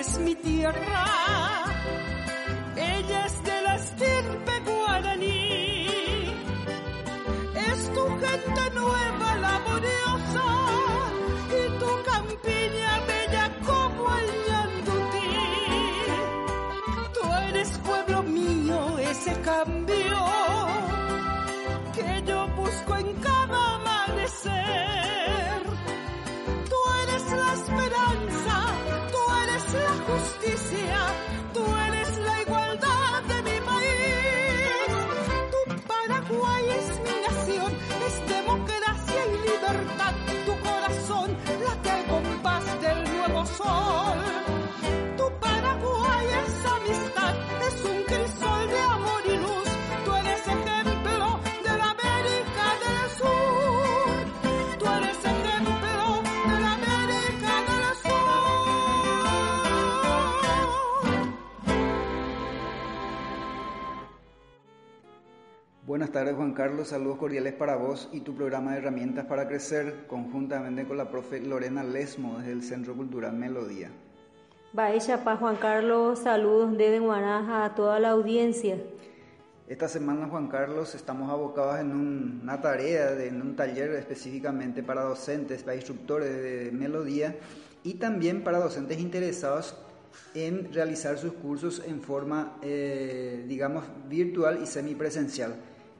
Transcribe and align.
es 0.00 0.18
mi 0.18 0.34
tierra. 0.34 1.73
Buenas 65.86 66.10
tardes 66.12 66.34
Juan 66.34 66.54
Carlos, 66.54 66.88
saludos 66.88 67.18
cordiales 67.18 67.52
para 67.52 67.76
vos 67.76 68.08
y 68.10 68.20
tu 68.20 68.34
programa 68.34 68.72
de 68.72 68.78
herramientas 68.78 69.26
para 69.26 69.46
crecer 69.46 70.06
conjuntamente 70.06 70.86
con 70.86 70.96
la 70.96 71.10
profe 71.10 71.40
Lorena 71.40 71.84
Lesmo 71.84 72.38
desde 72.38 72.52
el 72.52 72.62
Centro 72.62 72.94
Cultural 72.94 73.34
Melodía. 73.34 73.90
Baisha 74.72 75.22
pa 75.22 75.36
Juan 75.36 75.56
Carlos, 75.56 76.20
saludos 76.20 76.76
de 76.78 76.98
Guanaja 76.98 77.66
a 77.66 77.74
toda 77.74 78.00
la 78.00 78.10
audiencia. 78.10 78.78
Esta 79.68 79.86
semana 79.88 80.26
Juan 80.26 80.48
Carlos 80.48 80.94
estamos 80.94 81.30
abocados 81.30 81.78
en 81.78 81.90
un- 81.92 82.40
una 82.42 82.60
tarea, 82.62 83.10
de- 83.12 83.28
en 83.28 83.42
un 83.42 83.54
taller 83.54 83.90
específicamente 83.90 84.82
para 84.82 85.02
docentes, 85.02 85.62
para 85.64 85.76
instructores 85.76 86.30
de 86.30 86.70
Melodía 86.72 87.36
y 87.82 87.94
también 87.94 88.42
para 88.42 88.58
docentes 88.58 88.98
interesados 89.00 89.76
en 90.34 90.72
realizar 90.72 91.18
sus 91.18 91.34
cursos 91.34 91.82
en 91.86 92.00
forma, 92.00 92.56
eh, 92.62 93.44
digamos, 93.46 93.84
virtual 94.08 94.60
y 94.62 94.66
semipresencial. 94.66 95.54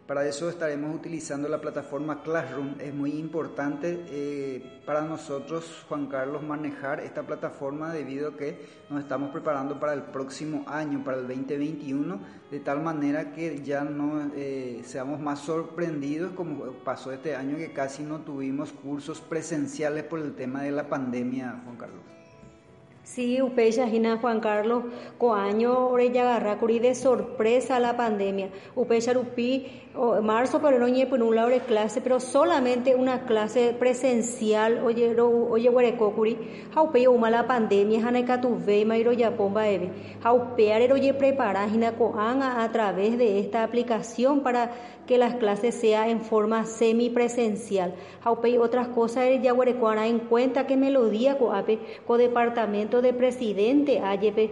Para 0.06 0.28
eso 0.28 0.50
estaremos 0.50 0.94
utilizando 0.94 1.48
la 1.48 1.62
plataforma 1.62 2.22
Classroom. 2.22 2.74
Es 2.78 2.92
muy 2.92 3.12
importante 3.12 4.04
eh, 4.10 4.82
para 4.84 5.00
nosotros, 5.00 5.86
Juan 5.88 6.08
Carlos, 6.08 6.42
manejar 6.42 7.00
esta 7.00 7.22
plataforma 7.22 7.90
debido 7.90 8.28
a 8.28 8.36
que 8.36 8.66
nos 8.90 9.00
estamos 9.00 9.30
preparando 9.30 9.80
para 9.80 9.94
el 9.94 10.02
próximo 10.02 10.62
año, 10.68 11.02
para 11.02 11.16
el 11.16 11.26
2021, 11.26 12.20
de 12.50 12.60
tal 12.60 12.82
manera 12.82 13.32
que 13.32 13.62
ya 13.62 13.82
no 13.82 14.30
eh, 14.36 14.82
seamos 14.84 15.20
más 15.20 15.40
sorprendidos 15.40 16.32
como 16.32 16.64
pasó 16.84 17.10
este 17.10 17.34
año 17.34 17.56
que 17.56 17.72
casi 17.72 18.02
no 18.02 18.20
tuvimos 18.20 18.72
cursos 18.72 19.22
presenciales 19.22 20.04
por 20.04 20.20
el 20.20 20.34
tema 20.34 20.60
de 20.64 20.72
la 20.72 20.86
pandemia, 20.86 21.62
Juan 21.64 21.76
Carlos. 21.76 22.13
Sí, 23.04 23.42
Upecha 23.42 23.86
Gina 23.86 24.16
Juan 24.16 24.40
Carlos, 24.40 24.84
coaño 25.18 25.88
orella 25.88 26.56
curi 26.58 26.78
de 26.78 26.94
sorpresa 26.94 27.78
la 27.78 27.98
pandemia. 27.98 28.48
Upecha 28.74 29.12
Rupi, 29.12 29.66
o- 29.94 30.22
marzo 30.22 30.58
pero 30.62 30.78
no 30.78 30.86
por 31.10 31.22
un 31.22 31.36
lado 31.36 31.48
de 31.50 31.60
clase, 31.60 32.00
pero 32.00 32.18
solamente 32.18 32.94
una 32.94 33.26
clase 33.26 33.76
presencial, 33.78 34.82
oye, 34.86 35.14
oye, 35.20 35.68
huerecocuri, 35.68 36.38
jaupe 36.74 37.06
uma 37.06 37.28
la 37.28 37.46
pandemia, 37.46 38.00
jana 38.00 38.24
catuve, 38.24 38.86
mairo 38.86 39.12
ya 39.12 39.36
pomba 39.36 39.68
eve. 39.68 39.90
Jaupear 40.22 40.90
oye 40.90 41.12
prepara 41.12 41.68
Gina 41.68 41.92
coan 41.92 42.40
a, 42.42 42.64
a 42.64 42.72
través 42.72 43.18
de 43.18 43.38
esta 43.38 43.64
aplicación 43.64 44.40
para 44.42 44.70
que 45.06 45.18
las 45.18 45.34
clases 45.36 45.74
sean 45.74 46.08
en 46.08 46.20
forma 46.20 46.64
semipresencial. 46.66 47.94
Jaupe 48.22 48.50
y 48.50 48.58
otras 48.58 48.88
cosas, 48.88 49.28
ya 49.42 49.52
huerecuana 49.52 50.06
en 50.06 50.20
cuenta 50.20 50.66
que 50.66 50.76
melodía 50.76 51.38
coape, 51.38 51.78
co 52.06 52.16
departamento 52.16 53.02
de 53.02 53.12
presidente, 53.12 54.00
ayepe, 54.00 54.50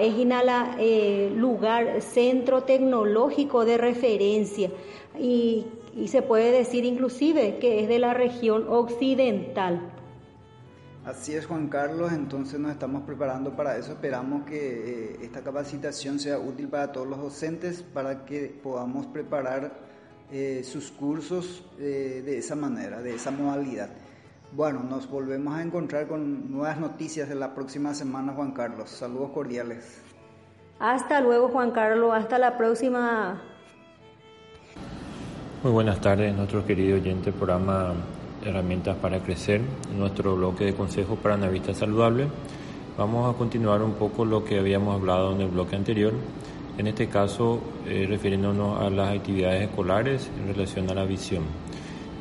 es 0.00 0.18
inala, 0.18 0.76
eh, 0.78 1.32
lugar, 1.34 2.00
centro 2.00 2.62
tecnológico 2.62 3.64
de 3.64 3.76
referencia 3.76 4.70
y, 5.18 5.66
y 5.96 6.08
se 6.08 6.22
puede 6.22 6.52
decir 6.52 6.84
inclusive 6.84 7.58
que 7.58 7.80
es 7.80 7.88
de 7.88 7.98
la 7.98 8.14
región 8.14 8.66
occidental. 8.68 9.93
Así 11.06 11.34
es, 11.34 11.44
Juan 11.44 11.68
Carlos, 11.68 12.12
entonces 12.12 12.58
nos 12.58 12.72
estamos 12.72 13.02
preparando 13.02 13.54
para 13.54 13.76
eso. 13.76 13.92
Esperamos 13.92 14.44
que 14.46 14.56
eh, 14.56 15.18
esta 15.20 15.42
capacitación 15.42 16.18
sea 16.18 16.38
útil 16.38 16.68
para 16.68 16.92
todos 16.92 17.06
los 17.06 17.20
docentes 17.20 17.82
para 17.82 18.24
que 18.24 18.58
podamos 18.62 19.04
preparar 19.06 19.72
eh, 20.32 20.62
sus 20.64 20.90
cursos 20.90 21.62
eh, 21.78 22.22
de 22.24 22.38
esa 22.38 22.56
manera, 22.56 23.02
de 23.02 23.14
esa 23.14 23.30
modalidad. 23.30 23.90
Bueno, 24.52 24.82
nos 24.82 25.10
volvemos 25.10 25.54
a 25.54 25.62
encontrar 25.62 26.06
con 26.06 26.50
nuevas 26.50 26.80
noticias 26.80 27.28
de 27.28 27.34
la 27.34 27.54
próxima 27.54 27.92
semana, 27.92 28.32
Juan 28.32 28.52
Carlos. 28.52 28.88
Saludos 28.88 29.32
cordiales. 29.32 30.00
Hasta 30.78 31.20
luego 31.20 31.48
Juan 31.48 31.72
Carlos, 31.72 32.12
hasta 32.14 32.38
la 32.38 32.56
próxima 32.56 33.42
Muy 35.62 35.72
buenas 35.72 36.00
tardes, 36.00 36.34
nuestro 36.34 36.64
querido 36.64 36.96
oyente 36.96 37.30
programa 37.30 37.94
Herramientas 38.44 38.96
para 38.96 39.20
Crecer, 39.20 39.60
nuestro 39.96 40.36
bloque 40.36 40.64
de 40.64 40.74
consejos 40.74 41.18
para 41.18 41.36
una 41.36 41.48
vista 41.48 41.74
saludable. 41.74 42.26
Vamos 42.96 43.34
a 43.34 43.36
continuar 43.36 43.82
un 43.82 43.94
poco 43.94 44.24
lo 44.24 44.44
que 44.44 44.58
habíamos 44.58 44.94
hablado 44.94 45.32
en 45.32 45.40
el 45.40 45.48
bloque 45.48 45.76
anterior, 45.76 46.12
en 46.78 46.86
este 46.86 47.08
caso 47.08 47.60
eh, 47.86 48.06
refiriéndonos 48.08 48.80
a 48.80 48.90
las 48.90 49.16
actividades 49.16 49.62
escolares 49.62 50.30
en 50.38 50.54
relación 50.54 50.90
a 50.90 50.94
la 50.94 51.04
visión. 51.04 51.42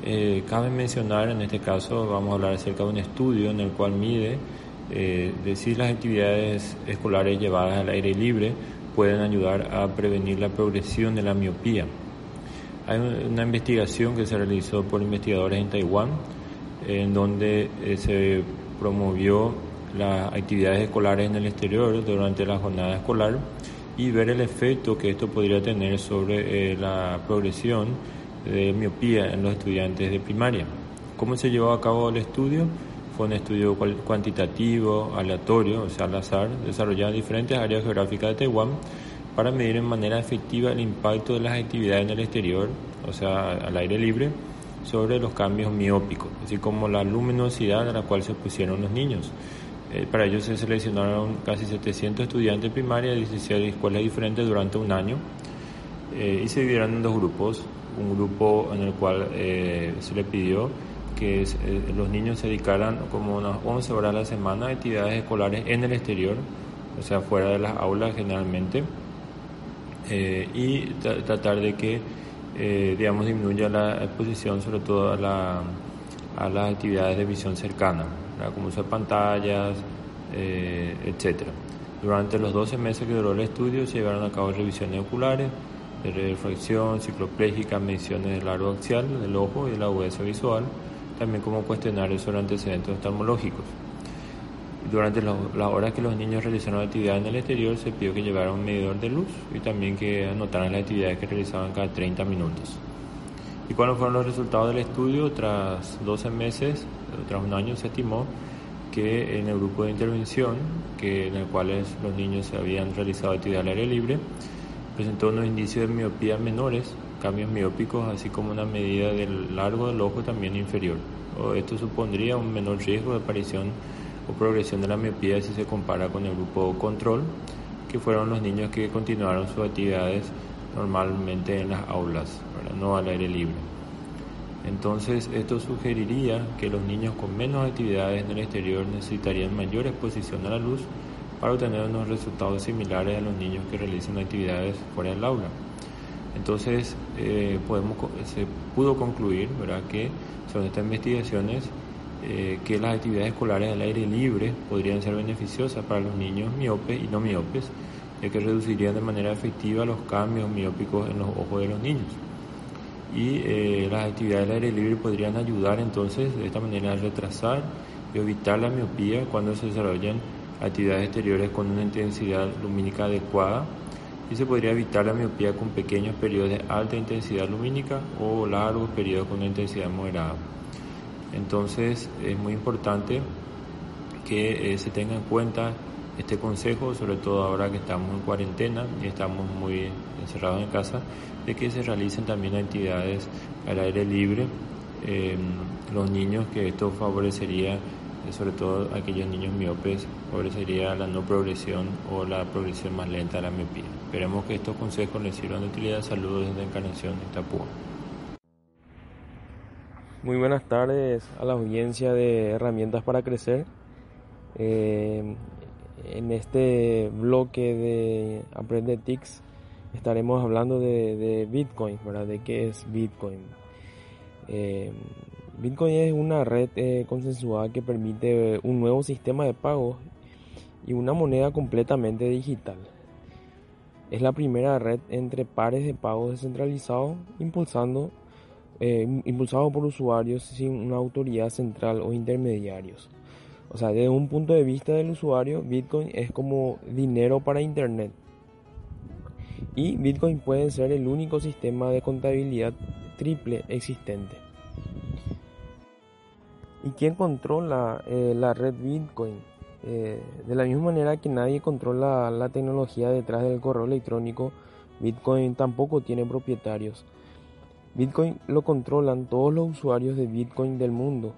Eh, 0.06 0.44
cabe 0.50 0.70
mencionar, 0.70 1.30
en 1.30 1.42
este 1.42 1.60
caso 1.60 2.08
vamos 2.08 2.32
a 2.32 2.34
hablar 2.36 2.54
acerca 2.54 2.84
de 2.84 2.90
un 2.90 2.98
estudio 2.98 3.52
en 3.52 3.60
el 3.60 3.70
cual 3.70 3.92
mide 3.92 4.38
eh, 4.92 5.34
de 5.44 5.56
si 5.56 5.76
las 5.76 5.92
actividades 5.92 6.76
escolares 6.88 7.40
llevadas 7.40 7.80
al 7.80 7.90
aire 7.90 8.14
libre 8.14 8.54
pueden 8.96 9.22
ayudar 9.22 9.74
a 9.74 9.88
prevenir 9.88 10.40
la 10.40 10.50
progresión 10.50 11.16
de 11.16 11.22
la 11.22 11.34
miopía. 11.34 11.86
Hay 12.94 13.00
una 13.00 13.42
investigación 13.42 14.16
que 14.16 14.28
se 14.28 14.38
realizó 14.38 14.84
por 14.84 15.02
investigadores 15.02 15.60
en 15.60 15.70
Taiwán, 15.70 16.10
en 16.88 17.12
donde 17.12 17.68
eh, 17.84 17.98
se 17.98 18.44
promovió 18.80 19.52
las 19.98 20.32
actividades 20.32 20.82
escolares 20.82 21.28
en 21.28 21.36
el 21.38 21.48
exterior 21.48 22.06
durante 22.06 22.46
la 22.46 22.60
jornada 22.60 22.98
escolar 22.98 23.40
y 23.98 24.12
ver 24.12 24.30
el 24.30 24.42
efecto 24.42 24.96
que 24.96 25.10
esto 25.10 25.28
podría 25.28 25.60
tener 25.60 25.98
sobre 25.98 26.74
eh, 26.74 26.78
la 26.78 27.20
progresión 27.26 27.88
de 28.46 28.74
miopía 28.74 29.34
en 29.34 29.42
los 29.42 29.54
estudiantes 29.54 30.12
de 30.12 30.20
primaria. 30.20 30.66
¿Cómo 31.18 31.36
se 31.36 31.50
llevó 31.50 31.72
a 31.72 31.82
cabo 31.82 32.10
el 32.10 32.18
estudio? 32.18 32.68
Fue 33.18 33.26
un 33.26 33.34
estudio 33.34 33.76
cuantitativo, 33.76 35.14
aleatorio, 35.18 35.84
o 35.84 35.90
sea, 35.90 36.06
al 36.06 36.16
azar, 36.16 36.48
desarrollado 36.64 37.10
en 37.10 37.16
diferentes 37.16 37.58
áreas 37.58 37.84
geográficas 37.84 38.30
de 38.30 38.36
Taiwán 38.36 38.70
para 39.36 39.52
medir 39.52 39.78
en 39.78 39.86
manera 39.86 40.20
efectiva 40.20 40.72
el 40.72 40.80
impacto 40.80 41.34
de 41.34 41.40
las 41.42 41.60
actividades 41.60 42.04
en 42.04 42.10
el 42.12 42.20
exterior, 42.20 42.70
o 43.08 43.14
sea, 43.14 43.52
al 43.54 43.76
aire 43.78 43.98
libre, 43.98 44.30
sobre 44.84 45.20
los 45.20 45.34
cambios 45.34 45.72
miópicos, 45.72 46.28
así 46.44 46.58
como 46.58 46.88
la 46.88 47.04
luminosidad 47.04 47.90
a 47.90 47.94
la 47.94 48.02
cual 48.02 48.24
se 48.24 48.34
pusieron 48.34 48.82
los 48.82 48.92
niños. 48.92 49.32
Eh, 49.94 50.08
para 50.10 50.26
ello 50.26 50.42
se 50.42 50.58
seleccionaron 50.58 51.38
casi 51.46 51.66
700 51.66 52.24
estudiantes 52.24 52.64
de 52.64 52.74
primaria 52.74 53.12
de 53.12 53.18
16 53.18 53.76
escuelas 53.76 54.02
diferentes 54.02 54.46
durante 54.48 54.78
un 54.80 54.92
año 54.92 55.18
eh, 56.16 56.42
y 56.44 56.48
se 56.48 56.62
dividieron 56.62 56.96
en 56.96 57.04
dos 57.04 57.16
grupos. 57.16 57.64
un 58.00 58.16
grupo 58.16 58.72
en 58.74 58.82
el 58.82 58.94
cual 58.94 59.28
eh, 59.34 59.94
se 60.00 60.16
le 60.16 60.24
pidió 60.24 60.72
que 61.16 61.46
los 61.96 62.10
niños 62.10 62.40
se 62.40 62.48
dedicaran 62.48 62.98
como 63.12 63.38
unas 63.38 63.58
11 63.64 63.94
horas 63.94 64.10
a 64.10 64.20
la 64.20 64.26
semana 64.26 64.66
a 64.66 64.70
actividades 64.70 65.22
escolares 65.22 65.64
en 65.68 65.84
el 65.84 65.94
exterior, 65.94 66.36
o 67.00 67.04
sea, 67.04 67.22
fuera 67.22 67.50
de 67.50 67.60
las 67.60 67.78
aulas 67.78 68.16
generalmente, 68.16 68.84
y 70.10 70.80
tratar 71.02 71.60
de 71.60 71.76
que, 71.76 72.02
digamos, 72.98 73.26
disminuya 73.26 73.70
la 73.70 74.04
exposición 74.04 74.62
sobre 74.62 74.80
todo 74.80 75.14
a 75.14 75.18
la 75.18 75.62
a 76.38 76.50
las 76.50 76.74
actividades 76.74 77.18
de 77.18 77.26
visión 77.26 77.56
cercana, 77.56 78.06
como 78.54 78.68
usar 78.68 78.86
pantallas, 78.86 79.76
eh, 80.34 80.96
etc. 81.06 81.44
Durante 82.02 82.40
los 82.40 82.54
12 82.54 82.78
meses 82.78 83.08
que 83.08 83.14
duró 83.14 83.32
el 83.32 83.42
estudio 83.42 83.86
se 83.86 84.00
llevaron 84.00 84.24
a 84.24 84.32
cabo 84.32 84.52
revisiones 84.52 85.00
oculares, 85.02 85.50
de 86.04 86.12
refracción, 86.12 87.00
cicloplégica, 87.00 87.80
mediciones 87.80 88.36
del 88.38 88.46
largo 88.46 88.72
axial 88.72 89.06
del 89.22 89.36
ojo 89.38 89.70
y 89.70 89.72
de 89.72 89.78
la 89.78 89.86
agudeza 89.86 90.22
visual, 90.22 90.66
también 91.18 91.42
como 91.42 91.62
cuestionarios 91.62 92.24
sobre 92.24 92.40
antecedentes 92.40 92.94
oftalmológicos. 92.96 93.64
Durante 94.92 95.22
las 95.22 95.68
horas 95.68 95.94
que 95.94 96.02
los 96.02 96.16
niños 96.16 96.44
realizaron 96.44 96.82
actividades 96.82 97.22
en 97.22 97.28
el 97.28 97.36
exterior 97.38 97.78
se 97.78 97.92
pidió 97.92 98.14
que 98.14 98.22
llevaran 98.22 98.54
un 98.54 98.66
medidor 98.66 99.00
de 99.00 99.10
luz 99.10 99.28
y 99.54 99.60
también 99.60 99.96
que 99.96 100.28
anotaran 100.28 100.72
las 100.72 100.82
actividades 100.82 101.18
que 101.18 101.26
realizaban 101.26 101.72
cada 101.72 101.88
30 101.88 102.24
minutos. 102.26 102.78
¿Y 103.70 103.74
cuáles 103.74 103.98
fueron 103.98 104.14
los 104.14 104.26
resultados 104.26 104.68
del 104.68 104.80
estudio? 104.80 105.32
Tras 105.32 106.04
12 106.04 106.30
meses, 106.30 106.86
tras 107.28 107.44
un 107.44 107.54
año, 107.54 107.76
se 107.76 107.88
estimó 107.88 108.26
que 108.92 109.40
en 109.40 109.48
el 109.48 109.58
grupo 109.58 109.86
de 109.86 109.92
intervención, 109.92 110.58
que 111.00 111.28
en 111.28 111.38
el 111.38 111.46
cual 111.46 111.70
los 112.04 112.14
niños 112.16 112.52
habían 112.54 112.94
realizado 112.94 113.34
actividad 113.34 113.62
al 113.62 113.70
aire 113.70 113.88
libre, 113.88 114.20
presentó 114.96 115.30
unos 115.30 115.46
indicios 115.46 115.88
de 115.88 115.94
miopía 115.94 116.38
menores, 116.38 116.94
cambios 117.22 117.50
miópicos, 117.50 118.08
así 118.14 118.30
como 118.30 118.52
una 118.52 118.66
medida 118.66 119.12
del 119.14 119.56
largo 119.56 119.88
del 119.88 120.00
ojo 120.02 120.22
también 120.22 120.56
inferior. 120.56 120.98
Esto 121.56 121.78
supondría 121.78 122.38
un 122.38 122.54
menor 122.54 122.78
riesgo 122.78 123.12
de 123.12 123.18
aparición 123.24 123.72
o 124.28 124.34
progresión 124.34 124.82
de 124.82 124.88
la 124.88 124.98
miopía 124.98 125.42
si 125.42 125.54
se 125.54 125.66
compara 125.66 126.10
con 126.10 126.26
el 126.26 126.36
grupo 126.36 126.78
control, 126.78 127.24
que 127.92 128.00
fueron 128.00 128.30
los 128.30 128.42
niños 128.42 128.72
que 128.72 128.90
continuaron 128.90 129.48
sus 129.48 129.66
actividades 129.66 130.24
normalmente 130.76 131.62
en 131.62 131.70
las 131.70 131.88
aulas, 131.88 132.40
no 132.80 132.98
al 132.98 133.08
aire 133.08 133.28
libre. 133.28 133.56
Entonces, 134.66 135.30
esto 135.34 135.60
sugeriría 135.60 136.46
que 136.60 136.70
los 136.70 136.82
niños 136.82 137.14
con 137.16 137.36
menos 137.36 137.68
actividades 137.68 138.24
en 138.24 138.32
el 138.32 138.40
exterior 138.40 138.86
necesitarían 138.86 139.56
mayor 139.56 139.88
exposición 139.88 140.46
a 140.46 140.52
la 140.52 140.58
luz 140.58 140.80
para 141.42 141.54
obtener 141.54 141.82
unos 141.90 142.08
resultados 142.08 142.64
similares 142.64 143.18
a 143.18 143.22
los 143.22 143.36
niños 143.36 143.66
que 143.70 143.78
realizan 143.78 144.18
actividades 144.18 144.78
fuera 144.96 145.10
del 145.10 145.24
aula. 145.24 145.48
Entonces, 146.38 146.96
eh, 147.18 147.60
podemos, 147.68 147.98
se 148.26 148.46
pudo 148.74 148.96
concluir 148.96 149.50
¿verdad? 149.60 149.82
que 149.90 150.10
sobre 150.52 150.68
estas 150.68 150.84
investigaciones 150.86 151.66
eh, 152.24 152.60
que 152.64 152.80
las 152.80 152.96
actividades 152.96 153.34
escolares 153.34 153.72
al 153.72 153.82
aire 153.82 154.06
libre 154.06 154.54
podrían 154.70 155.02
ser 155.02 155.16
beneficiosas 155.16 155.84
para 155.86 156.02
los 156.02 156.16
niños 156.16 156.52
miopes 156.58 157.02
y 157.02 157.08
no 157.08 157.20
miopes, 157.20 157.66
ya 158.22 158.30
que 158.30 158.40
reducirían 158.40 158.96
de 158.96 159.02
manera 159.02 159.32
efectiva 159.32 159.86
los 159.86 160.00
cambios 160.10 160.50
miópicos 160.50 161.10
en 161.10 161.20
los 161.20 161.30
ojos 161.30 161.62
de 161.62 161.68
los 161.68 161.80
niños 161.82 162.08
y 163.16 163.42
eh, 163.46 163.88
las 163.92 164.10
actividades 164.10 164.48
del 164.48 164.56
aire 164.56 164.72
libre 164.72 164.96
podrían 164.96 165.36
ayudar 165.38 165.80
entonces 165.80 166.36
de 166.36 166.48
esta 166.48 166.60
manera 166.60 166.94
a 166.94 166.96
retrasar 166.96 167.62
y 168.14 168.18
evitar 168.18 168.60
la 168.60 168.70
miopía 168.70 169.26
cuando 169.26 169.56
se 169.56 169.68
desarrollan 169.68 170.18
actividades 170.62 171.06
exteriores 171.06 171.50
con 171.52 171.70
una 171.70 171.82
intensidad 171.82 172.48
lumínica 172.62 173.06
adecuada 173.06 173.66
y 174.32 174.36
se 174.36 174.46
podría 174.46 174.72
evitar 174.72 175.06
la 175.06 175.14
miopía 175.14 175.54
con 175.54 175.70
pequeños 175.70 176.16
periodos 176.16 176.50
de 176.50 176.62
alta 176.68 176.96
intensidad 176.96 177.48
lumínica 177.48 178.00
o 178.20 178.48
largos 178.48 178.90
periodos 178.92 179.28
con 179.28 179.38
una 179.38 179.48
intensidad 179.48 179.90
moderada. 179.90 180.36
Entonces 181.36 182.10
es 182.24 182.38
muy 182.38 182.54
importante 182.54 183.22
que 184.28 184.74
eh, 184.74 184.78
se 184.78 184.90
tenga 184.90 185.16
en 185.16 185.22
cuenta 185.22 185.74
este 186.18 186.38
consejo, 186.38 186.94
sobre 186.94 187.16
todo 187.18 187.44
ahora 187.44 187.72
que 187.72 187.78
estamos 187.78 188.12
en 188.14 188.20
cuarentena 188.20 188.86
y 189.04 189.08
estamos 189.08 189.50
muy 189.60 189.90
encerrados 190.22 190.62
en 190.62 190.70
casa, 190.70 191.02
de 191.46 191.56
que 191.56 191.72
se 191.72 191.82
realicen 191.82 192.26
también 192.26 192.56
actividades 192.56 193.28
al 193.68 193.80
aire 193.80 194.06
libre. 194.06 194.46
Eh, 195.06 195.36
los 195.94 196.10
niños, 196.10 196.46
que 196.54 196.68
esto 196.68 196.92
favorecería, 196.92 197.74
eh, 197.74 197.80
sobre 198.32 198.52
todo 198.52 198.90
aquellos 198.96 199.28
niños 199.28 199.54
miopes, 199.54 200.08
favorecería 200.32 200.96
la 200.96 201.08
no 201.08 201.22
progresión 201.22 201.88
o 202.12 202.26
la 202.26 202.46
progresión 202.46 202.96
más 202.96 203.10
lenta 203.10 203.38
de 203.38 203.44
la 203.44 203.52
miopía. 203.52 203.84
Esperemos 204.06 204.46
que 204.46 204.56
estos 204.56 204.76
consejos 204.78 205.22
les 205.22 205.36
sirvan 205.36 205.62
de 205.62 205.68
utilidad. 205.68 206.02
Saludos 206.02 206.48
desde 206.48 206.64
Encarnación 206.64 207.16
Tapúa. 207.34 207.66
Muy 210.24 210.38
buenas 210.38 210.64
tardes 210.64 211.30
a 211.38 211.44
la 211.44 211.52
audiencia 211.52 212.14
de 212.14 212.52
Herramientas 212.52 213.04
para 213.04 213.24
Crecer. 213.24 213.66
Eh, 214.56 215.36
en 216.06 216.32
este 216.32 217.12
bloque 217.14 217.76
de 217.76 218.46
Aprende 218.56 218.96
TICS 218.96 219.42
estaremos 219.94 220.42
hablando 220.42 220.80
de, 220.80 221.46
Bitcoin, 221.52 222.00
¿verdad? 222.06 222.26
De 222.26 222.40
qué 222.40 222.70
es 222.70 222.90
Bitcoin. 222.90 223.40
Eh, 224.48 224.94
Bitcoin 225.58 225.94
es 225.94 226.14
una 226.14 226.46
red 226.46 226.70
eh, 226.78 227.06
consensuada 227.10 227.68
que 227.68 227.82
permite 227.82 228.62
un 228.64 228.80
nuevo 228.80 229.04
sistema 229.04 229.44
de 229.44 229.54
pagos 229.54 229.98
y 230.88 230.94
una 230.94 231.12
moneda 231.12 231.52
completamente 231.52 232.30
digital. 232.30 232.78
Es 234.10 234.22
la 234.22 234.32
primera 234.32 234.80
red 234.80 235.02
entre 235.10 235.44
pares 235.44 235.86
de 235.86 235.94
pagos 235.94 236.32
descentralizados 236.32 237.18
impulsando, 237.40 238.10
eh, 238.80 239.22
impulsado 239.26 239.72
por 239.72 239.86
usuarios 239.86 240.44
sin 240.44 240.72
una 240.72 240.96
autoridad 240.96 241.50
central 241.50 242.02
o 242.02 242.14
intermediarios. 242.14 243.10
O 243.70 243.78
sea, 243.78 243.90
desde 243.90 244.10
un 244.10 244.28
punto 244.28 244.54
de 244.54 244.64
vista 244.64 244.94
del 244.94 245.10
usuario, 245.10 245.62
Bitcoin 245.62 246.12
es 246.14 246.32
como 246.32 246.78
dinero 246.92 247.40
para 247.40 247.62
Internet. 247.62 248.12
Y 249.76 249.96
Bitcoin 249.98 250.40
puede 250.40 250.70
ser 250.70 250.92
el 250.92 251.08
único 251.08 251.40
sistema 251.40 251.90
de 251.90 252.02
contabilidad 252.02 252.74
triple 253.18 253.64
existente. 253.68 254.36
¿Y 256.84 256.90
quién 256.92 257.16
controla 257.16 258.04
eh, 258.06 258.34
la 258.36 258.54
red 258.54 258.74
Bitcoin? 258.74 259.36
Eh, 259.86 260.22
de 260.48 260.56
la 260.56 260.64
misma 260.64 260.84
manera 260.84 261.18
que 261.18 261.30
nadie 261.30 261.60
controla 261.60 262.30
la 262.30 262.50
tecnología 262.50 263.10
detrás 263.10 263.44
del 263.44 263.60
correo 263.60 263.86
electrónico, 263.86 264.52
Bitcoin 265.00 265.56
tampoco 265.56 266.02
tiene 266.02 266.26
propietarios. 266.26 267.06
Bitcoin 267.96 268.40
lo 268.48 268.64
controlan 268.64 269.28
todos 269.28 269.54
los 269.54 269.70
usuarios 269.70 270.18
de 270.18 270.26
Bitcoin 270.26 270.80
del 270.80 270.92
mundo. 270.92 271.34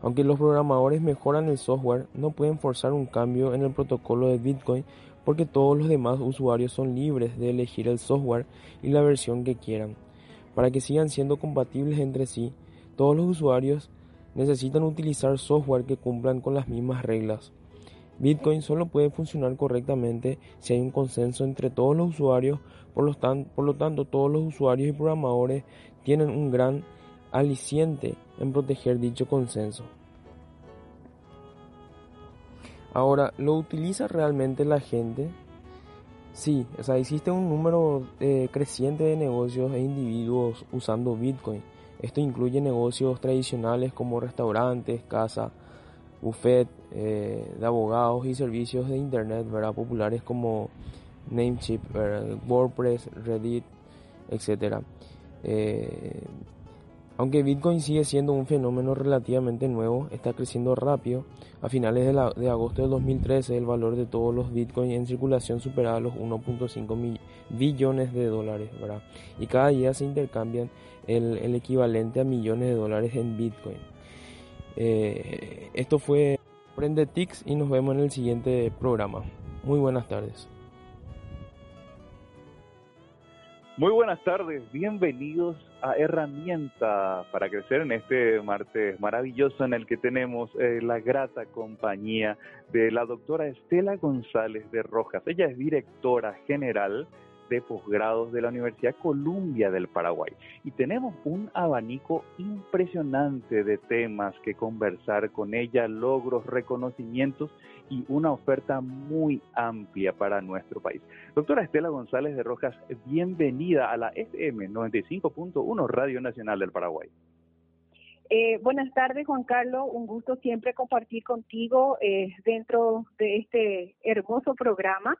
Aunque 0.00 0.22
los 0.22 0.38
programadores 0.38 1.02
mejoran 1.02 1.48
el 1.48 1.58
software, 1.58 2.06
no 2.14 2.30
pueden 2.30 2.60
forzar 2.60 2.92
un 2.92 3.06
cambio 3.06 3.52
en 3.52 3.62
el 3.62 3.72
protocolo 3.72 4.28
de 4.28 4.38
Bitcoin 4.38 4.84
porque 5.24 5.44
todos 5.44 5.76
los 5.76 5.88
demás 5.88 6.20
usuarios 6.20 6.72
son 6.72 6.94
libres 6.94 7.36
de 7.36 7.50
elegir 7.50 7.88
el 7.88 7.98
software 7.98 8.46
y 8.80 8.90
la 8.90 9.02
versión 9.02 9.42
que 9.42 9.56
quieran. 9.56 9.96
Para 10.54 10.70
que 10.70 10.80
sigan 10.80 11.08
siendo 11.08 11.36
compatibles 11.36 11.98
entre 11.98 12.26
sí, 12.26 12.52
todos 12.96 13.16
los 13.16 13.26
usuarios 13.26 13.90
necesitan 14.36 14.84
utilizar 14.84 15.36
software 15.36 15.84
que 15.84 15.96
cumplan 15.96 16.40
con 16.40 16.54
las 16.54 16.68
mismas 16.68 17.04
reglas. 17.04 17.52
Bitcoin 18.20 18.62
solo 18.62 18.86
puede 18.86 19.10
funcionar 19.10 19.56
correctamente 19.56 20.38
si 20.58 20.74
hay 20.74 20.80
un 20.80 20.90
consenso 20.90 21.44
entre 21.44 21.70
todos 21.70 21.96
los 21.96 22.10
usuarios, 22.10 22.58
por 22.94 23.04
lo, 23.04 23.14
por 23.54 23.64
lo 23.64 23.74
tanto 23.74 24.04
todos 24.04 24.30
los 24.30 24.42
usuarios 24.42 24.88
y 24.88 24.92
programadores 24.92 25.64
tienen 26.08 26.30
un 26.30 26.50
gran 26.50 26.84
aliciente 27.32 28.14
en 28.38 28.50
proteger 28.50 28.98
dicho 28.98 29.28
consenso. 29.28 29.84
Ahora, 32.94 33.34
¿lo 33.36 33.52
utiliza 33.52 34.08
realmente 34.08 34.64
la 34.64 34.80
gente? 34.80 35.28
Sí, 36.32 36.64
o 36.78 36.82
sea, 36.82 36.96
existe 36.96 37.30
un 37.30 37.50
número 37.50 38.06
eh, 38.20 38.48
creciente 38.50 39.04
de 39.04 39.16
negocios 39.16 39.70
e 39.74 39.80
individuos 39.80 40.64
usando 40.72 41.14
Bitcoin. 41.14 41.62
Esto 42.00 42.22
incluye 42.22 42.62
negocios 42.62 43.20
tradicionales 43.20 43.92
como 43.92 44.18
restaurantes, 44.18 45.02
casa, 45.08 45.50
buffet, 46.22 46.68
eh, 46.92 47.54
de 47.60 47.66
abogados 47.66 48.24
y 48.24 48.34
servicios 48.34 48.88
de 48.88 48.96
internet, 48.96 49.46
¿verdad? 49.50 49.74
populares 49.74 50.22
como 50.22 50.70
Namecheap, 51.30 51.82
WordPress, 52.48 53.10
Reddit, 53.26 53.64
etc. 54.30 54.82
Aunque 57.18 57.42
Bitcoin 57.42 57.80
sigue 57.80 58.04
siendo 58.04 58.32
un 58.32 58.46
fenómeno 58.46 58.94
relativamente 58.94 59.66
nuevo, 59.66 60.06
está 60.12 60.34
creciendo 60.34 60.76
rápido. 60.76 61.24
A 61.60 61.68
finales 61.68 62.06
de, 62.06 62.48
agosto 62.48 62.82
de 62.82 62.88
2013 62.88 63.56
el 63.56 63.66
valor 63.66 63.96
de 63.96 64.06
todos 64.06 64.32
los 64.32 64.52
Bitcoins 64.52 64.94
en 64.94 65.06
circulación 65.08 65.60
superaba 65.60 65.98
los 65.98 66.14
1.5 66.14 67.18
billones 67.50 68.14
de 68.14 68.26
dólares, 68.26 68.70
¿verdad? 68.80 69.02
Y 69.40 69.48
cada 69.48 69.70
día 69.70 69.92
se 69.94 70.04
intercambian 70.04 70.70
el, 71.08 71.56
equivalente 71.56 72.20
a 72.20 72.24
millones 72.24 72.68
de 72.68 72.74
dólares 72.76 73.16
en 73.16 73.36
Bitcoin. 73.36 73.78
Eh, 74.76 75.70
esto 75.74 75.98
fue 75.98 76.38
Prende 76.76 77.06
Tix 77.06 77.42
y 77.44 77.56
nos 77.56 77.68
vemos 77.68 77.96
en 77.96 78.02
el 78.02 78.12
siguiente 78.12 78.72
programa. 78.78 79.24
Muy 79.64 79.80
buenas 79.80 80.06
tardes. 80.06 80.48
Muy 83.78 83.92
buenas 83.92 84.18
tardes, 84.24 84.60
bienvenidos 84.72 85.54
a 85.82 85.92
Herramienta 85.94 87.24
para 87.30 87.48
Crecer 87.48 87.82
en 87.82 87.92
este 87.92 88.42
martes 88.42 88.98
maravilloso 88.98 89.64
en 89.64 89.72
el 89.72 89.86
que 89.86 89.96
tenemos 89.96 90.50
eh, 90.58 90.80
la 90.82 90.98
grata 90.98 91.46
compañía 91.46 92.36
de 92.72 92.90
la 92.90 93.04
doctora 93.04 93.46
Estela 93.46 93.94
González 93.94 94.68
de 94.72 94.82
Rojas. 94.82 95.22
Ella 95.26 95.46
es 95.46 95.56
directora 95.56 96.34
general 96.48 97.06
de 97.48 97.60
posgrados 97.60 98.32
de 98.32 98.42
la 98.42 98.48
Universidad 98.48 98.94
Columbia 98.96 99.70
del 99.70 99.88
Paraguay. 99.88 100.32
Y 100.64 100.70
tenemos 100.72 101.14
un 101.24 101.50
abanico 101.54 102.24
impresionante 102.38 103.64
de 103.64 103.78
temas 103.78 104.34
que 104.44 104.54
conversar 104.54 105.30
con 105.30 105.54
ella, 105.54 105.88
logros, 105.88 106.46
reconocimientos 106.46 107.50
y 107.90 108.04
una 108.08 108.32
oferta 108.32 108.80
muy 108.80 109.40
amplia 109.54 110.12
para 110.12 110.40
nuestro 110.40 110.80
país. 110.80 111.00
Doctora 111.34 111.62
Estela 111.62 111.88
González 111.88 112.36
de 112.36 112.42
Rojas, 112.42 112.74
bienvenida 113.06 113.90
a 113.90 113.96
la 113.96 114.08
FM 114.08 114.68
95.1 114.68 115.88
Radio 115.88 116.20
Nacional 116.20 116.58
del 116.58 116.72
Paraguay. 116.72 117.08
Eh, 118.30 118.58
buenas 118.62 118.92
tardes, 118.92 119.26
Juan 119.26 119.44
Carlos. 119.44 119.88
Un 119.90 120.06
gusto 120.06 120.36
siempre 120.36 120.74
compartir 120.74 121.24
contigo 121.24 121.96
eh, 122.00 122.34
dentro 122.44 123.06
de 123.18 123.38
este 123.38 123.94
hermoso 124.02 124.54
programa. 124.54 125.16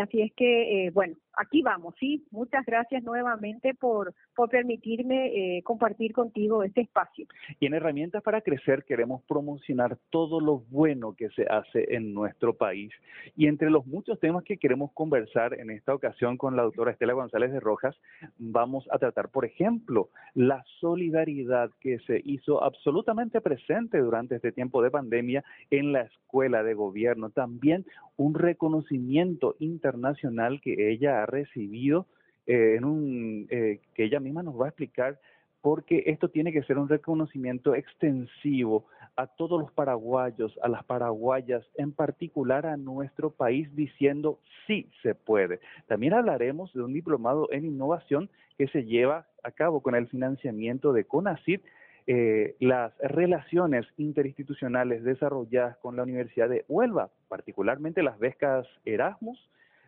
Así 0.00 0.22
es 0.22 0.32
que, 0.34 0.86
eh, 0.86 0.90
bueno, 0.90 1.14
aquí 1.40 1.62
vamos, 1.62 1.94
¿sí? 1.98 2.24
Muchas 2.30 2.64
gracias 2.66 3.02
nuevamente 3.02 3.74
por, 3.74 4.14
por 4.34 4.50
permitirme 4.50 5.58
eh, 5.58 5.62
compartir 5.62 6.12
contigo 6.12 6.62
este 6.62 6.82
espacio. 6.82 7.26
Y 7.58 7.66
en 7.66 7.74
Herramientas 7.74 8.22
para 8.22 8.42
Crecer 8.42 8.84
queremos 8.84 9.22
promocionar 9.22 9.96
todo 10.10 10.40
lo 10.40 10.60
bueno 10.70 11.14
que 11.14 11.30
se 11.30 11.44
hace 11.44 11.94
en 11.94 12.12
nuestro 12.12 12.54
país. 12.54 12.92
Y 13.36 13.46
entre 13.46 13.70
los 13.70 13.86
muchos 13.86 14.20
temas 14.20 14.44
que 14.44 14.58
queremos 14.58 14.92
conversar 14.92 15.58
en 15.58 15.70
esta 15.70 15.94
ocasión 15.94 16.36
con 16.36 16.56
la 16.56 16.62
doctora 16.62 16.92
Estela 16.92 17.14
González 17.14 17.52
de 17.52 17.60
Rojas, 17.60 17.96
vamos 18.38 18.86
a 18.90 18.98
tratar, 18.98 19.30
por 19.30 19.44
ejemplo, 19.44 20.10
la 20.34 20.62
solidaridad 20.80 21.70
que 21.80 21.98
se 22.00 22.20
hizo 22.24 22.62
absolutamente 22.62 23.40
presente 23.40 23.98
durante 23.98 24.36
este 24.36 24.52
tiempo 24.52 24.82
de 24.82 24.90
pandemia 24.90 25.44
en 25.70 25.92
la 25.92 26.02
escuela 26.02 26.62
de 26.62 26.74
gobierno. 26.74 27.30
También 27.30 27.86
un 28.16 28.34
reconocimiento 28.34 29.56
internacional 29.58 30.60
que 30.60 30.90
ella 30.90 31.22
ha 31.22 31.26
recibido 31.30 32.06
eh, 32.46 32.76
en 32.76 32.84
un 32.84 33.46
eh, 33.50 33.80
que 33.94 34.04
ella 34.04 34.20
misma 34.20 34.42
nos 34.42 34.60
va 34.60 34.66
a 34.66 34.68
explicar 34.68 35.18
porque 35.62 36.04
esto 36.06 36.28
tiene 36.30 36.52
que 36.52 36.62
ser 36.62 36.78
un 36.78 36.88
reconocimiento 36.88 37.74
extensivo 37.74 38.86
a 39.16 39.26
todos 39.26 39.60
los 39.60 39.70
paraguayos, 39.72 40.58
a 40.62 40.68
las 40.68 40.84
paraguayas, 40.84 41.64
en 41.76 41.92
particular 41.92 42.64
a 42.66 42.76
nuestro 42.76 43.30
país, 43.30 43.68
diciendo 43.76 44.38
sí 44.66 44.88
se 45.02 45.14
puede. 45.14 45.60
También 45.86 46.14
hablaremos 46.14 46.72
de 46.72 46.82
un 46.82 46.92
diplomado 46.92 47.48
en 47.52 47.66
innovación 47.66 48.30
que 48.56 48.68
se 48.68 48.84
lleva 48.84 49.26
a 49.42 49.50
cabo 49.50 49.82
con 49.82 49.94
el 49.94 50.08
financiamiento 50.08 50.92
de 50.92 51.04
CONACYT, 51.04 51.62
eh, 52.06 52.56
las 52.60 52.96
relaciones 52.98 53.86
interinstitucionales 53.98 55.04
desarrolladas 55.04 55.76
con 55.78 55.96
la 55.96 56.02
Universidad 56.02 56.48
de 56.48 56.64
Huelva, 56.68 57.10
particularmente 57.28 58.02
las 58.02 58.18
becas 58.18 58.66
Erasmus, 58.84 59.38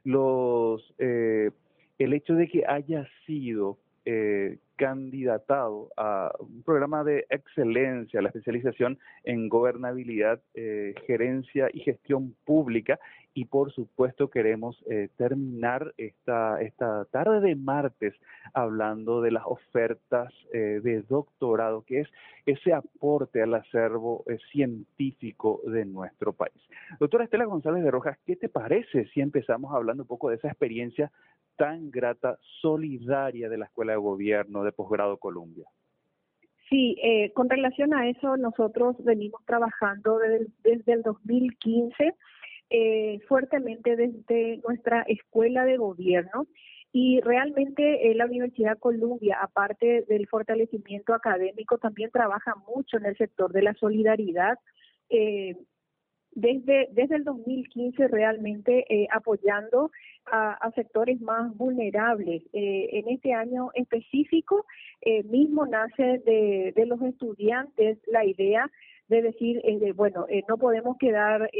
los, 0.04 0.94
eh, 0.98 1.50
el 1.98 2.12
hecho 2.12 2.34
de 2.34 2.48
que 2.48 2.64
haya 2.66 3.06
sido 3.26 3.78
eh, 4.04 4.58
candidatado 4.76 5.90
a 5.96 6.32
un 6.40 6.64
programa 6.64 7.04
de 7.04 7.24
excelencia, 7.30 8.20
la 8.20 8.30
especialización 8.30 8.98
en 9.22 9.48
gobernabilidad, 9.48 10.40
eh, 10.54 10.94
gerencia 11.06 11.68
y 11.72 11.80
gestión 11.80 12.34
pública. 12.44 12.98
Y 13.34 13.46
por 13.46 13.72
supuesto 13.72 14.28
queremos 14.28 14.82
eh, 14.90 15.08
terminar 15.16 15.94
esta, 15.96 16.60
esta 16.60 17.06
tarde 17.06 17.40
de 17.40 17.56
martes 17.56 18.14
hablando 18.52 19.22
de 19.22 19.30
las 19.30 19.44
ofertas 19.46 20.32
eh, 20.52 20.80
de 20.82 21.02
doctorado, 21.02 21.82
que 21.82 22.00
es 22.00 22.08
ese 22.44 22.74
aporte 22.74 23.42
al 23.42 23.54
acervo 23.54 24.24
científico 24.50 25.60
de 25.64 25.84
nuestro 25.84 26.32
país. 26.32 26.60
Doctora 27.00 27.24
Estela 27.24 27.44
González 27.44 27.82
de 27.82 27.90
Rojas, 27.90 28.18
¿qué 28.26 28.36
te 28.36 28.48
parece 28.48 29.06
si 29.14 29.20
empezamos 29.20 29.72
hablando 29.74 30.02
un 30.02 30.08
poco 30.08 30.28
de 30.28 30.36
esa 30.36 30.48
experiencia 30.48 31.10
tan 31.56 31.90
grata, 31.90 32.38
solidaria 32.60 33.48
de 33.48 33.58
la 33.58 33.66
Escuela 33.66 33.92
de 33.92 33.98
Gobierno, 33.98 34.64
de 34.64 34.72
posgrado 34.72 35.16
Columbia. 35.18 35.66
Sí, 36.68 36.96
eh, 37.02 37.32
con 37.34 37.50
relación 37.50 37.92
a 37.92 38.08
eso, 38.08 38.36
nosotros 38.36 38.96
venimos 39.04 39.44
trabajando 39.44 40.18
desde, 40.18 40.92
el 40.92 41.02
2015 41.02 42.14
eh, 42.72 43.20
fuertemente 43.28 43.96
desde 43.96 44.58
nuestra 44.66 45.02
escuela 45.02 45.64
de 45.64 45.76
gobierno 45.76 46.46
y 46.92 47.20
realmente 47.20 48.10
eh, 48.10 48.14
la 48.14 48.26
Universidad 48.26 48.78
Columbia, 48.78 49.38
aparte 49.40 50.04
del 50.08 50.26
fortalecimiento 50.26 51.14
académico, 51.14 51.78
también 51.78 52.10
trabaja 52.10 52.54
mucho 52.74 52.96
en 52.96 53.06
el 53.06 53.16
sector 53.16 53.52
de 53.52 53.62
la 53.62 53.74
solidaridad. 53.74 54.58
Eh, 55.08 55.56
desde, 56.34 56.88
desde 56.92 57.16
el 57.16 57.24
2015 57.24 58.08
realmente 58.08 58.84
eh, 58.88 59.06
apoyando 59.10 59.90
a, 60.26 60.70
sectores 60.74 61.20
más 61.20 61.54
vulnerables. 61.56 62.42
Eh, 62.52 62.88
en 62.92 63.08
este 63.08 63.34
año 63.34 63.70
específico 63.74 64.64
eh, 65.02 65.22
mismo 65.24 65.66
nace 65.66 66.22
de, 66.24 66.72
de, 66.74 66.86
los 66.86 67.02
estudiantes 67.02 67.98
la 68.06 68.24
idea 68.24 68.70
de 69.08 69.20
decir, 69.20 69.60
bueno, 69.94 70.26
no 70.48 70.56
podemos 70.56 70.96
quedar 70.96 71.50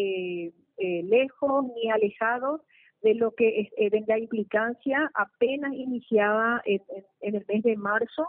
lejos 0.79 1.67
ni 1.75 1.91
alejados 1.91 2.61
de 3.03 3.15
lo 3.15 3.33
que 3.33 3.71
de 3.77 4.05
la 4.07 4.19
implicancia 4.19 5.11
apenas 5.15 5.73
iniciada 5.75 6.63
en, 6.65 6.81
el 7.21 7.45
mes 7.49 7.63
de 7.63 7.77
marzo 7.77 8.29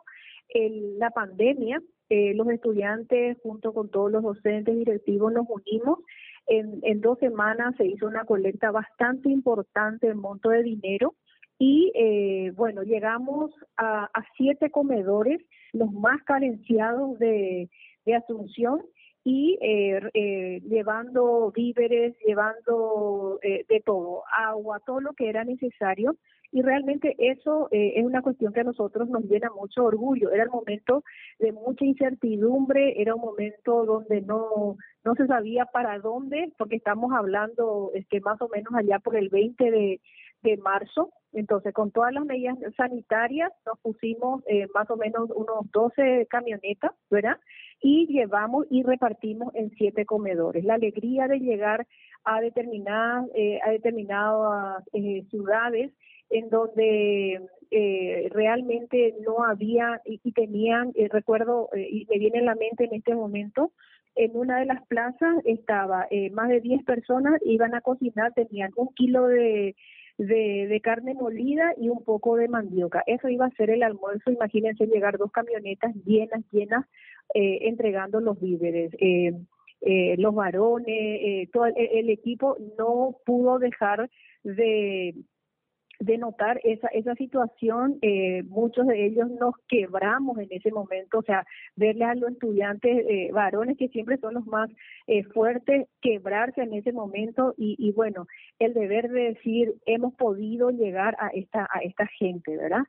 la 0.97 1.09
pandemia. 1.11 1.81
los 2.09 2.47
estudiantes 2.49 3.37
junto 3.43 3.73
con 3.73 3.89
todos 3.89 4.11
los 4.11 4.23
docentes 4.23 4.75
directivos 4.75 5.31
nos 5.31 5.45
unimos 5.49 5.99
en, 6.47 7.01
dos 7.01 7.19
semanas 7.19 7.75
se 7.77 7.85
hizo 7.85 8.07
una 8.07 8.25
colecta 8.25 8.71
bastante 8.71 9.29
importante 9.29 10.07
en 10.07 10.17
monto 10.17 10.49
de 10.49 10.63
dinero 10.63 11.15
y 11.59 11.91
eh, 11.95 12.51
bueno, 12.55 12.83
llegamos 12.83 13.51
a, 13.77 14.05
a, 14.05 14.25
siete 14.35 14.69
comedores, 14.69 15.41
los 15.71 15.91
más 15.93 16.21
carenciados 16.23 17.17
de 17.19 17.69
Asunción, 18.17 18.81
y 19.23 19.57
eh, 19.61 20.01
eh, 20.13 20.61
llevando 20.65 21.51
víveres, 21.55 22.15
llevando 22.25 23.39
eh, 23.41 23.65
de 23.69 23.79
todo, 23.79 24.23
agua, 24.31 24.81
todo 24.85 24.99
lo 24.99 25.13
que 25.13 25.29
era 25.29 25.43
necesario. 25.43 26.15
Y 26.51 26.61
realmente 26.61 27.15
eso 27.17 27.67
eh, 27.71 27.93
es 27.95 28.05
una 28.05 28.21
cuestión 28.21 28.53
que 28.53 28.59
a 28.59 28.63
nosotros 28.65 29.09
nos 29.09 29.23
llena 29.23 29.49
mucho 29.49 29.85
orgullo. 29.85 30.29
Era 30.31 30.43
el 30.43 30.49
momento 30.49 31.03
de 31.39 31.51
mucha 31.51 31.83
incertidumbre, 31.83 33.01
era 33.01 33.15
un 33.15 33.21
momento 33.21 33.85
donde 33.85 34.21
no, 34.21 34.77
no 35.03 35.15
se 35.15 35.25
sabía 35.25 35.65
para 35.65 35.97
dónde, 35.97 36.53
porque 36.57 36.75
estamos 36.75 37.11
hablando 37.11 37.89
este, 37.95 38.21
más 38.21 38.39
o 38.39 38.49
menos 38.49 38.71
allá 38.75 38.99
por 38.99 39.15
el 39.15 39.29
20 39.29 39.71
de, 39.71 40.01
de 40.43 40.57
marzo. 40.57 41.11
Entonces, 41.31 41.73
con 41.73 41.89
todas 41.89 42.13
las 42.13 42.25
medidas 42.25 42.57
sanitarias, 42.77 43.51
nos 43.65 43.79
pusimos 43.79 44.43
eh, 44.45 44.67
más 44.75 44.89
o 44.91 44.97
menos 44.97 45.31
unos 45.31 45.71
12 45.71 46.27
camionetas, 46.29 46.91
¿verdad? 47.09 47.37
Y 47.83 48.07
llevamos 48.07 48.65
y 48.71 48.81
repartimos 48.81 49.53
en 49.53 49.69
siete 49.75 50.05
comedores. 50.05 50.63
La 50.63 50.75
alegría 50.75 51.27
de 51.27 51.39
llegar 51.39 51.85
a 52.23 52.41
determinadas, 52.41 53.27
eh, 53.35 53.59
a 53.63 53.69
determinadas 53.69 54.83
eh, 54.93 55.25
ciudades 55.29 55.91
en 56.33 56.49
donde 56.49 57.41
eh, 57.71 58.29
realmente 58.31 59.15
no 59.25 59.43
había 59.43 60.01
y, 60.05 60.31
tenían, 60.31 60.91
eh, 60.95 61.07
recuerdo, 61.09 61.69
eh, 61.73 61.87
y 61.89 62.05
me 62.09 62.17
viene 62.17 62.39
en 62.39 62.45
la 62.45 62.55
mente 62.55 62.85
en 62.85 62.93
este 62.93 63.13
momento, 63.15 63.71
en 64.15 64.35
una 64.35 64.59
de 64.59 64.65
las 64.65 64.85
plazas 64.87 65.37
estaba 65.43 66.07
más 66.33 66.49
de 66.49 66.61
10 66.61 66.83
personas, 66.83 67.41
iban 67.45 67.73
a 67.73 67.81
cocinar, 67.81 68.31
tenían 68.33 68.71
un 68.75 68.93
kilo 68.93 69.27
de 69.27 69.75
de, 70.17 70.67
de, 70.67 70.81
carne 70.81 71.15
molida 71.15 71.73
y 71.75 71.89
un 71.89 72.03
poco 72.03 72.35
de 72.35 72.47
mandioca. 72.47 73.03
Eso 73.07 73.29
iba 73.29 73.47
a 73.47 73.55
ser 73.55 73.71
el 73.71 73.81
almuerzo. 73.81 74.29
Imagínense 74.29 74.85
llegar 74.85 75.17
dos 75.17 75.31
camionetas 75.31 75.95
llenas, 76.05 76.43
llenas, 76.51 76.85
eh, 77.33 77.59
entregando 77.63 78.19
los 78.19 78.39
víveres. 78.39 78.93
Eh, 78.99 79.33
eh, 79.85 80.15
los 80.17 80.33
varones, 80.33 80.87
eh, 80.87 81.49
todo 81.51 81.65
el, 81.65 82.09
equipo 82.09 82.55
no 82.77 83.17
pudo 83.25 83.59
dejar 83.59 84.09
de, 84.43 85.13
de 85.99 86.17
notar 86.17 86.59
esa, 86.63 86.87
esa 86.87 87.15
situación, 87.15 87.97
eh, 88.01 88.43
muchos 88.43 88.87
de 88.87 89.05
ellos 89.05 89.29
nos 89.29 89.55
quebramos 89.67 90.37
en 90.37 90.47
ese 90.51 90.71
momento, 90.71 91.19
o 91.19 91.21
sea, 91.23 91.45
verle 91.75 92.05
a 92.05 92.15
los 92.15 92.31
estudiantes 92.31 93.05
eh, 93.07 93.29
varones 93.31 93.77
que 93.77 93.87
siempre 93.89 94.17
son 94.17 94.33
los 94.33 94.45
más 94.45 94.69
eh, 95.07 95.23
fuertes, 95.23 95.87
quebrarse 96.01 96.61
en 96.61 96.73
ese 96.73 96.91
momento 96.91 97.53
y, 97.57 97.75
y 97.77 97.91
bueno, 97.93 98.27
el 98.59 98.73
deber 98.73 99.09
de 99.09 99.33
decir, 99.33 99.73
hemos 99.85 100.13
podido 100.15 100.71
llegar 100.71 101.15
a 101.19 101.27
esta, 101.29 101.69
a 101.71 101.79
esta 101.79 102.05
gente, 102.07 102.57
¿verdad? 102.57 102.83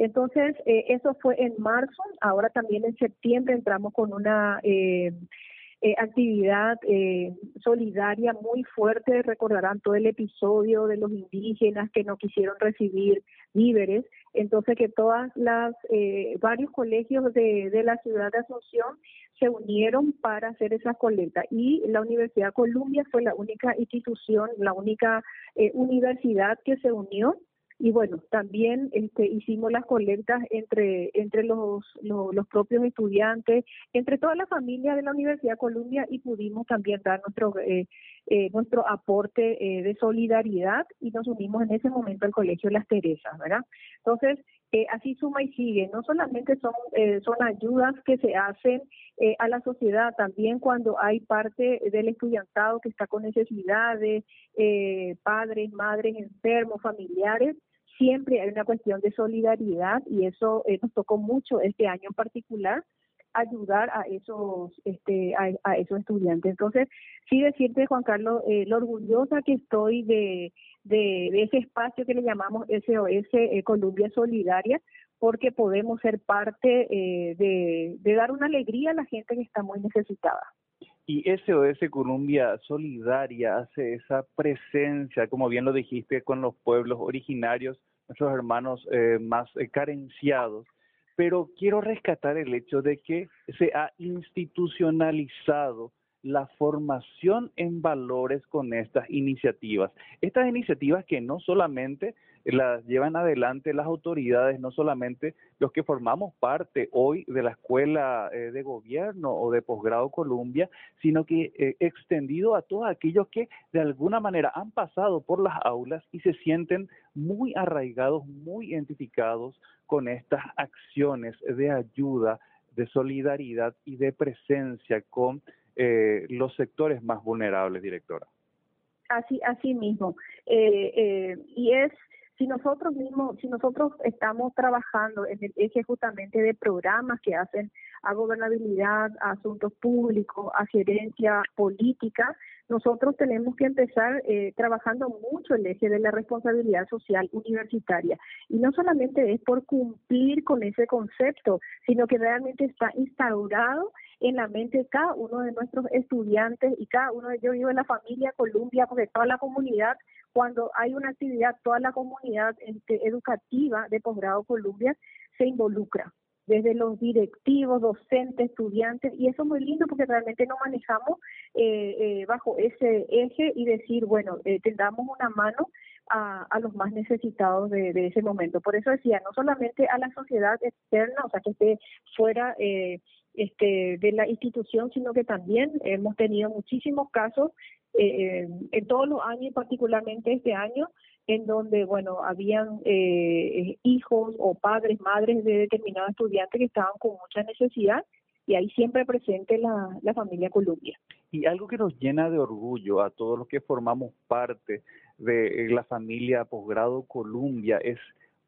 Entonces, 0.00 0.56
eh, 0.66 0.86
eso 0.88 1.14
fue 1.20 1.36
en 1.38 1.54
marzo, 1.58 2.02
ahora 2.20 2.48
también 2.48 2.84
en 2.84 2.96
septiembre 2.96 3.54
entramos 3.54 3.92
con 3.92 4.12
una... 4.12 4.58
Eh, 4.62 5.12
eh, 5.82 5.94
actividad 5.96 6.76
eh, 6.86 7.32
solidaria 7.64 8.34
muy 8.34 8.64
fuerte. 8.64 9.22
Recordarán 9.22 9.80
todo 9.80 9.94
el 9.94 10.06
episodio 10.06 10.86
de 10.86 10.98
los 10.98 11.10
indígenas 11.10 11.90
que 11.90 12.04
no 12.04 12.18
quisieron 12.18 12.54
recibir 12.60 13.22
víveres. 13.54 14.04
Entonces 14.34 14.76
que 14.76 14.90
todas 14.90 15.34
las, 15.36 15.74
eh, 15.88 16.36
varios 16.38 16.70
colegios 16.70 17.32
de, 17.32 17.70
de 17.70 17.82
la 17.82 17.96
ciudad 18.02 18.30
de 18.30 18.40
Asunción 18.40 18.98
se 19.38 19.48
unieron 19.48 20.12
para 20.12 20.48
hacer 20.48 20.74
esa 20.74 20.92
colecta 20.92 21.44
y 21.50 21.82
la 21.86 22.02
Universidad 22.02 22.52
Columbia 22.52 23.02
fue 23.10 23.22
la 23.22 23.34
única 23.34 23.74
institución, 23.78 24.50
la 24.58 24.74
única 24.74 25.22
eh, 25.54 25.70
universidad 25.72 26.58
que 26.62 26.76
se 26.76 26.92
unió 26.92 27.36
y 27.82 27.92
bueno, 27.92 28.18
también 28.30 28.90
este, 28.92 29.26
hicimos 29.26 29.72
las 29.72 29.86
colectas 29.86 30.42
entre, 30.50 31.10
entre 31.14 31.44
los, 31.44 31.82
los, 32.02 32.46
propios 32.46 32.84
estudiantes, 32.84 33.64
entre 33.94 34.18
toda 34.18 34.34
la 34.34 34.46
familia 34.46 34.94
de 34.94 35.00
la 35.00 35.12
Universidad 35.12 35.56
Columbia 35.56 36.06
y 36.10 36.18
pudimos 36.18 36.66
también 36.66 37.00
dar 37.02 37.22
nuestro, 37.22 37.58
eh, 37.58 37.86
eh, 38.26 38.50
nuestro 38.52 38.86
aporte 38.86 39.56
eh, 39.64 39.82
de 39.82 39.94
solidaridad 39.94 40.86
y 41.00 41.10
nos 41.10 41.26
unimos 41.26 41.62
en 41.62 41.72
ese 41.72 41.88
momento 41.88 42.26
al 42.26 42.32
Colegio 42.32 42.68
Las 42.68 42.86
Teresas, 42.86 43.38
¿verdad? 43.38 43.64
Entonces, 44.04 44.44
así 44.92 45.14
suma 45.14 45.42
y 45.42 45.48
sigue. 45.54 45.90
No 45.92 46.02
solamente 46.02 46.56
son, 46.60 46.72
son 47.24 47.42
ayudas 47.42 47.94
que 48.04 48.18
se 48.18 48.36
hacen 48.36 48.80
a 49.40 49.48
la 49.48 49.60
sociedad, 49.62 50.14
también 50.16 50.60
cuando 50.60 50.96
hay 51.02 51.18
parte 51.18 51.80
del 51.90 52.06
estudiantado 52.06 52.78
que 52.78 52.88
está 52.88 53.08
con 53.08 53.24
necesidades, 53.24 54.22
padres, 55.24 55.72
madres 55.72 56.14
enfermos, 56.16 56.80
familiares, 56.82 57.56
siempre 58.00 58.40
hay 58.40 58.48
una 58.48 58.64
cuestión 58.64 59.00
de 59.02 59.12
solidaridad 59.12 60.02
y 60.06 60.24
eso 60.24 60.64
eh, 60.66 60.78
nos 60.80 60.92
tocó 60.94 61.18
mucho 61.18 61.60
este 61.60 61.86
año 61.86 62.08
en 62.08 62.14
particular 62.14 62.82
ayudar 63.34 63.90
a 63.90 64.02
esos 64.10 64.72
este 64.84 65.34
a, 65.36 65.76
esos 65.76 66.00
estudiantes. 66.00 66.50
Entonces 66.50 66.88
sí 67.28 67.42
decirte 67.42 67.86
Juan 67.86 68.02
Carlos 68.02 68.42
eh, 68.48 68.64
lo 68.66 68.78
orgullosa 68.78 69.42
que 69.42 69.52
estoy 69.52 70.02
de, 70.02 70.52
de, 70.82 71.42
ese 71.42 71.58
espacio 71.58 72.06
que 72.06 72.14
le 72.14 72.22
llamamos 72.22 72.66
SOS 72.68 73.28
eh, 73.32 73.62
Columbia 73.62 74.10
Solidaria 74.14 74.80
porque 75.18 75.52
podemos 75.52 76.00
ser 76.00 76.18
parte 76.18 76.86
de, 77.38 77.96
de 78.00 78.14
dar 78.14 78.32
una 78.32 78.46
alegría 78.46 78.92
a 78.92 78.94
la 78.94 79.04
gente 79.04 79.36
que 79.36 79.42
está 79.42 79.62
muy 79.62 79.78
necesitada. 79.78 80.40
Y 81.04 81.24
SOS 81.24 81.90
Columbia 81.90 82.56
Solidaria 82.66 83.58
hace 83.58 83.94
esa 83.94 84.24
presencia, 84.34 85.26
como 85.26 85.50
bien 85.50 85.66
lo 85.66 85.74
dijiste, 85.74 86.22
con 86.22 86.40
los 86.40 86.54
pueblos 86.64 86.98
originarios 87.02 87.78
nuestros 88.10 88.34
hermanos 88.34 88.86
eh, 88.90 89.18
más 89.20 89.48
eh, 89.56 89.68
carenciados, 89.68 90.66
pero 91.14 91.48
quiero 91.56 91.80
rescatar 91.80 92.36
el 92.36 92.52
hecho 92.52 92.82
de 92.82 92.98
que 92.98 93.28
se 93.56 93.70
ha 93.72 93.92
institucionalizado 93.98 95.92
la 96.22 96.46
formación 96.58 97.50
en 97.56 97.82
valores 97.82 98.46
con 98.46 98.72
estas 98.74 99.08
iniciativas. 99.10 99.90
Estas 100.20 100.48
iniciativas 100.48 101.04
que 101.04 101.20
no 101.20 101.40
solamente 101.40 102.14
las 102.44 102.84
llevan 102.86 103.16
adelante 103.16 103.74
las 103.74 103.86
autoridades, 103.86 104.60
no 104.60 104.70
solamente 104.70 105.34
los 105.58 105.72
que 105.72 105.82
formamos 105.82 106.34
parte 106.36 106.88
hoy 106.92 107.24
de 107.26 107.42
la 107.42 107.50
escuela 107.50 108.30
eh, 108.32 108.50
de 108.50 108.62
gobierno 108.62 109.32
o 109.32 109.50
de 109.50 109.62
posgrado 109.62 110.10
Columbia, 110.10 110.70
sino 111.02 111.24
que 111.24 111.52
eh, 111.58 111.76
extendido 111.80 112.54
a 112.54 112.62
todos 112.62 112.88
aquellos 112.88 113.28
que 113.28 113.48
de 113.72 113.80
alguna 113.80 114.20
manera 114.20 114.52
han 114.54 114.70
pasado 114.70 115.20
por 115.20 115.42
las 115.42 115.54
aulas 115.64 116.02
y 116.12 116.20
se 116.20 116.32
sienten 116.34 116.88
muy 117.14 117.52
arraigados, 117.56 118.26
muy 118.26 118.72
identificados 118.72 119.60
con 119.86 120.08
estas 120.08 120.42
acciones 120.56 121.36
de 121.40 121.70
ayuda, 121.70 122.38
de 122.76 122.86
solidaridad 122.86 123.74
y 123.84 123.96
de 123.96 124.12
presencia 124.12 125.02
con 125.10 125.42
eh, 125.76 126.26
los 126.28 126.54
sectores 126.56 127.02
más 127.02 127.22
vulnerables, 127.22 127.82
directora. 127.82 128.26
Así, 129.08 129.40
así 129.44 129.74
mismo. 129.74 130.14
y 130.46 131.72
es 131.72 131.92
si 132.40 132.46
nosotros 132.46 132.94
mismos, 132.94 133.36
si 133.38 133.48
nosotros 133.48 133.92
estamos 134.02 134.54
trabajando 134.54 135.26
en 135.26 135.38
el 135.44 135.52
eje 135.56 135.82
justamente 135.82 136.40
de 136.40 136.54
programas 136.54 137.20
que 137.20 137.34
hacen 137.34 137.70
a 138.02 138.14
gobernabilidad, 138.14 139.10
a 139.20 139.32
asuntos 139.32 139.74
públicos, 139.74 140.50
a 140.54 140.64
gerencia 140.64 141.42
política, 141.54 142.34
nosotros 142.70 143.14
tenemos 143.18 143.54
que 143.56 143.66
empezar 143.66 144.22
eh, 144.26 144.54
trabajando 144.56 145.10
mucho 145.30 145.54
el 145.54 145.66
eje 145.66 145.90
de 145.90 145.98
la 145.98 146.12
responsabilidad 146.12 146.88
social 146.88 147.28
universitaria. 147.32 148.16
Y 148.48 148.56
no 148.58 148.72
solamente 148.72 149.34
es 149.34 149.40
por 149.42 149.66
cumplir 149.66 150.42
con 150.42 150.62
ese 150.62 150.86
concepto, 150.86 151.60
sino 151.84 152.06
que 152.06 152.16
realmente 152.16 152.64
está 152.64 152.90
instaurado 152.96 153.92
en 154.20 154.36
la 154.36 154.48
mente 154.48 154.86
cada 154.90 155.14
uno 155.14 155.40
de 155.40 155.52
nuestros 155.52 155.86
estudiantes 155.92 156.74
y 156.78 156.86
cada 156.86 157.12
uno 157.12 157.28
de 157.28 157.36
ellos 157.36 157.52
vivo 157.54 157.70
en 157.70 157.76
la 157.76 157.84
familia 157.84 158.32
Columbia, 158.36 158.86
porque 158.86 159.06
toda 159.06 159.26
la 159.26 159.38
comunidad 159.38 159.96
cuando 160.32 160.70
hay 160.74 160.94
una 160.94 161.10
actividad, 161.10 161.56
toda 161.62 161.80
la 161.80 161.92
comunidad 161.92 162.56
este, 162.60 163.06
educativa 163.06 163.86
de 163.88 164.00
posgrado 164.00 164.44
Columbia 164.44 164.96
se 165.36 165.46
involucra, 165.46 166.12
desde 166.46 166.74
los 166.74 166.98
directivos, 166.98 167.80
docentes, 167.80 168.50
estudiantes, 168.50 169.12
y 169.18 169.28
eso 169.28 169.42
es 169.42 169.48
muy 169.48 169.60
lindo 169.60 169.86
porque 169.86 170.06
realmente 170.06 170.46
nos 170.46 170.58
manejamos 170.64 171.18
eh, 171.54 171.96
eh, 171.98 172.26
bajo 172.26 172.56
ese 172.58 173.06
eje 173.08 173.52
y 173.54 173.64
decir, 173.64 174.04
bueno, 174.04 174.38
eh, 174.44 174.60
tendamos 174.60 175.06
una 175.08 175.30
mano 175.30 175.68
a, 176.08 176.46
a, 176.50 176.60
los 176.60 176.74
más 176.74 176.92
necesitados 176.92 177.70
de, 177.70 177.92
de, 177.92 178.08
ese 178.08 178.20
momento. 178.20 178.60
Por 178.60 178.74
eso 178.74 178.90
decía, 178.90 179.22
no 179.24 179.32
solamente 179.32 179.86
a 179.86 179.98
la 179.98 180.10
sociedad 180.10 180.58
externa, 180.60 181.22
o 181.24 181.30
sea, 181.30 181.40
que 181.40 181.50
esté 181.50 181.78
fuera 182.16 182.56
eh, 182.58 183.00
este, 183.34 183.98
de 183.98 184.12
la 184.12 184.28
institución, 184.28 184.90
sino 184.92 185.12
que 185.12 185.24
también 185.24 185.72
hemos 185.84 186.16
tenido 186.16 186.50
muchísimos 186.50 187.10
casos 187.10 187.52
eh, 187.94 188.48
en 188.72 188.86
todos 188.86 189.08
los 189.08 189.20
años, 189.24 189.52
particularmente 189.54 190.32
este 190.32 190.54
año, 190.54 190.88
en 191.26 191.46
donde, 191.46 191.84
bueno, 191.84 192.22
habían 192.24 192.80
eh, 192.84 193.76
hijos 193.82 194.34
o 194.38 194.54
padres, 194.54 195.00
madres 195.00 195.44
de 195.44 195.58
determinados 195.58 196.10
estudiantes 196.10 196.58
que 196.58 196.64
estaban 196.64 196.92
con 196.98 197.12
mucha 197.12 197.42
necesidad 197.42 198.04
y 198.46 198.54
ahí 198.54 198.68
siempre 198.70 199.04
presente 199.04 199.58
la, 199.58 199.88
la 200.02 200.14
familia 200.14 200.50
Columbia. 200.50 200.98
Y 201.30 201.46
algo 201.46 201.68
que 201.68 201.78
nos 201.78 201.96
llena 202.00 202.30
de 202.30 202.38
orgullo 202.38 203.00
a 203.00 203.10
todos 203.10 203.38
los 203.38 203.46
que 203.46 203.60
formamos 203.60 204.12
parte 204.26 204.82
de 205.18 205.68
la 205.70 205.84
familia 205.84 206.46
Posgrado 206.46 207.02
Columbia 207.02 207.78
es 207.78 207.98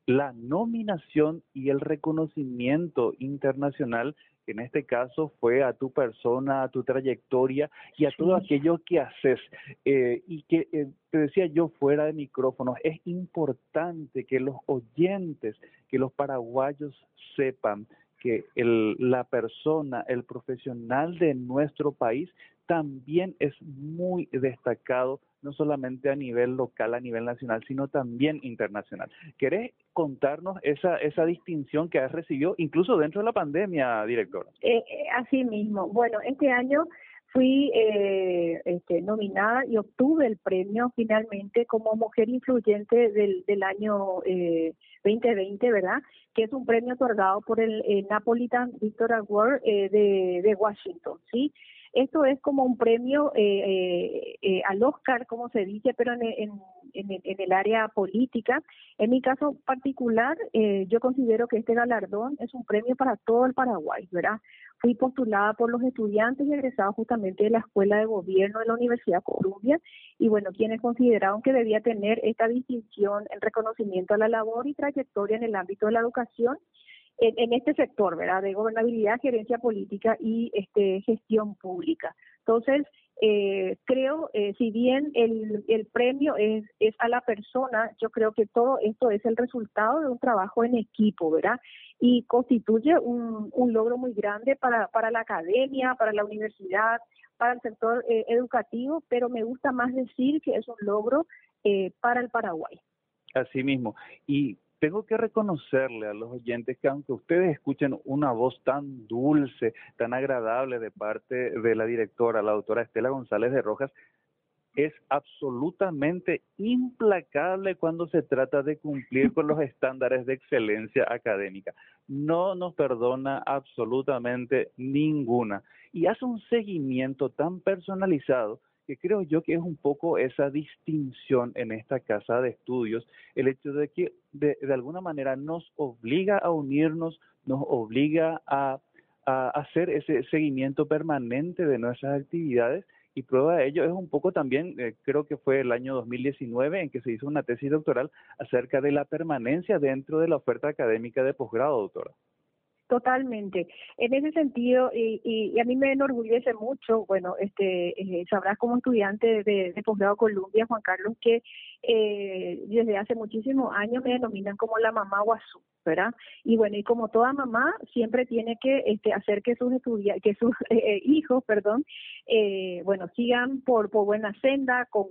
la 0.06 0.32
nominación 0.32 1.42
y 1.54 1.68
el 1.68 1.80
reconocimiento 1.80 3.12
internacional 3.18 4.16
en 4.46 4.60
este 4.60 4.84
caso 4.84 5.32
fue 5.40 5.62
a 5.62 5.72
tu 5.72 5.92
persona, 5.92 6.64
a 6.64 6.68
tu 6.68 6.82
trayectoria 6.82 7.70
y 7.96 8.06
a 8.06 8.10
todo 8.16 8.34
aquello 8.34 8.80
que 8.84 9.00
haces. 9.00 9.40
Eh, 9.84 10.22
y 10.26 10.42
que 10.42 10.68
eh, 10.72 10.88
te 11.10 11.18
decía 11.18 11.46
yo 11.46 11.68
fuera 11.78 12.04
de 12.04 12.12
micrófono, 12.12 12.74
es 12.82 13.00
importante 13.04 14.24
que 14.24 14.40
los 14.40 14.56
oyentes, 14.66 15.56
que 15.88 15.98
los 15.98 16.12
paraguayos 16.12 16.94
sepan 17.36 17.86
que 18.20 18.44
el, 18.54 18.96
la 18.98 19.24
persona, 19.24 20.04
el 20.06 20.22
profesional 20.24 21.18
de 21.18 21.34
nuestro 21.34 21.92
país 21.92 22.30
también 22.72 23.36
es 23.38 23.52
muy 23.60 24.30
destacado 24.32 25.20
no 25.42 25.52
solamente 25.52 26.08
a 26.08 26.16
nivel 26.16 26.56
local, 26.56 26.94
a 26.94 27.00
nivel 27.00 27.26
nacional, 27.26 27.62
sino 27.68 27.86
también 27.88 28.40
internacional. 28.42 29.10
¿Querés 29.36 29.72
contarnos 29.92 30.56
esa, 30.62 30.96
esa 30.96 31.26
distinción 31.26 31.90
que 31.90 31.98
has 31.98 32.10
recibido 32.10 32.54
incluso 32.56 32.96
dentro 32.96 33.20
de 33.20 33.26
la 33.26 33.34
pandemia, 33.34 34.06
directora? 34.06 34.48
Eh, 34.62 34.78
eh, 34.78 35.04
así 35.14 35.44
mismo. 35.44 35.86
Bueno, 35.88 36.18
este 36.24 36.50
año 36.50 36.86
fui 37.30 37.70
eh, 37.74 38.62
este, 38.64 39.02
nominada 39.02 39.66
y 39.66 39.76
obtuve 39.76 40.26
el 40.26 40.38
premio 40.38 40.92
finalmente 40.96 41.66
como 41.66 41.94
mujer 41.94 42.30
influyente 42.30 43.10
del, 43.10 43.44
del 43.46 43.62
año 43.64 44.22
eh, 44.24 44.72
2020, 45.04 45.72
¿verdad? 45.72 46.02
Que 46.34 46.44
es 46.44 46.52
un 46.54 46.64
premio 46.64 46.94
otorgado 46.94 47.42
por 47.42 47.60
el 47.60 48.06
Napolitan 48.08 48.72
Victor 48.80 49.12
Award 49.12 49.60
eh, 49.62 49.90
de, 49.90 50.40
de 50.42 50.54
Washington, 50.54 51.18
¿sí? 51.30 51.52
Esto 51.92 52.24
es 52.24 52.40
como 52.40 52.64
un 52.64 52.78
premio 52.78 53.32
eh, 53.34 53.42
eh, 53.42 54.38
eh, 54.40 54.62
al 54.66 54.82
Oscar, 54.82 55.26
como 55.26 55.50
se 55.50 55.66
dice, 55.66 55.92
pero 55.94 56.14
en, 56.14 56.22
en, 56.22 56.52
en, 56.94 57.40
el 57.40 57.52
área 57.52 57.88
política. 57.88 58.62
En 58.96 59.10
mi 59.10 59.20
caso 59.20 59.56
particular, 59.66 60.38
yo 60.88 61.00
considero 61.00 61.48
que 61.48 61.58
este 61.58 61.74
galardón 61.74 62.36
es 62.40 62.54
un 62.54 62.64
premio 62.64 62.96
para 62.96 63.16
todo 63.16 63.44
el 63.44 63.54
Paraguay, 63.54 64.08
¿verdad? 64.10 64.40
Fui 64.78 64.94
postulada 64.94 65.52
por 65.52 65.70
los 65.70 65.82
estudiantes 65.82 66.50
egresados 66.50 66.94
justamente 66.94 67.44
de 67.44 67.50
la 67.50 67.58
Escuela 67.58 67.98
de 67.98 68.06
Gobierno 68.06 68.60
de 68.60 68.66
la 68.66 68.74
Universidad 68.74 69.22
Columbia 69.22 69.78
y 70.18 70.28
bueno, 70.28 70.50
quienes 70.52 70.80
consideraron 70.80 71.42
que 71.42 71.52
debía 71.52 71.80
tener 71.80 72.20
esta 72.24 72.48
distinción, 72.48 73.24
el 73.30 73.40
reconocimiento 73.40 74.14
a 74.14 74.18
la 74.18 74.28
labor 74.28 74.66
y 74.66 74.74
trayectoria 74.74 75.36
en 75.36 75.44
el 75.44 75.54
ámbito 75.54 75.86
de 75.86 75.92
la 75.92 76.00
educación 76.00 76.58
en, 77.22 77.52
este 77.52 77.74
sector, 77.74 78.16
¿verdad? 78.16 78.42
De 78.42 78.52
gobernabilidad, 78.52 79.20
gerencia 79.20 79.58
política 79.58 80.16
y 80.20 80.50
este, 80.54 81.02
gestión 81.02 81.54
pública. 81.54 82.14
Entonces, 82.38 82.86
eh, 83.20 83.76
creo, 83.84 84.30
eh, 84.32 84.52
si 84.58 84.72
bien 84.72 85.12
el, 85.14 85.86
premio 85.92 86.34
es, 86.36 86.64
a 86.98 87.08
la 87.08 87.20
persona, 87.20 87.92
yo 88.00 88.10
creo 88.10 88.32
que 88.32 88.46
todo 88.46 88.78
esto 88.82 89.10
es 89.10 89.24
el 89.24 89.36
resultado 89.36 90.00
de 90.00 90.08
un 90.08 90.18
trabajo 90.18 90.64
en 90.64 90.76
equipo, 90.76 91.30
¿verdad? 91.30 91.60
Y 92.00 92.24
constituye 92.24 92.98
un, 92.98 93.72
logro 93.72 93.96
muy 93.96 94.12
grande 94.12 94.56
para, 94.56 95.10
la 95.10 95.20
academia, 95.20 95.94
para 95.94 96.12
la 96.12 96.24
universidad, 96.24 96.98
para 97.36 97.52
el 97.52 97.60
sector 97.60 98.04
eh, 98.08 98.24
educativo, 98.28 99.04
pero 99.08 99.28
me 99.28 99.44
gusta 99.44 99.70
más 99.70 99.94
decir 99.94 100.40
que 100.40 100.56
es 100.56 100.66
un 100.66 100.76
logro 100.80 101.26
para 102.00 102.20
el 102.20 102.28
Paraguay. 102.28 102.80
Así 103.34 103.62
mismo. 103.62 103.94
Y 104.26 104.58
tengo 104.82 105.06
que 105.06 105.16
reconocerle 105.16 106.08
a 106.08 106.12
los 106.12 106.32
oyentes 106.32 106.76
que 106.76 106.88
aunque 106.88 107.12
ustedes 107.12 107.52
escuchen 107.52 107.96
una 108.04 108.32
voz 108.32 108.60
tan 108.64 109.06
dulce, 109.06 109.74
tan 109.96 110.12
agradable 110.12 110.80
de 110.80 110.90
parte 110.90 111.52
de 111.56 111.76
la 111.76 111.86
directora, 111.86 112.42
la 112.42 112.50
doctora 112.50 112.82
Estela 112.82 113.10
González 113.10 113.52
de 113.52 113.62
Rojas, 113.62 113.92
es 114.74 114.92
absolutamente 115.08 116.42
implacable 116.56 117.76
cuando 117.76 118.08
se 118.08 118.22
trata 118.22 118.64
de 118.64 118.78
cumplir 118.78 119.32
con 119.32 119.46
los 119.46 119.60
estándares 119.60 120.26
de 120.26 120.34
excelencia 120.34 121.06
académica. 121.08 121.72
No 122.08 122.56
nos 122.56 122.74
perdona 122.74 123.38
absolutamente 123.46 124.72
ninguna 124.76 125.62
y 125.92 126.06
hace 126.06 126.24
un 126.24 126.40
seguimiento 126.50 127.28
tan 127.28 127.60
personalizado 127.60 128.58
que 128.86 128.96
creo 128.96 129.22
yo 129.22 129.42
que 129.42 129.54
es 129.54 129.60
un 129.60 129.76
poco 129.76 130.18
esa 130.18 130.50
distinción 130.50 131.52
en 131.54 131.72
esta 131.72 132.00
casa 132.00 132.40
de 132.40 132.50
estudios, 132.50 133.06
el 133.34 133.48
hecho 133.48 133.72
de 133.72 133.88
que 133.88 134.12
de, 134.32 134.56
alguna 134.72 135.00
manera 135.00 135.36
nos 135.36 135.72
obliga 135.76 136.38
a 136.38 136.50
unirnos, 136.50 137.20
nos 137.44 137.62
obliga 137.66 138.42
a, 138.46 138.80
a 139.26 139.48
hacer 139.50 139.90
ese 139.90 140.24
seguimiento 140.24 140.86
permanente 140.86 141.64
de 141.66 141.78
nuestras 141.78 142.20
actividades 142.20 142.84
y 143.14 143.22
prueba 143.22 143.56
de 143.56 143.66
ello 143.66 143.84
es 143.84 143.90
un 143.90 144.08
poco 144.08 144.32
también, 144.32 144.74
eh, 144.78 144.94
creo 145.02 145.26
que 145.26 145.36
fue 145.36 145.60
el 145.60 145.72
año 145.72 145.94
2019 145.94 146.80
en 146.80 146.90
que 146.90 147.00
se 147.02 147.12
hizo 147.12 147.26
una 147.26 147.42
tesis 147.42 147.70
doctoral 147.70 148.10
acerca 148.38 148.80
de 148.80 148.92
la 148.92 149.04
permanencia 149.04 149.78
dentro 149.78 150.18
de 150.18 150.28
la 150.28 150.36
oferta 150.36 150.68
académica 150.68 151.22
de 151.22 151.34
posgrado, 151.34 151.80
doctora. 151.80 152.12
Totalmente. 152.92 153.68
En 153.96 154.12
ese 154.12 154.32
sentido, 154.32 154.90
y, 154.92 155.18
y, 155.24 155.58
a 155.58 155.64
mí 155.64 155.76
me 155.76 155.92
enorgullece 155.92 156.52
mucho, 156.52 157.06
bueno, 157.06 157.36
este, 157.40 157.98
eh, 157.98 158.26
sabrás 158.28 158.58
como 158.58 158.76
estudiante 158.76 159.42
de, 159.44 159.72
de 159.72 159.82
posgrado 159.82 160.14
Columbia, 160.16 160.66
Juan 160.66 160.82
Carlos, 160.82 161.16
que 161.18 161.42
eh, 161.82 162.62
desde 162.66 162.98
hace 162.98 163.14
muchísimos 163.14 163.74
años 163.74 164.04
me 164.04 164.12
denominan 164.12 164.58
como 164.58 164.76
la 164.76 164.92
mamá 164.92 165.22
Guazú, 165.22 165.62
¿verdad? 165.86 166.12
Y 166.44 166.58
bueno, 166.58 166.76
y 166.76 166.82
como 166.82 167.08
toda 167.08 167.32
mamá, 167.32 167.74
siempre 167.94 168.26
tiene 168.26 168.58
que 168.60 168.82
este, 168.84 169.14
hacer 169.14 169.40
que 169.40 169.56
sus 169.56 169.72
estudiantes, 169.72 170.22
que 170.22 170.34
sus 170.34 170.54
eh, 170.68 171.00
hijos, 171.02 171.42
perdón, 171.44 171.86
eh, 172.26 172.82
bueno, 172.84 173.08
sigan 173.16 173.62
por, 173.62 173.88
por 173.88 174.04
buena 174.04 174.38
senda, 174.42 174.86
con, 174.90 175.06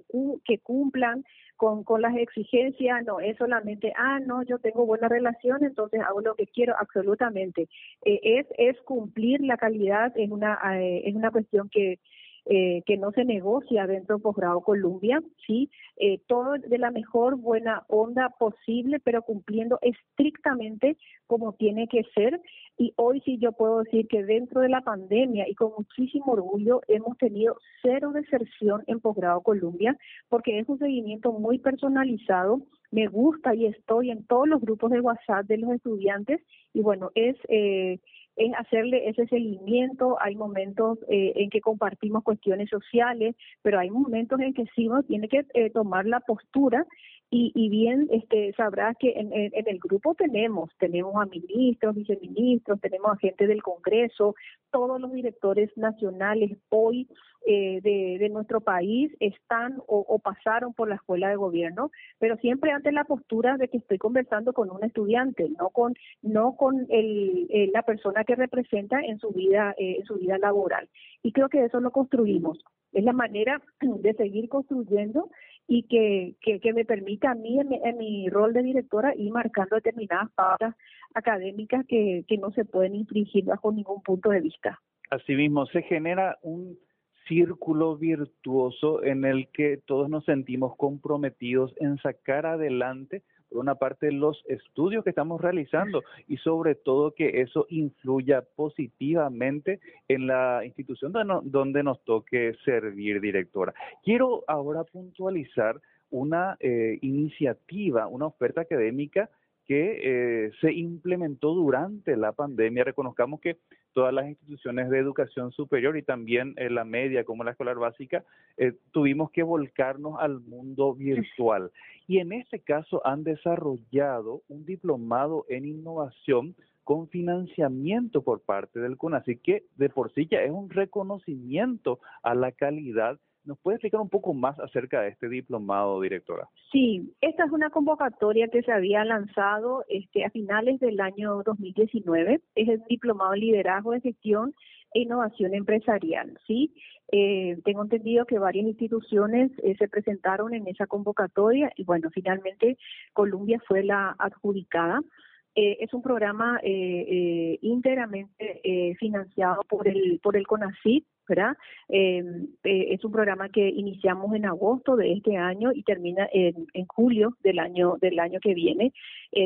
que 0.45 0.59
cumplan 0.59 1.23
con, 1.61 1.83
con 1.83 2.01
las 2.01 2.17
exigencias, 2.17 3.05
no 3.05 3.19
es 3.19 3.37
solamente, 3.37 3.93
ah, 3.95 4.19
no, 4.19 4.41
yo 4.41 4.57
tengo 4.57 4.83
buena 4.83 5.07
relación, 5.07 5.63
entonces 5.63 6.01
hago 6.01 6.19
lo 6.19 6.33
que 6.33 6.47
quiero, 6.47 6.73
absolutamente. 6.75 7.69
Eh, 8.03 8.19
es, 8.23 8.47
es 8.57 8.81
cumplir 8.81 9.41
la 9.41 9.57
calidad, 9.57 10.11
es 10.15 10.31
una, 10.31 10.57
eh, 10.79 11.03
es 11.05 11.13
una 11.13 11.29
cuestión 11.29 11.69
que 11.69 11.99
eh, 12.45 12.81
que 12.87 12.97
no 12.97 13.11
se 13.11 13.23
negocia 13.23 13.85
dentro 13.85 14.17
de 14.17 14.23
posgrado 14.23 14.61
Columbia, 14.61 15.21
sí, 15.45 15.69
eh, 15.97 16.19
todo 16.27 16.53
de 16.53 16.77
la 16.79 16.89
mejor 16.89 17.35
buena 17.35 17.83
onda 17.87 18.29
posible, 18.39 18.99
pero 18.99 19.21
cumpliendo 19.21 19.77
estrictamente 19.81 20.97
como 21.27 21.53
tiene 21.53 21.87
que 21.87 22.03
ser. 22.15 22.41
Y 22.77 22.93
hoy 22.95 23.21
sí 23.21 23.37
yo 23.37 23.51
puedo 23.51 23.83
decir 23.83 24.07
que 24.07 24.23
dentro 24.23 24.61
de 24.61 24.69
la 24.69 24.81
pandemia 24.81 25.47
y 25.47 25.53
con 25.53 25.73
muchísimo 25.77 26.31
orgullo 26.31 26.81
hemos 26.87 27.15
tenido 27.19 27.57
cero 27.83 28.11
deserción 28.11 28.83
en 28.87 28.99
posgrado 28.99 29.41
Columbia, 29.41 29.95
porque 30.27 30.57
es 30.57 30.67
un 30.67 30.79
seguimiento 30.79 31.31
muy 31.33 31.59
personalizado. 31.59 32.61
Me 32.89 33.07
gusta 33.07 33.53
y 33.53 33.67
estoy 33.67 34.09
en 34.09 34.25
todos 34.25 34.47
los 34.47 34.61
grupos 34.61 34.91
de 34.91 34.99
WhatsApp 34.99 35.45
de 35.45 35.57
los 35.57 35.71
estudiantes 35.71 36.41
y 36.73 36.81
bueno, 36.81 37.11
es 37.15 37.37
eh, 37.49 37.99
es 38.35 38.53
hacerle 38.57 39.09
ese 39.09 39.27
seguimiento. 39.27 40.17
Hay 40.21 40.35
momentos 40.35 40.99
eh, 41.09 41.33
en 41.35 41.49
que 41.49 41.61
compartimos 41.61 42.23
cuestiones 42.23 42.69
sociales, 42.69 43.35
pero 43.61 43.79
hay 43.79 43.89
momentos 43.89 44.39
en 44.39 44.53
que 44.53 44.65
sí 44.75 44.87
uno 44.87 45.03
tiene 45.03 45.27
que 45.27 45.45
eh, 45.53 45.69
tomar 45.69 46.05
la 46.05 46.19
postura 46.21 46.85
y, 47.33 47.51
y, 47.55 47.69
bien 47.69 48.09
este 48.11 48.53
sabrás 48.53 48.95
que 48.99 49.11
en, 49.11 49.31
en, 49.31 49.51
el 49.53 49.79
grupo 49.79 50.13
tenemos 50.15 50.69
tenemos 50.77 51.15
a 51.15 51.25
ministros, 51.25 51.95
viceministros, 51.95 52.79
tenemos 52.81 53.13
a 53.13 53.17
gente 53.17 53.47
del 53.47 53.63
Congreso, 53.63 54.35
todos 54.69 54.99
los 54.99 55.13
directores 55.13 55.75
nacionales 55.77 56.57
hoy 56.69 57.07
eh, 57.47 57.79
de, 57.81 58.29
nuestro 58.29 58.61
país 58.61 59.11
están 59.19 59.81
o, 59.87 60.19
pasaron 60.19 60.73
por 60.73 60.87
la 60.87 60.95
escuela 60.95 61.29
de 61.29 61.35
gobierno, 61.37 61.89
pero 62.19 62.37
siempre 62.37 62.71
ante 62.71 62.91
la 62.91 63.03
postura 63.03 63.57
de 63.57 63.67
que 63.67 63.77
estoy 63.77 63.97
conversando 63.97 64.53
con 64.53 64.69
un 64.69 64.83
estudiante, 64.83 65.49
no 65.57 65.69
con 65.69 65.95
no 66.21 66.55
con 66.55 66.85
el, 66.89 67.47
la 67.73 67.81
persona 67.81 68.23
que 68.25 68.35
representa 68.35 68.99
en 69.01 69.17
su 69.17 69.31
vida 69.31 69.73
eh, 69.79 69.97
en 69.99 70.05
su 70.05 70.15
vida 70.15 70.37
laboral. 70.37 70.87
Y 71.23 71.31
creo 71.31 71.49
que 71.49 71.65
eso 71.65 71.79
lo 71.79 71.89
construimos. 71.91 72.59
Es 72.93 73.03
la 73.03 73.13
manera 73.13 73.59
de 73.81 74.13
seguir 74.13 74.47
construyendo 74.47 75.31
y 75.67 75.83
que, 75.83 76.35
que, 76.41 76.59
que 76.59 76.73
me 76.73 76.85
permita 76.85 77.31
a 77.31 77.35
mí 77.35 77.59
en 77.59 77.69
mi, 77.69 77.79
en 77.83 77.97
mi, 77.97 78.29
rol 78.29 78.53
de 78.53 78.63
directora 78.63 79.13
ir 79.15 79.31
marcando 79.31 79.75
determinadas 79.75 80.31
pautas 80.33 80.75
académicas 81.13 81.85
que, 81.87 82.25
que 82.27 82.37
no 82.37 82.51
se 82.51 82.65
pueden 82.65 82.95
infringir 82.95 83.45
bajo 83.45 83.71
ningún 83.71 84.01
punto 84.01 84.29
de 84.29 84.41
vista. 84.41 84.79
Asimismo, 85.09 85.65
se 85.67 85.81
genera 85.83 86.37
un 86.41 86.77
círculo 87.27 87.97
virtuoso 87.97 89.03
en 89.03 89.25
el 89.25 89.47
que 89.49 89.77
todos 89.85 90.09
nos 90.09 90.25
sentimos 90.25 90.75
comprometidos 90.75 91.73
en 91.77 91.97
sacar 91.97 92.45
adelante 92.45 93.23
por 93.51 93.59
una 93.59 93.75
parte 93.75 94.11
los 94.11 94.43
estudios 94.47 95.03
que 95.03 95.09
estamos 95.09 95.41
realizando 95.41 96.03
y 96.27 96.37
sobre 96.37 96.75
todo 96.75 97.13
que 97.13 97.41
eso 97.41 97.65
influya 97.69 98.41
positivamente 98.55 99.79
en 100.07 100.27
la 100.27 100.63
institución 100.65 101.11
donde 101.43 101.83
nos 101.83 102.01
toque 102.03 102.53
servir 102.63 103.19
directora. 103.19 103.73
Quiero 104.03 104.43
ahora 104.47 104.83
puntualizar 104.85 105.81
una 106.09 106.57
eh, 106.59 106.97
iniciativa, 107.01 108.07
una 108.07 108.27
oferta 108.27 108.61
académica 108.61 109.29
que 109.65 110.45
eh, 110.45 110.51
se 110.59 110.73
implementó 110.73 111.53
durante 111.53 112.15
la 112.17 112.31
pandemia. 112.31 112.83
Reconozcamos 112.83 113.39
que 113.39 113.57
todas 113.93 114.13
las 114.13 114.27
instituciones 114.27 114.89
de 114.89 114.99
educación 114.99 115.51
superior 115.51 115.97
y 115.97 116.03
también 116.03 116.53
en 116.57 116.75
la 116.75 116.83
media 116.83 117.23
como 117.23 117.43
la 117.43 117.51
escolar 117.51 117.77
básica 117.77 118.23
eh, 118.57 118.73
tuvimos 118.91 119.31
que 119.31 119.43
volcarnos 119.43 120.19
al 120.19 120.39
mundo 120.39 120.93
virtual. 120.93 121.71
Y 122.07 122.19
en 122.19 122.33
este 122.33 122.59
caso 122.59 123.05
han 123.05 123.23
desarrollado 123.23 124.41
un 124.47 124.65
diplomado 124.65 125.45
en 125.49 125.65
innovación 125.65 126.55
con 126.83 127.07
financiamiento 127.09 128.23
por 128.23 128.41
parte 128.41 128.79
del 128.79 128.97
así 129.13 129.37
que 129.37 129.63
de 129.75 129.89
por 129.89 130.11
sí 130.13 130.27
ya 130.29 130.41
es 130.41 130.51
un 130.51 130.69
reconocimiento 130.69 131.99
a 132.23 132.35
la 132.35 132.51
calidad 132.51 133.19
¿Nos 133.43 133.57
puede 133.59 133.77
explicar 133.77 134.01
un 134.01 134.09
poco 134.09 134.33
más 134.33 134.59
acerca 134.59 135.01
de 135.01 135.09
este 135.09 135.27
diplomado, 135.27 135.99
directora? 135.99 136.47
Sí, 136.71 137.13
esta 137.21 137.45
es 137.45 137.51
una 137.51 137.71
convocatoria 137.71 138.47
que 138.49 138.61
se 138.61 138.71
había 138.71 139.03
lanzado 139.03 139.83
este, 139.89 140.25
a 140.25 140.29
finales 140.29 140.79
del 140.79 140.99
año 140.99 141.41
2019. 141.43 142.41
Es 142.55 142.69
el 142.69 142.83
diplomado 142.87 143.31
de 143.31 143.37
liderazgo 143.37 143.91
de 143.91 144.01
gestión 144.01 144.53
e 144.93 145.01
innovación 145.01 145.53
empresarial. 145.55 146.37
Sí, 146.45 146.73
eh, 147.11 147.57
tengo 147.63 147.81
entendido 147.81 148.25
que 148.25 148.39
varias 148.39 148.67
instituciones 148.67 149.51
eh, 149.63 149.75
se 149.77 149.87
presentaron 149.87 150.53
en 150.53 150.67
esa 150.67 150.85
convocatoria 150.85 151.71
y 151.75 151.83
bueno, 151.83 152.09
finalmente 152.13 152.77
Colombia 153.13 153.59
fue 153.67 153.83
la 153.83 154.15
adjudicada. 154.19 155.01
Eh, 155.53 155.77
es 155.81 155.93
un 155.93 156.01
programa 156.01 156.59
eh, 156.63 157.05
eh, 157.09 157.59
íntegramente 157.61 158.61
eh, 158.63 158.95
financiado 158.95 159.61
por 159.67 159.85
el 159.87 160.19
por 160.23 160.37
el 160.37 160.47
CONACYT, 160.47 161.05
Em, 161.87 162.47
es 162.63 163.05
un 163.05 163.11
programa 163.11 163.49
que 163.49 163.69
iniciamos 163.69 164.35
en 164.35 164.45
agosto 164.45 164.95
de 164.95 165.13
este 165.13 165.37
año 165.37 165.71
y 165.73 165.83
termina 165.83 166.27
en, 166.33 166.67
en 166.73 166.85
julio 166.87 167.37
del 167.41 167.59
año 167.59 167.97
del 168.01 168.19
año 168.19 168.39
que 168.41 168.53
viene, 168.53 168.93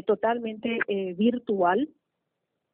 totalmente 0.06 0.80
virtual. 1.16 1.90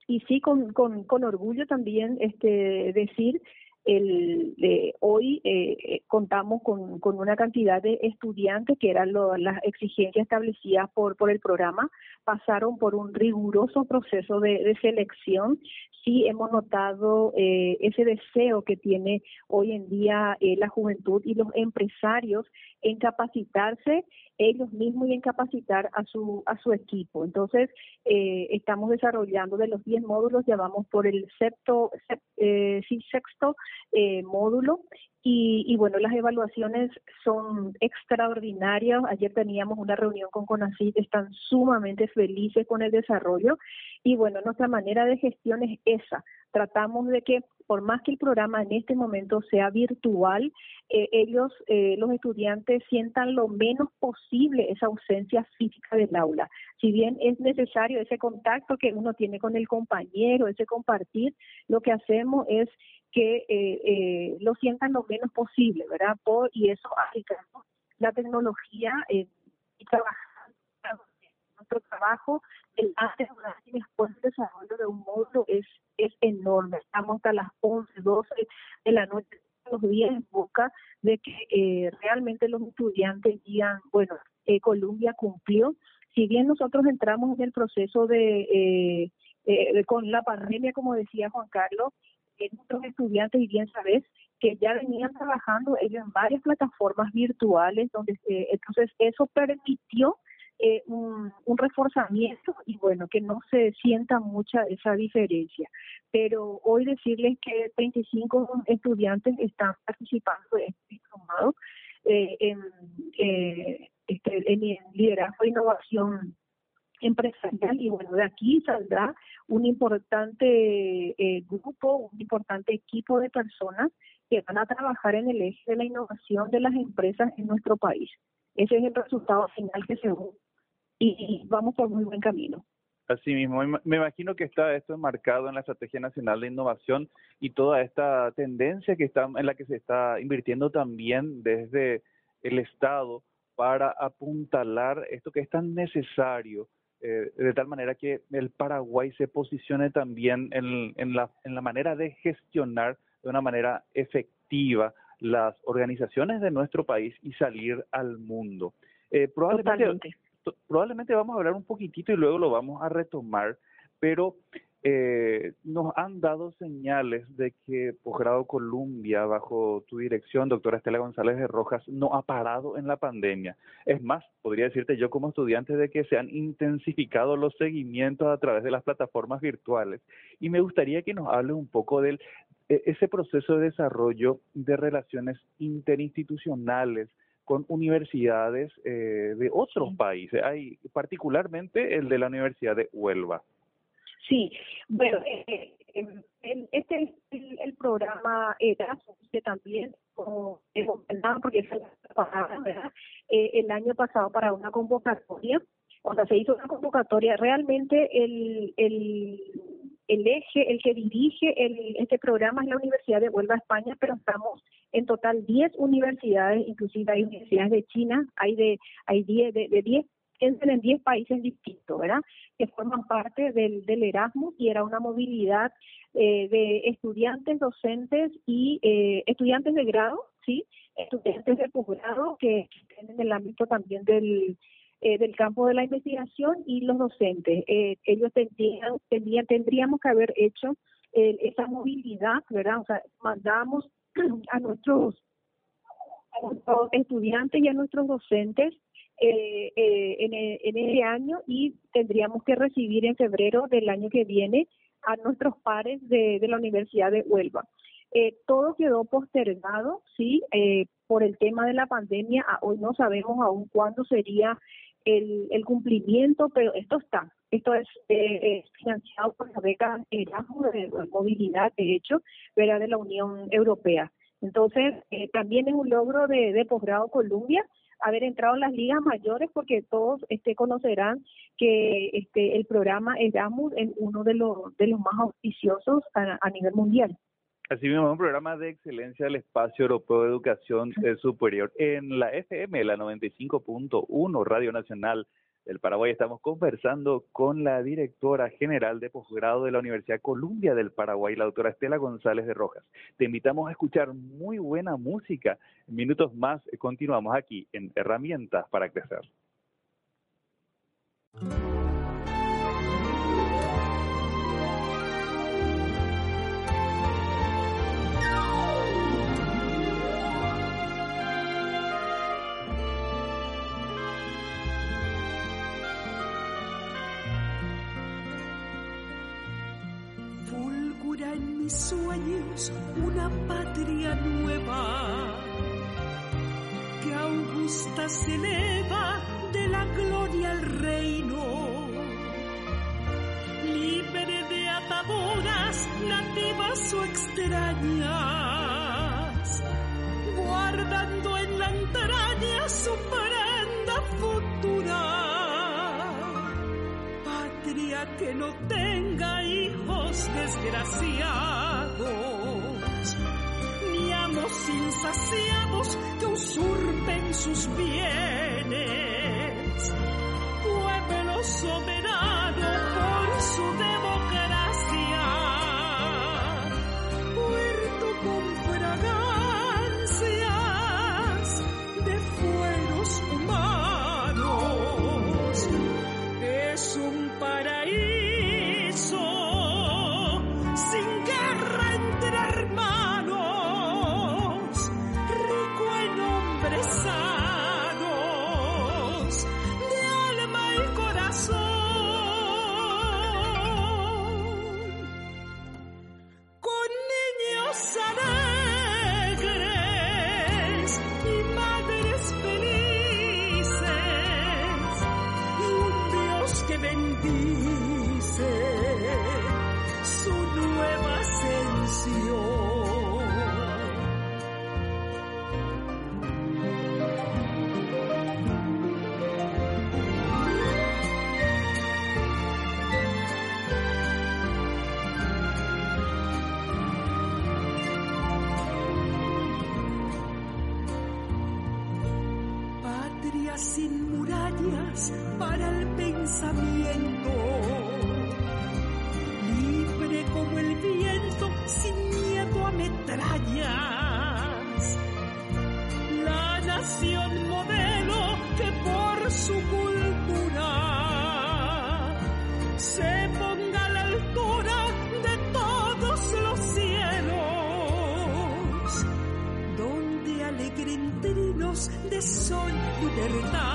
Y 0.07 0.19
sí, 0.21 0.39
con, 0.41 0.73
con, 0.73 1.23
orgullo 1.23 1.65
también 1.67 2.17
este 2.21 2.91
decir 2.93 3.41
el, 3.85 4.53
eh, 4.61 4.93
hoy 4.99 5.41
eh, 5.43 6.01
contamos 6.07 6.61
con, 6.63 6.99
con, 6.99 7.17
una 7.17 7.35
cantidad 7.35 7.81
de 7.81 7.97
estudiantes 8.03 8.77
que 8.77 8.91
eran 8.91 9.11
lo, 9.11 9.35
las 9.37 9.59
exigencias 9.63 10.23
establecidas 10.23 10.89
por, 10.93 11.15
por 11.15 11.31
el 11.31 11.39
programa, 11.39 11.89
pasaron 12.23 12.77
por 12.77 12.93
un 12.93 13.13
riguroso 13.13 13.85
proceso 13.85 14.39
de, 14.39 14.63
de 14.63 14.75
selección. 14.81 15.59
Sí 16.03 16.25
hemos 16.27 16.51
notado 16.51 17.33
eh, 17.37 17.77
ese 17.79 18.03
deseo 18.05 18.63
que 18.63 18.75
tiene 18.75 19.21
hoy 19.47 19.73
en 19.73 19.87
día 19.87 20.37
eh, 20.39 20.55
la 20.57 20.67
juventud 20.67 21.21
y 21.23 21.35
los 21.35 21.47
empresarios 21.53 22.45
en 22.81 22.97
capacitarse 22.97 24.05
ellos 24.37 24.71
mismos 24.73 25.07
y 25.07 25.13
en 25.13 25.21
capacitar 25.21 25.89
a 25.93 26.03
su 26.03 26.43
a 26.45 26.57
su 26.57 26.73
equipo. 26.73 27.23
Entonces, 27.23 27.69
eh, 28.05 28.47
estamos 28.51 28.89
desarrollando 28.89 29.57
de 29.57 29.67
los 29.67 29.83
10 29.83 30.03
módulos, 30.03 30.45
ya 30.45 30.55
vamos 30.55 30.87
por 30.87 31.07
el 31.07 31.27
sexto, 31.37 31.91
eh, 32.37 32.81
sí, 32.87 33.01
sexto 33.11 33.55
eh, 33.91 34.23
módulo 34.23 34.81
y, 35.23 35.63
y, 35.67 35.77
bueno, 35.77 35.99
las 35.99 36.13
evaluaciones 36.13 36.89
son 37.23 37.73
extraordinarias. 37.79 39.03
Ayer 39.07 39.31
teníamos 39.33 39.77
una 39.77 39.95
reunión 39.95 40.29
con 40.31 40.47
CONACYT, 40.47 40.97
están 40.97 41.31
sumamente 41.33 42.07
felices 42.07 42.65
con 42.67 42.81
el 42.81 42.89
desarrollo. 42.89 43.57
Y 44.03 44.15
bueno, 44.15 44.39
nuestra 44.43 44.67
manera 44.67 45.05
de 45.05 45.17
gestión 45.17 45.61
es 45.61 45.79
esa. 45.85 46.23
Tratamos 46.51 47.07
de 47.07 47.21
que 47.21 47.41
por 47.71 47.81
más 47.81 48.01
que 48.01 48.11
el 48.11 48.17
programa 48.17 48.61
en 48.63 48.73
este 48.73 48.95
momento 48.95 49.41
sea 49.49 49.69
virtual, 49.69 50.51
eh, 50.89 51.07
ellos, 51.13 51.53
eh, 51.67 51.95
los 51.97 52.11
estudiantes, 52.11 52.83
sientan 52.89 53.33
lo 53.33 53.47
menos 53.47 53.87
posible 53.99 54.69
esa 54.69 54.87
ausencia 54.87 55.47
física 55.57 55.95
del 55.95 56.13
aula. 56.17 56.49
Si 56.81 56.91
bien 56.91 57.17
es 57.21 57.39
necesario 57.39 58.01
ese 58.01 58.17
contacto 58.17 58.75
que 58.75 58.91
uno 58.93 59.13
tiene 59.13 59.39
con 59.39 59.55
el 59.55 59.69
compañero, 59.69 60.47
ese 60.47 60.65
compartir, 60.65 61.33
lo 61.69 61.79
que 61.79 61.93
hacemos 61.93 62.45
es 62.49 62.67
que 63.13 63.45
eh, 63.47 64.37
lo 64.41 64.53
sientan 64.55 64.91
lo 64.91 65.05
menos 65.07 65.31
posible, 65.31 65.85
¿verdad? 65.89 66.17
Por, 66.25 66.49
y 66.53 66.71
eso 66.71 66.89
aplicamos 67.07 67.65
la 67.99 68.11
tecnología 68.11 68.91
y 69.07 69.27
trabajar 69.89 70.30
nuestro 71.61 71.79
trabajo 71.81 72.41
el 72.75 72.93
antes, 72.95 73.27
y 73.65 73.71
después 73.71 74.13
del 74.13 74.31
desarrollo 74.31 74.77
de 74.77 74.85
un 74.85 74.99
módulo 74.99 75.45
es, 75.47 75.65
es 75.97 76.13
enorme. 76.21 76.77
Estamos 76.77 77.17
hasta 77.17 77.33
las 77.33 77.49
11, 77.61 78.01
12 78.01 78.29
de 78.85 78.91
la 78.91 79.05
noche 79.05 79.41
los 79.71 79.81
días 79.81 80.11
en 80.11 80.25
busca 80.31 80.71
de 81.01 81.17
que 81.19 81.35
eh, 81.49 81.91
realmente 82.01 82.49
los 82.49 82.61
estudiantes 82.61 83.41
digan, 83.43 83.79
bueno, 83.91 84.15
eh, 84.45 84.59
Colombia 84.59 85.13
cumplió. 85.13 85.75
Si 86.13 86.27
bien 86.27 86.47
nosotros 86.47 86.85
entramos 86.87 87.37
en 87.37 87.45
el 87.45 87.51
proceso 87.51 88.07
de, 88.07 88.41
eh, 88.41 89.11
eh 89.45 89.85
con 89.85 90.11
la 90.11 90.23
pandemia, 90.23 90.73
como 90.73 90.93
decía 90.93 91.29
Juan 91.29 91.47
Carlos, 91.49 91.93
nuestros 92.51 92.83
estudiantes, 92.85 93.39
y 93.39 93.47
bien 93.47 93.67
sabes, 93.67 94.03
que 94.39 94.57
ya 94.57 94.73
venían 94.73 95.13
trabajando 95.13 95.77
ellos 95.79 96.03
en 96.03 96.11
varias 96.11 96.41
plataformas 96.41 97.13
virtuales, 97.13 97.91
donde 97.91 98.17
entonces 98.27 98.89
eso 98.97 99.27
permitió 99.27 100.17
eh, 100.61 100.83
un, 100.87 101.31
un, 101.45 101.57
reforzamiento 101.57 102.55
y 102.65 102.77
bueno, 102.77 103.07
que 103.07 103.21
no 103.21 103.39
se 103.49 103.71
sienta 103.73 104.19
mucha 104.19 104.63
esa 104.63 104.93
diferencia. 104.93 105.69
Pero 106.11 106.61
hoy 106.63 106.85
decirles 106.85 107.37
que 107.41 107.71
25 107.77 108.63
estudiantes 108.67 109.35
están 109.39 109.73
participando 109.85 110.57
en 110.57 110.69
este 110.69 110.85
diplomado 110.89 111.55
eh, 112.05 112.35
en, 112.39 112.59
eh, 113.19 113.89
este, 114.07 114.53
en 114.53 114.59
liderazgo 114.93 115.43
e 115.43 115.49
innovación 115.49 116.35
empresarial 116.99 117.79
y 117.79 117.89
bueno, 117.89 118.11
de 118.11 118.23
aquí 118.23 118.61
saldrá 118.65 119.13
un 119.47 119.65
importante 119.65 121.15
eh, 121.17 121.43
grupo, 121.47 122.09
un 122.11 122.21
importante 122.21 122.73
equipo 122.73 123.19
de 123.19 123.29
personas 123.29 123.91
que 124.29 124.41
van 124.41 124.57
a 124.57 124.65
trabajar 124.65 125.15
en 125.15 125.29
el 125.29 125.41
eje 125.41 125.61
de 125.67 125.75
la 125.75 125.83
innovación 125.83 126.49
de 126.49 126.59
las 126.59 126.73
empresas 126.73 127.31
en 127.37 127.47
nuestro 127.47 127.77
país. 127.77 128.09
Ese 128.55 128.77
es 128.77 128.83
el 128.83 128.95
resultado 128.95 129.47
final 129.49 129.85
que 129.87 129.97
se 129.97 130.09
y 131.01 131.41
vamos 131.47 131.75
por 131.75 131.89
muy 131.89 132.03
buen 132.03 132.21
camino. 132.21 132.63
Así 133.07 133.33
mismo, 133.33 133.61
me 133.83 133.97
imagino 133.97 134.35
que 134.35 134.45
está 134.45 134.73
esto 134.75 134.93
enmarcado 134.93 135.49
en 135.49 135.55
la 135.55 135.61
Estrategia 135.61 135.99
Nacional 135.99 136.39
de 136.39 136.47
Innovación 136.47 137.09
y 137.39 137.49
toda 137.49 137.81
esta 137.81 138.31
tendencia 138.31 138.95
que 138.95 139.03
está 139.03 139.27
en 139.35 139.45
la 139.45 139.55
que 139.55 139.65
se 139.65 139.75
está 139.75 140.21
invirtiendo 140.21 140.69
también 140.69 141.43
desde 141.43 142.03
el 142.43 142.59
Estado 142.59 143.23
para 143.55 143.89
apuntalar 143.99 145.05
esto 145.09 145.31
que 145.31 145.41
es 145.41 145.49
tan 145.49 145.73
necesario, 145.73 146.69
eh, 147.01 147.31
de 147.35 147.53
tal 147.53 147.67
manera 147.67 147.95
que 147.95 148.21
el 148.31 148.49
Paraguay 148.51 149.11
se 149.13 149.27
posicione 149.27 149.89
también 149.89 150.49
en, 150.51 150.93
en, 150.95 151.13
la, 151.13 151.29
en 151.43 151.55
la 151.55 151.61
manera 151.61 151.95
de 151.95 152.11
gestionar 152.21 152.97
de 153.23 153.29
una 153.29 153.41
manera 153.41 153.83
efectiva 153.93 154.93
las 155.19 155.55
organizaciones 155.65 156.41
de 156.41 156.51
nuestro 156.51 156.85
país 156.85 157.13
y 157.21 157.33
salir 157.33 157.83
al 157.91 158.19
mundo. 158.19 158.73
Eh, 159.11 159.27
probablemente 159.27 160.15
probablemente 160.67 161.13
vamos 161.13 161.35
a 161.35 161.39
hablar 161.39 161.53
un 161.53 161.63
poquitito 161.63 162.11
y 162.11 162.17
luego 162.17 162.37
lo 162.37 162.49
vamos 162.49 162.81
a 162.81 162.89
retomar, 162.89 163.57
pero 163.99 164.35
eh, 164.83 165.53
nos 165.63 165.93
han 165.95 166.21
dado 166.21 166.53
señales 166.53 167.25
de 167.37 167.53
que 167.67 167.93
Posgrado 168.01 168.45
Columbia, 168.45 169.25
bajo 169.25 169.83
tu 169.87 169.99
dirección, 169.99 170.49
doctora 170.49 170.77
Estela 170.77 170.97
González 170.97 171.37
de 171.37 171.45
Rojas, 171.45 171.87
no 171.87 172.15
ha 172.15 172.23
parado 172.23 172.77
en 172.77 172.87
la 172.87 172.97
pandemia. 172.97 173.57
Es 173.85 174.01
más, 174.01 174.23
podría 174.41 174.65
decirte 174.65 174.97
yo 174.97 175.11
como 175.11 175.29
estudiante 175.29 175.77
de 175.77 175.89
que 175.89 176.03
se 176.05 176.17
han 176.17 176.29
intensificado 176.29 177.37
los 177.37 177.55
seguimientos 177.57 178.27
a 178.29 178.37
través 178.37 178.63
de 178.63 178.71
las 178.71 178.83
plataformas 178.83 179.39
virtuales. 179.39 180.01
Y 180.39 180.49
me 180.49 180.61
gustaría 180.61 181.03
que 181.03 181.13
nos 181.13 181.31
hable 181.31 181.53
un 181.53 181.67
poco 181.67 182.01
de 182.01 182.17
e, 182.67 182.81
ese 182.85 183.07
proceso 183.07 183.57
de 183.57 183.65
desarrollo 183.65 184.39
de 184.55 184.77
relaciones 184.77 185.37
interinstitucionales 185.59 187.09
con 187.45 187.65
universidades 187.67 188.71
eh, 188.85 189.35
de 189.37 189.49
otros 189.51 189.93
países, 189.95 190.41
hay 190.43 190.77
particularmente 190.93 191.95
el 191.95 192.09
de 192.09 192.19
la 192.19 192.27
Universidad 192.27 192.75
de 192.75 192.89
Huelva. 192.93 193.41
Sí, 194.27 194.51
bueno, 194.87 195.19
eh, 195.25 195.43
eh 195.47 195.73
este 196.71 197.03
es 197.03 197.09
el, 197.31 197.73
programa 197.75 198.55
Erasmus, 198.59 199.17
que 199.31 199.41
también, 199.41 199.93
como 200.15 200.61
porque 201.41 201.67
¿verdad? 202.63 202.91
Eh, 203.29 203.51
el 203.53 203.69
año 203.71 203.93
pasado 203.93 204.29
para 204.31 204.53
una 204.53 204.71
convocatoria, 204.71 205.61
o 206.03 206.15
sea, 206.15 206.25
se 206.25 206.37
hizo 206.37 206.55
una 206.55 206.67
convocatoria, 206.67 207.37
realmente 207.37 208.23
el, 208.23 208.73
el, 208.77 209.41
el 210.07 210.27
eje, 210.27 210.71
el 210.71 210.81
que 210.81 210.93
dirige 210.93 211.53
el, 211.57 211.95
este 211.97 212.17
programa 212.17 212.63
es 212.63 212.69
la 212.69 212.77
Universidad 212.77 213.21
de 213.21 213.29
Huelva, 213.29 213.55
España, 213.55 213.95
pero 213.99 214.15
estamos 214.15 214.63
en 214.91 215.05
total 215.05 215.45
10 215.45 215.73
universidades, 215.77 216.67
inclusive 216.67 217.11
hay 217.11 217.23
universidades 217.23 217.71
de 217.71 217.83
China, 217.83 218.27
hay 218.35 218.55
de 218.55 218.79
hay 219.05 219.23
10 219.23 219.53
de, 219.53 219.67
de 219.69 219.81
10 219.81 220.05
en 220.41 220.81
10 220.81 221.01
países 221.03 221.41
distintos, 221.41 221.99
¿verdad? 221.99 222.21
Que 222.57 222.67
forman 222.67 223.07
parte 223.07 223.51
del, 223.51 223.85
del 223.85 224.03
Erasmus 224.03 224.55
y 224.57 224.69
era 224.69 224.83
una 224.83 224.99
movilidad 224.99 225.71
eh, 226.15 226.47
de 226.49 226.77
estudiantes, 226.89 227.59
docentes 227.59 228.31
y 228.47 228.79
eh, 228.81 229.23
estudiantes 229.27 229.75
de 229.75 229.85
grado, 229.85 230.25
¿sí? 230.45 230.65
Estudiantes 230.95 231.59
de 231.59 231.69
posgrado 231.69 232.37
que 232.39 232.67
estén 232.89 233.11
en 233.11 233.21
el 233.21 233.31
ámbito 233.31 233.67
también 233.67 234.03
del, 234.03 234.57
eh, 235.03 235.17
del 235.17 235.35
campo 235.35 235.65
de 235.65 235.73
la 235.73 235.83
investigación 235.83 236.57
y 236.67 236.81
los 236.81 236.99
docentes. 236.99 237.63
Eh, 237.67 237.97
ellos 238.05 238.31
tendrían, 238.33 238.97
tendrían, 239.09 239.47
tendríamos 239.47 239.99
que 239.99 240.09
haber 240.09 240.31
hecho 240.35 240.75
eh, 241.13 241.37
esa 241.41 241.65
movilidad, 241.65 242.43
¿verdad? 242.51 242.81
O 242.81 242.85
sea, 242.85 243.01
mandamos 243.19 243.89
a 244.51 244.59
nuestros, 244.59 245.21
a 246.31 246.45
nuestros 246.45 246.89
estudiantes 246.91 247.61
y 247.61 247.67
a 247.67 247.73
nuestros 247.73 248.07
docentes 248.07 248.73
eh, 249.19 249.71
eh, 249.75 250.15
en, 250.19 250.33
en 250.33 250.89
ese 250.89 251.03
año 251.03 251.41
y 251.45 251.75
tendríamos 251.93 252.43
que 252.43 252.55
recibir 252.55 253.05
en 253.05 253.15
febrero 253.15 253.67
del 253.69 253.89
año 253.89 254.09
que 254.09 254.23
viene 254.25 254.67
a 255.03 255.15
nuestros 255.17 255.57
pares 255.63 255.99
de, 256.07 256.39
de 256.39 256.47
la 256.47 256.57
Universidad 256.57 257.11
de 257.11 257.21
Huelva. 257.21 257.67
Eh, 258.13 258.35
todo 258.45 258.75
quedó 258.75 259.05
postergado, 259.05 260.01
sí, 260.17 260.41
eh, 260.51 260.85
por 261.07 261.23
el 261.23 261.37
tema 261.37 261.65
de 261.65 261.73
la 261.73 261.85
pandemia. 261.85 262.45
Hoy 262.61 262.77
no 262.77 262.93
sabemos 262.93 263.39
aún 263.39 263.69
cuándo 263.69 264.03
sería 264.03 264.59
el, 265.05 265.47
el 265.49 265.63
cumplimiento, 265.63 266.49
pero 266.49 266.73
esto 266.73 266.97
está. 266.97 267.31
Esto 267.51 267.73
es, 267.73 267.87
eh, 268.09 268.63
financiado 268.79 269.33
por 269.33 269.51
la 269.51 269.59
beca 269.59 270.03
Erasmus 270.09 270.71
de, 270.71 270.89
movilidad, 271.11 271.71
de 271.77 271.95
hecho, 271.95 272.21
de 272.55 272.65
la 272.65 272.97
Unión 272.97 273.47
Europea. 273.51 274.11
Entonces, 274.41 274.95
eh, 275.11 275.29
también 275.31 275.67
es 275.67 275.73
un 275.73 275.89
logro 275.89 276.27
de, 276.27 276.53
de 276.53 276.65
posgrado 276.65 277.09
Columbia 277.09 277.63
haber 278.01 278.23
entrado 278.23 278.55
en 278.55 278.61
las 278.61 278.71
ligas 278.71 279.01
mayores 279.01 279.49
porque 279.53 279.83
todos 279.83 280.21
este 280.29 280.55
conocerán 280.55 281.23
que 281.57 282.09
este 282.13 282.57
el 282.57 282.65
programa 282.65 283.15
Erasmus 283.17 283.73
es 283.77 283.89
uno 283.97 284.23
de 284.23 284.33
los 284.33 284.75
de 284.77 284.87
los 284.87 284.99
más 284.99 285.13
auspiciosos 285.19 286.03
a, 286.13 286.49
nivel 286.49 286.73
mundial. 286.73 287.17
Así 287.69 287.87
mismo, 287.87 288.11
un 288.11 288.17
programa 288.17 288.57
de 288.57 288.69
excelencia 288.69 289.25
del 289.25 289.37
espacio 289.37 289.83
europeo 289.83 290.23
de 290.23 290.29
educación 290.29 290.93
superior 291.21 291.71
en 291.77 292.19
la 292.19 292.29
FM, 292.31 292.83
la 292.83 292.97
95.1 292.97 294.45
Radio 294.45 294.73
Nacional 294.73 295.25
del 295.65 295.79
Paraguay. 295.79 296.11
Estamos 296.11 296.41
conversando 296.41 297.25
con 297.31 297.63
la 297.63 297.81
directora 297.83 298.49
general 298.49 298.99
de 298.99 299.09
posgrado 299.09 299.65
de 299.65 299.71
la 299.71 299.79
Universidad 299.79 300.21
Columbia 300.21 300.75
del 300.75 300.91
Paraguay, 300.91 301.35
la 301.35 301.45
doctora 301.45 301.69
Estela 301.69 301.97
González 301.97 302.45
de 302.45 302.53
Rojas. 302.53 302.83
Te 303.17 303.25
invitamos 303.25 303.67
a 303.67 303.71
escuchar 303.71 304.13
muy 304.13 304.57
buena 304.57 304.97
música. 304.97 305.57
Minutos 305.87 306.33
más 306.33 306.61
eh, 306.67 306.77
continuamos 306.77 307.35
aquí 307.35 307.67
en 307.71 307.91
Herramientas 307.95 308.65
para 308.69 308.89
Crecer. 308.89 309.21
Sueños 331.71 332.71
una 332.97 333.29
patria 333.47 334.15
nueva 334.15 335.35
que 337.01 337.13
augusta 337.13 338.09
se 338.09 338.35
eleva 338.35 339.21
de 339.53 339.67
la 339.67 339.85
gloria 339.85 340.51
al 340.51 340.61
reino, 340.61 341.87
libre 343.63 344.43
de 344.49 344.69
ataduras 344.69 345.87
nativas 346.07 346.93
o 346.93 347.03
extrañas, 347.05 348.11
guardando 350.35 351.37
en 351.37 351.59
la 351.59 351.69
entraña 351.69 352.69
su 352.69 352.91
prenda 353.13 354.01
futura. 354.19 355.01
Patria 357.25 358.17
que 358.17 358.33
no 358.35 358.53
tenga 358.67 359.40
desgraciados, 360.11 361.97
ni 363.93 364.11
amos 364.11 364.69
insaciados 364.69 365.97
que 366.19 366.25
usurpen 366.25 367.33
sus 367.33 367.69
bienes. 367.77 368.83
Pueblo 370.63 371.43
soberano 371.43 372.00
sin 443.61 444.17
murallas 444.17 445.13
para 445.37 445.69
el 445.69 445.87
pensamiento, 445.89 447.29
sol 473.21 473.70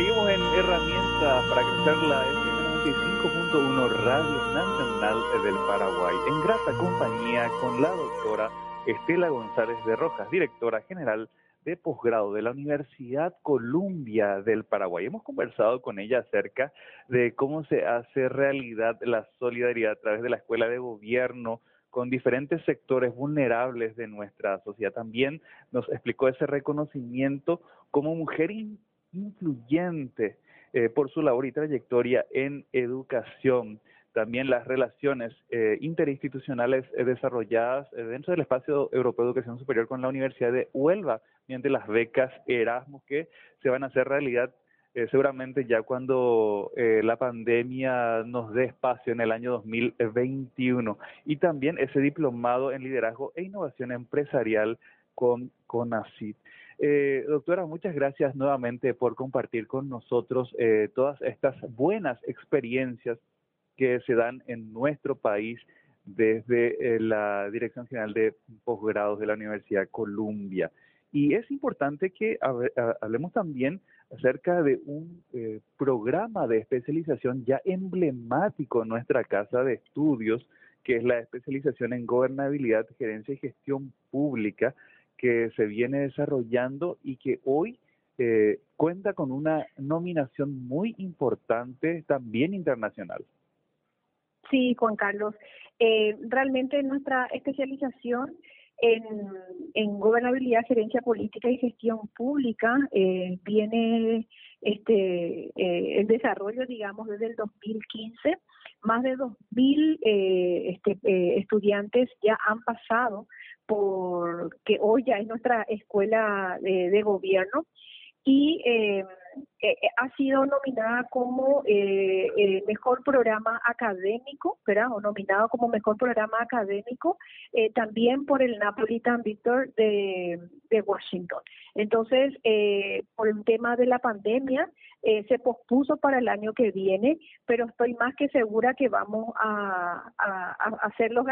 Seguimos 0.00 0.30
en 0.30 0.40
herramientas 0.40 1.44
para 1.50 1.60
crecer 1.60 1.96
la 2.08 2.22
FM 2.22 2.60
95.1 3.52 3.88
Radio 4.02 4.54
Nacional 4.54 5.18
del 5.44 5.54
Paraguay, 5.68 6.16
en 6.26 6.40
grata 6.40 6.72
compañía 6.78 7.50
con 7.60 7.82
la 7.82 7.90
doctora 7.90 8.48
Estela 8.86 9.28
González 9.28 9.76
de 9.84 9.96
Rojas, 9.96 10.30
directora 10.30 10.80
general 10.88 11.28
de 11.66 11.76
posgrado 11.76 12.32
de 12.32 12.40
la 12.40 12.52
Universidad 12.52 13.34
Columbia 13.42 14.40
del 14.40 14.64
Paraguay. 14.64 15.04
Hemos 15.04 15.22
conversado 15.22 15.82
con 15.82 15.98
ella 15.98 16.20
acerca 16.20 16.72
de 17.08 17.34
cómo 17.34 17.64
se 17.64 17.84
hace 17.84 18.30
realidad 18.30 18.96
la 19.02 19.28
solidaridad 19.38 19.92
a 19.92 20.00
través 20.00 20.22
de 20.22 20.30
la 20.30 20.36
Escuela 20.36 20.66
de 20.66 20.78
Gobierno 20.78 21.60
con 21.90 22.08
diferentes 22.08 22.64
sectores 22.64 23.14
vulnerables 23.14 23.96
de 23.96 24.06
nuestra 24.06 24.60
sociedad. 24.60 24.94
También 24.94 25.42
nos 25.72 25.86
explicó 25.90 26.26
ese 26.28 26.46
reconocimiento 26.46 27.60
como 27.90 28.14
mujer 28.14 28.50
influyente 29.12 30.36
eh, 30.72 30.88
por 30.88 31.10
su 31.10 31.22
labor 31.22 31.46
y 31.46 31.52
trayectoria 31.52 32.26
en 32.32 32.64
educación. 32.72 33.80
También 34.12 34.50
las 34.50 34.66
relaciones 34.66 35.32
eh, 35.50 35.78
interinstitucionales 35.80 36.84
eh, 36.96 37.04
desarrolladas 37.04 37.92
eh, 37.92 38.02
dentro 38.02 38.32
del 38.32 38.40
espacio 38.40 38.88
europeo 38.92 39.24
de 39.24 39.30
educación 39.30 39.58
superior 39.58 39.86
con 39.86 40.02
la 40.02 40.08
Universidad 40.08 40.52
de 40.52 40.68
Huelva, 40.72 41.22
mediante 41.46 41.70
las 41.70 41.86
becas 41.86 42.32
Erasmus 42.46 43.02
que 43.04 43.28
se 43.62 43.68
van 43.68 43.84
a 43.84 43.86
hacer 43.86 44.08
realidad 44.08 44.52
eh, 44.92 45.06
seguramente 45.12 45.66
ya 45.66 45.82
cuando 45.82 46.72
eh, 46.76 47.00
la 47.04 47.14
pandemia 47.14 48.24
nos 48.24 48.52
dé 48.52 48.64
espacio 48.64 49.12
en 49.12 49.20
el 49.20 49.30
año 49.30 49.52
2021 49.52 50.98
y 51.26 51.36
también 51.36 51.78
ese 51.78 52.00
diplomado 52.00 52.72
en 52.72 52.82
liderazgo 52.82 53.32
e 53.36 53.44
innovación 53.44 53.92
empresarial 53.92 54.80
con 55.14 55.52
CONACYT. 55.68 56.36
Eh, 56.82 57.24
doctora, 57.28 57.66
muchas 57.66 57.94
gracias 57.94 58.34
nuevamente 58.34 58.94
por 58.94 59.14
compartir 59.14 59.66
con 59.66 59.88
nosotros 59.90 60.54
eh, 60.58 60.88
todas 60.94 61.20
estas 61.20 61.54
buenas 61.76 62.18
experiencias 62.26 63.18
que 63.76 64.00
se 64.06 64.14
dan 64.14 64.42
en 64.46 64.72
nuestro 64.72 65.14
país 65.14 65.60
desde 66.06 66.96
eh, 66.96 67.00
la 67.00 67.50
Dirección 67.50 67.86
General 67.86 68.14
de 68.14 68.34
Posgrados 68.64 69.20
de 69.20 69.26
la 69.26 69.34
Universidad 69.34 69.88
Columbia. 69.90 70.70
Y 71.12 71.34
es 71.34 71.50
importante 71.50 72.10
que 72.10 72.38
hab- 72.40 72.72
ha- 72.76 72.96
hablemos 73.02 73.32
también 73.34 73.80
acerca 74.10 74.62
de 74.62 74.80
un 74.86 75.22
eh, 75.34 75.60
programa 75.76 76.46
de 76.46 76.58
especialización 76.58 77.44
ya 77.44 77.60
emblemático 77.66 78.82
en 78.82 78.88
nuestra 78.88 79.22
casa 79.24 79.62
de 79.64 79.74
estudios, 79.74 80.46
que 80.82 80.96
es 80.96 81.04
la 81.04 81.18
especialización 81.18 81.92
en 81.92 82.06
gobernabilidad, 82.06 82.86
gerencia 82.98 83.34
y 83.34 83.38
gestión 83.38 83.92
pública, 84.10 84.74
que 85.20 85.50
se 85.54 85.66
viene 85.66 86.00
desarrollando 86.00 86.96
y 87.02 87.16
que 87.16 87.40
hoy 87.44 87.78
eh, 88.16 88.60
cuenta 88.76 89.12
con 89.12 89.30
una 89.30 89.66
nominación 89.76 90.66
muy 90.66 90.94
importante 90.96 92.02
también 92.06 92.54
internacional. 92.54 93.22
Sí, 94.50 94.74
Juan 94.78 94.96
Carlos. 94.96 95.34
Eh, 95.78 96.16
realmente 96.28 96.82
nuestra 96.82 97.26
especialización 97.32 98.36
En, 98.82 99.04
en 99.74 100.00
gobernabilidad, 100.00 100.62
gerencia 100.66 101.02
política 101.02 101.50
y 101.50 101.58
gestión 101.58 101.98
pública 102.16 102.78
eh, 102.92 103.38
viene 103.44 104.26
este 104.62 105.50
eh, 105.54 106.00
el 106.00 106.06
desarrollo, 106.06 106.64
digamos, 106.66 107.06
desde 107.08 107.26
el 107.26 107.36
2015. 107.36 108.38
Más 108.82 109.02
de 109.02 109.16
2.000 109.16 109.98
eh, 110.02 110.70
este, 110.70 110.98
eh, 111.02 111.38
estudiantes 111.38 112.08
ya 112.22 112.38
han 112.46 112.62
pasado 112.62 113.26
por 113.66 114.56
que 114.64 114.78
hoy 114.80 115.04
ya 115.06 115.18
es 115.18 115.26
nuestra 115.26 115.62
escuela 115.62 116.58
de, 116.60 116.90
de 116.90 117.02
gobierno 117.02 117.66
y 118.24 118.62
eh, 118.64 119.04
eh, 119.62 119.76
ha 119.96 120.08
sido 120.16 120.44
nominada 120.46 121.04
como 121.10 121.62
eh, 121.66 122.28
el 122.36 122.64
mejor 122.66 123.02
programa 123.04 123.60
académico, 123.64 124.58
¿verdad? 124.66 124.92
O 124.92 125.00
nominado 125.00 125.48
como 125.48 125.68
mejor 125.68 125.96
programa 125.96 126.38
académico 126.40 127.18
eh, 127.52 127.70
también 127.72 128.24
por 128.24 128.42
el 128.42 128.58
Napolitan 128.58 129.22
Victor 129.22 129.72
de, 129.74 130.38
Washington. 130.86 131.40
Entonces, 131.74 132.34
eh, 132.42 133.02
por 133.14 133.28
el 133.28 133.44
tema 133.44 133.76
de 133.76 133.86
la 133.86 133.98
pandemia, 133.98 134.68
eh, 135.02 135.24
se 135.28 135.38
pospuso 135.38 135.98
para 135.98 136.18
el 136.18 136.28
año 136.28 136.52
que 136.54 136.70
viene, 136.70 137.18
pero 137.46 137.66
estoy 137.66 137.94
más 137.94 138.14
que 138.16 138.28
segura 138.28 138.74
que 138.74 138.88
vamos 138.88 139.34
a, 139.40 140.12
a, 140.18 140.50
a 140.52 140.96
ser 140.96 141.12
los 141.12 141.26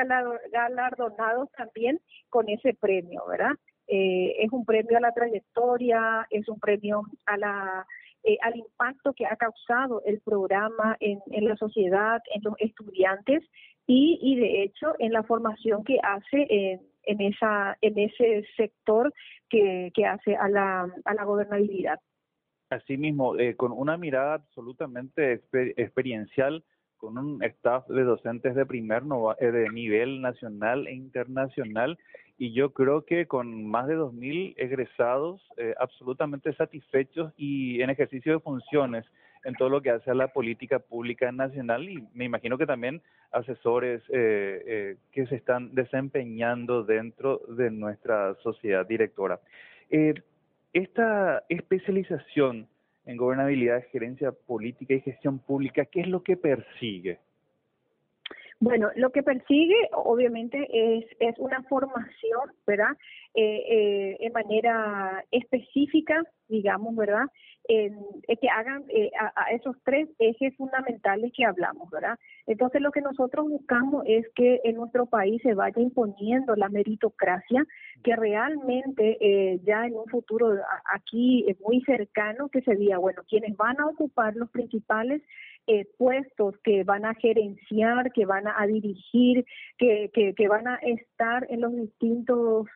galardonados 0.52 1.50
también 1.52 1.98
con 2.28 2.48
ese 2.48 2.74
premio, 2.74 3.24
¿verdad? 3.26 3.52
Eh, 3.88 4.36
es 4.44 4.52
un 4.52 4.64
premio 4.64 4.98
a 4.98 5.00
la 5.00 5.12
trayectoria, 5.12 6.26
es 6.30 6.46
un 6.48 6.60
premio 6.60 7.02
a 7.26 7.36
la, 7.38 7.86
eh, 8.22 8.36
al 8.42 8.56
impacto 8.56 9.14
que 9.14 9.24
ha 9.24 9.36
causado 9.36 10.02
el 10.04 10.20
programa 10.20 10.96
en, 11.00 11.20
en 11.30 11.44
la 11.46 11.56
sociedad, 11.56 12.20
en 12.34 12.42
los 12.42 12.54
estudiantes 12.58 13.42
y, 13.86 14.18
y 14.20 14.36
de 14.36 14.62
hecho 14.62 14.94
en 14.98 15.12
la 15.12 15.22
formación 15.22 15.84
que 15.84 15.98
hace 16.02 16.46
en, 16.50 16.80
en, 17.04 17.20
esa, 17.22 17.78
en 17.80 17.98
ese 17.98 18.44
sector 18.56 19.12
que, 19.48 19.90
que 19.94 20.04
hace 20.04 20.36
a 20.36 20.48
la, 20.48 20.86
a 21.04 21.14
la 21.14 21.24
gobernabilidad. 21.24 21.98
Asimismo, 22.70 23.38
eh, 23.38 23.56
con 23.56 23.72
una 23.72 23.96
mirada 23.96 24.34
absolutamente 24.34 25.32
exper 25.32 25.72
experiencial, 25.78 26.62
con 26.98 27.16
un 27.16 27.42
staff 27.42 27.86
de 27.88 28.04
docentes 28.04 28.54
de 28.54 28.66
primer 28.66 29.06
no, 29.06 29.32
eh, 29.38 29.50
de 29.50 29.70
nivel 29.70 30.20
nacional 30.20 30.86
e 30.86 30.92
internacional 30.92 31.96
y 32.38 32.52
yo 32.52 32.72
creo 32.72 33.04
que 33.04 33.26
con 33.26 33.66
más 33.66 33.88
de 33.88 33.96
2.000 33.96 34.54
egresados 34.56 35.42
eh, 35.56 35.74
absolutamente 35.78 36.52
satisfechos 36.54 37.32
y 37.36 37.82
en 37.82 37.90
ejercicio 37.90 38.32
de 38.32 38.40
funciones 38.40 39.04
en 39.44 39.54
todo 39.54 39.68
lo 39.68 39.82
que 39.82 39.90
hace 39.90 40.10
a 40.10 40.14
la 40.14 40.28
política 40.28 40.78
pública 40.78 41.30
nacional 41.32 41.88
y 41.88 42.06
me 42.14 42.24
imagino 42.24 42.58
que 42.58 42.66
también 42.66 43.02
asesores 43.32 44.02
eh, 44.08 44.62
eh, 44.66 44.96
que 45.12 45.26
se 45.26 45.36
están 45.36 45.74
desempeñando 45.74 46.84
dentro 46.84 47.40
de 47.48 47.70
nuestra 47.70 48.34
sociedad 48.42 48.86
directora. 48.86 49.40
Eh, 49.90 50.14
esta 50.72 51.44
especialización 51.48 52.68
en 53.06 53.16
gobernabilidad, 53.16 53.84
gerencia 53.90 54.32
política 54.32 54.94
y 54.94 55.00
gestión 55.00 55.38
pública, 55.38 55.86
¿qué 55.86 56.00
es 56.00 56.08
lo 56.08 56.22
que 56.22 56.36
persigue? 56.36 57.18
Bueno, 58.60 58.90
lo 58.96 59.10
que 59.10 59.22
persigue 59.22 59.88
obviamente 59.92 60.66
es, 60.72 61.04
es 61.20 61.38
una 61.38 61.62
formación, 61.64 62.50
¿verdad? 62.66 62.96
Eh, 63.34 63.62
eh, 63.70 64.16
en 64.20 64.32
manera 64.32 65.24
específica, 65.30 66.24
digamos, 66.48 66.96
¿verdad? 66.96 67.26
Eh, 67.70 67.92
que 68.40 68.48
hagan 68.48 68.82
eh, 68.88 69.10
a, 69.20 69.30
a, 69.42 69.50
esos 69.52 69.76
tres 69.84 70.08
ejes 70.18 70.56
fundamentales 70.56 71.30
que 71.36 71.44
hablamos, 71.44 71.90
¿verdad? 71.90 72.18
Entonces 72.46 72.80
lo 72.80 72.90
que 72.90 73.02
nosotros 73.02 73.46
buscamos 73.46 74.04
es 74.06 74.26
que 74.34 74.62
en 74.64 74.76
nuestro 74.76 75.04
país 75.04 75.42
se 75.42 75.52
vaya 75.52 75.82
imponiendo 75.82 76.56
la 76.56 76.70
meritocracia, 76.70 77.66
que 78.02 78.16
realmente 78.16 79.18
eh, 79.20 79.60
ya 79.64 79.86
en 79.86 79.96
un 79.96 80.06
futuro 80.06 80.56
aquí 80.94 81.44
muy 81.60 81.82
cercano, 81.82 82.48
que 82.48 82.62
sería, 82.62 82.96
bueno, 82.96 83.22
quienes 83.28 83.54
van 83.54 83.78
a 83.80 83.86
ocupar 83.86 84.34
los 84.34 84.48
principales 84.50 85.20
eh, 85.68 85.86
puestos 85.96 86.56
que 86.64 86.82
van 86.82 87.04
a 87.04 87.14
gerenciar, 87.14 88.10
que 88.12 88.26
van 88.26 88.48
a, 88.48 88.66
dirigir, 88.66 89.44
que, 89.78 90.10
que, 90.12 90.34
que, 90.34 90.48
van 90.48 90.66
a 90.66 90.76
estar 90.76 91.46
en 91.50 91.60
los 91.60 91.74
distintos 91.76 92.66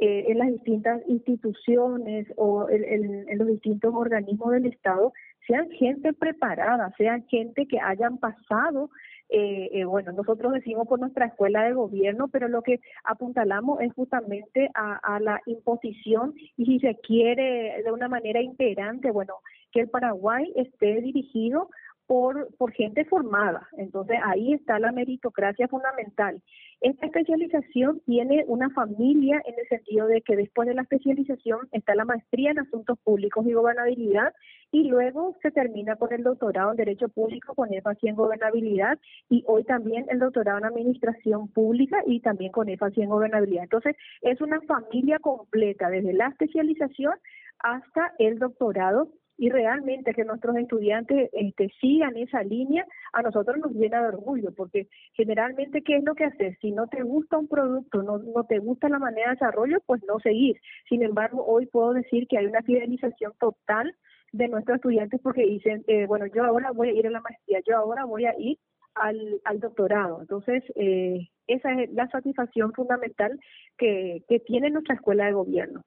eh, 0.00 0.24
en 0.28 0.38
las 0.38 0.48
distintas 0.48 1.02
instituciones 1.08 2.26
o 2.36 2.68
en, 2.70 2.84
en, 2.84 3.28
en, 3.28 3.38
los 3.38 3.48
distintos 3.48 3.94
organismos 3.94 4.50
del 4.52 4.66
Estado 4.66 5.12
sean 5.46 5.70
gente 5.72 6.12
preparada, 6.12 6.92
sean 6.96 7.26
gente 7.26 7.66
que 7.66 7.78
hayan 7.78 8.18
pasado, 8.18 8.90
eh, 9.28 9.68
eh, 9.72 9.84
bueno, 9.84 10.12
nosotros 10.12 10.52
decimos 10.52 10.88
por 10.88 11.00
nuestra 11.00 11.26
escuela 11.26 11.64
de 11.64 11.74
gobierno, 11.74 12.28
pero 12.28 12.48
lo 12.48 12.62
que 12.62 12.80
apuntalamos 13.04 13.80
es 13.80 13.92
justamente 13.92 14.70
a, 14.74 14.96
a 14.96 15.20
la 15.20 15.40
imposición 15.46 16.34
y 16.56 16.66
si 16.66 16.80
se 16.80 16.96
quiere 16.96 17.82
de 17.82 17.92
una 17.92 18.08
manera 18.08 18.40
imperante, 18.40 19.10
bueno, 19.10 19.34
que 19.70 19.80
el 19.80 19.88
Paraguay 19.88 20.52
esté 20.56 21.00
dirigido 21.00 21.68
por, 22.10 22.48
por 22.56 22.72
gente 22.72 23.04
formada. 23.04 23.68
Entonces 23.76 24.18
ahí 24.24 24.52
está 24.52 24.80
la 24.80 24.90
meritocracia 24.90 25.68
fundamental. 25.68 26.42
Esta 26.80 27.06
especialización 27.06 28.00
tiene 28.04 28.42
una 28.48 28.68
familia 28.70 29.40
en 29.46 29.54
el 29.56 29.68
sentido 29.68 30.08
de 30.08 30.20
que 30.20 30.34
después 30.34 30.66
de 30.66 30.74
la 30.74 30.82
especialización 30.82 31.68
está 31.70 31.94
la 31.94 32.04
maestría 32.04 32.50
en 32.50 32.58
asuntos 32.58 32.98
públicos 33.04 33.46
y 33.46 33.52
gobernabilidad 33.52 34.34
y 34.72 34.88
luego 34.88 35.36
se 35.40 35.52
termina 35.52 35.94
con 35.94 36.12
el 36.12 36.24
doctorado 36.24 36.72
en 36.72 36.78
Derecho 36.78 37.08
Público 37.10 37.54
con 37.54 37.72
énfasis 37.72 38.10
en 38.10 38.16
gobernabilidad 38.16 38.98
y 39.28 39.44
hoy 39.46 39.62
también 39.62 40.06
el 40.08 40.18
doctorado 40.18 40.58
en 40.58 40.64
Administración 40.64 41.46
Pública 41.46 42.02
y 42.06 42.18
también 42.18 42.50
con 42.50 42.68
énfasis 42.68 43.04
en 43.04 43.10
gobernabilidad. 43.10 43.62
Entonces 43.62 43.94
es 44.22 44.40
una 44.40 44.60
familia 44.62 45.20
completa 45.20 45.88
desde 45.88 46.12
la 46.12 46.26
especialización 46.26 47.14
hasta 47.60 48.14
el 48.18 48.40
doctorado 48.40 49.12
y 49.40 49.48
realmente 49.48 50.12
que 50.12 50.26
nuestros 50.26 50.54
estudiantes 50.58 51.30
este, 51.32 51.70
sigan 51.80 52.14
esa 52.18 52.42
línea, 52.42 52.86
a 53.14 53.22
nosotros 53.22 53.56
nos 53.56 53.72
llena 53.72 54.02
de 54.02 54.08
orgullo, 54.08 54.52
porque 54.54 54.88
generalmente, 55.14 55.80
¿qué 55.80 55.96
es 55.96 56.04
lo 56.04 56.14
que 56.14 56.24
haces? 56.26 56.58
Si 56.60 56.72
no 56.72 56.88
te 56.88 57.02
gusta 57.02 57.38
un 57.38 57.48
producto, 57.48 58.02
no, 58.02 58.18
no 58.18 58.44
te 58.44 58.58
gusta 58.58 58.90
la 58.90 58.98
manera 58.98 59.28
de 59.28 59.36
desarrollo, 59.36 59.78
pues 59.86 60.02
no 60.06 60.20
seguir. 60.20 60.60
Sin 60.90 61.02
embargo, 61.02 61.42
hoy 61.46 61.64
puedo 61.64 61.94
decir 61.94 62.28
que 62.28 62.36
hay 62.36 62.44
una 62.44 62.60
fidelización 62.60 63.32
total 63.40 63.96
de 64.32 64.48
nuestros 64.48 64.76
estudiantes 64.76 65.18
porque 65.22 65.46
dicen, 65.46 65.84
eh, 65.86 66.04
bueno, 66.06 66.26
yo 66.26 66.44
ahora 66.44 66.72
voy 66.72 66.90
a 66.90 66.92
ir 66.92 67.06
a 67.06 67.10
la 67.10 67.22
maestría, 67.22 67.60
yo 67.66 67.78
ahora 67.78 68.04
voy 68.04 68.26
a 68.26 68.38
ir 68.38 68.58
al, 68.94 69.40
al 69.44 69.58
doctorado. 69.58 70.20
Entonces, 70.20 70.62
eh, 70.74 71.30
esa 71.46 71.72
es 71.80 71.90
la 71.92 72.08
satisfacción 72.08 72.74
fundamental 72.74 73.40
que, 73.78 74.22
que 74.28 74.38
tiene 74.40 74.68
nuestra 74.68 74.96
escuela 74.96 75.24
de 75.24 75.32
gobierno. 75.32 75.80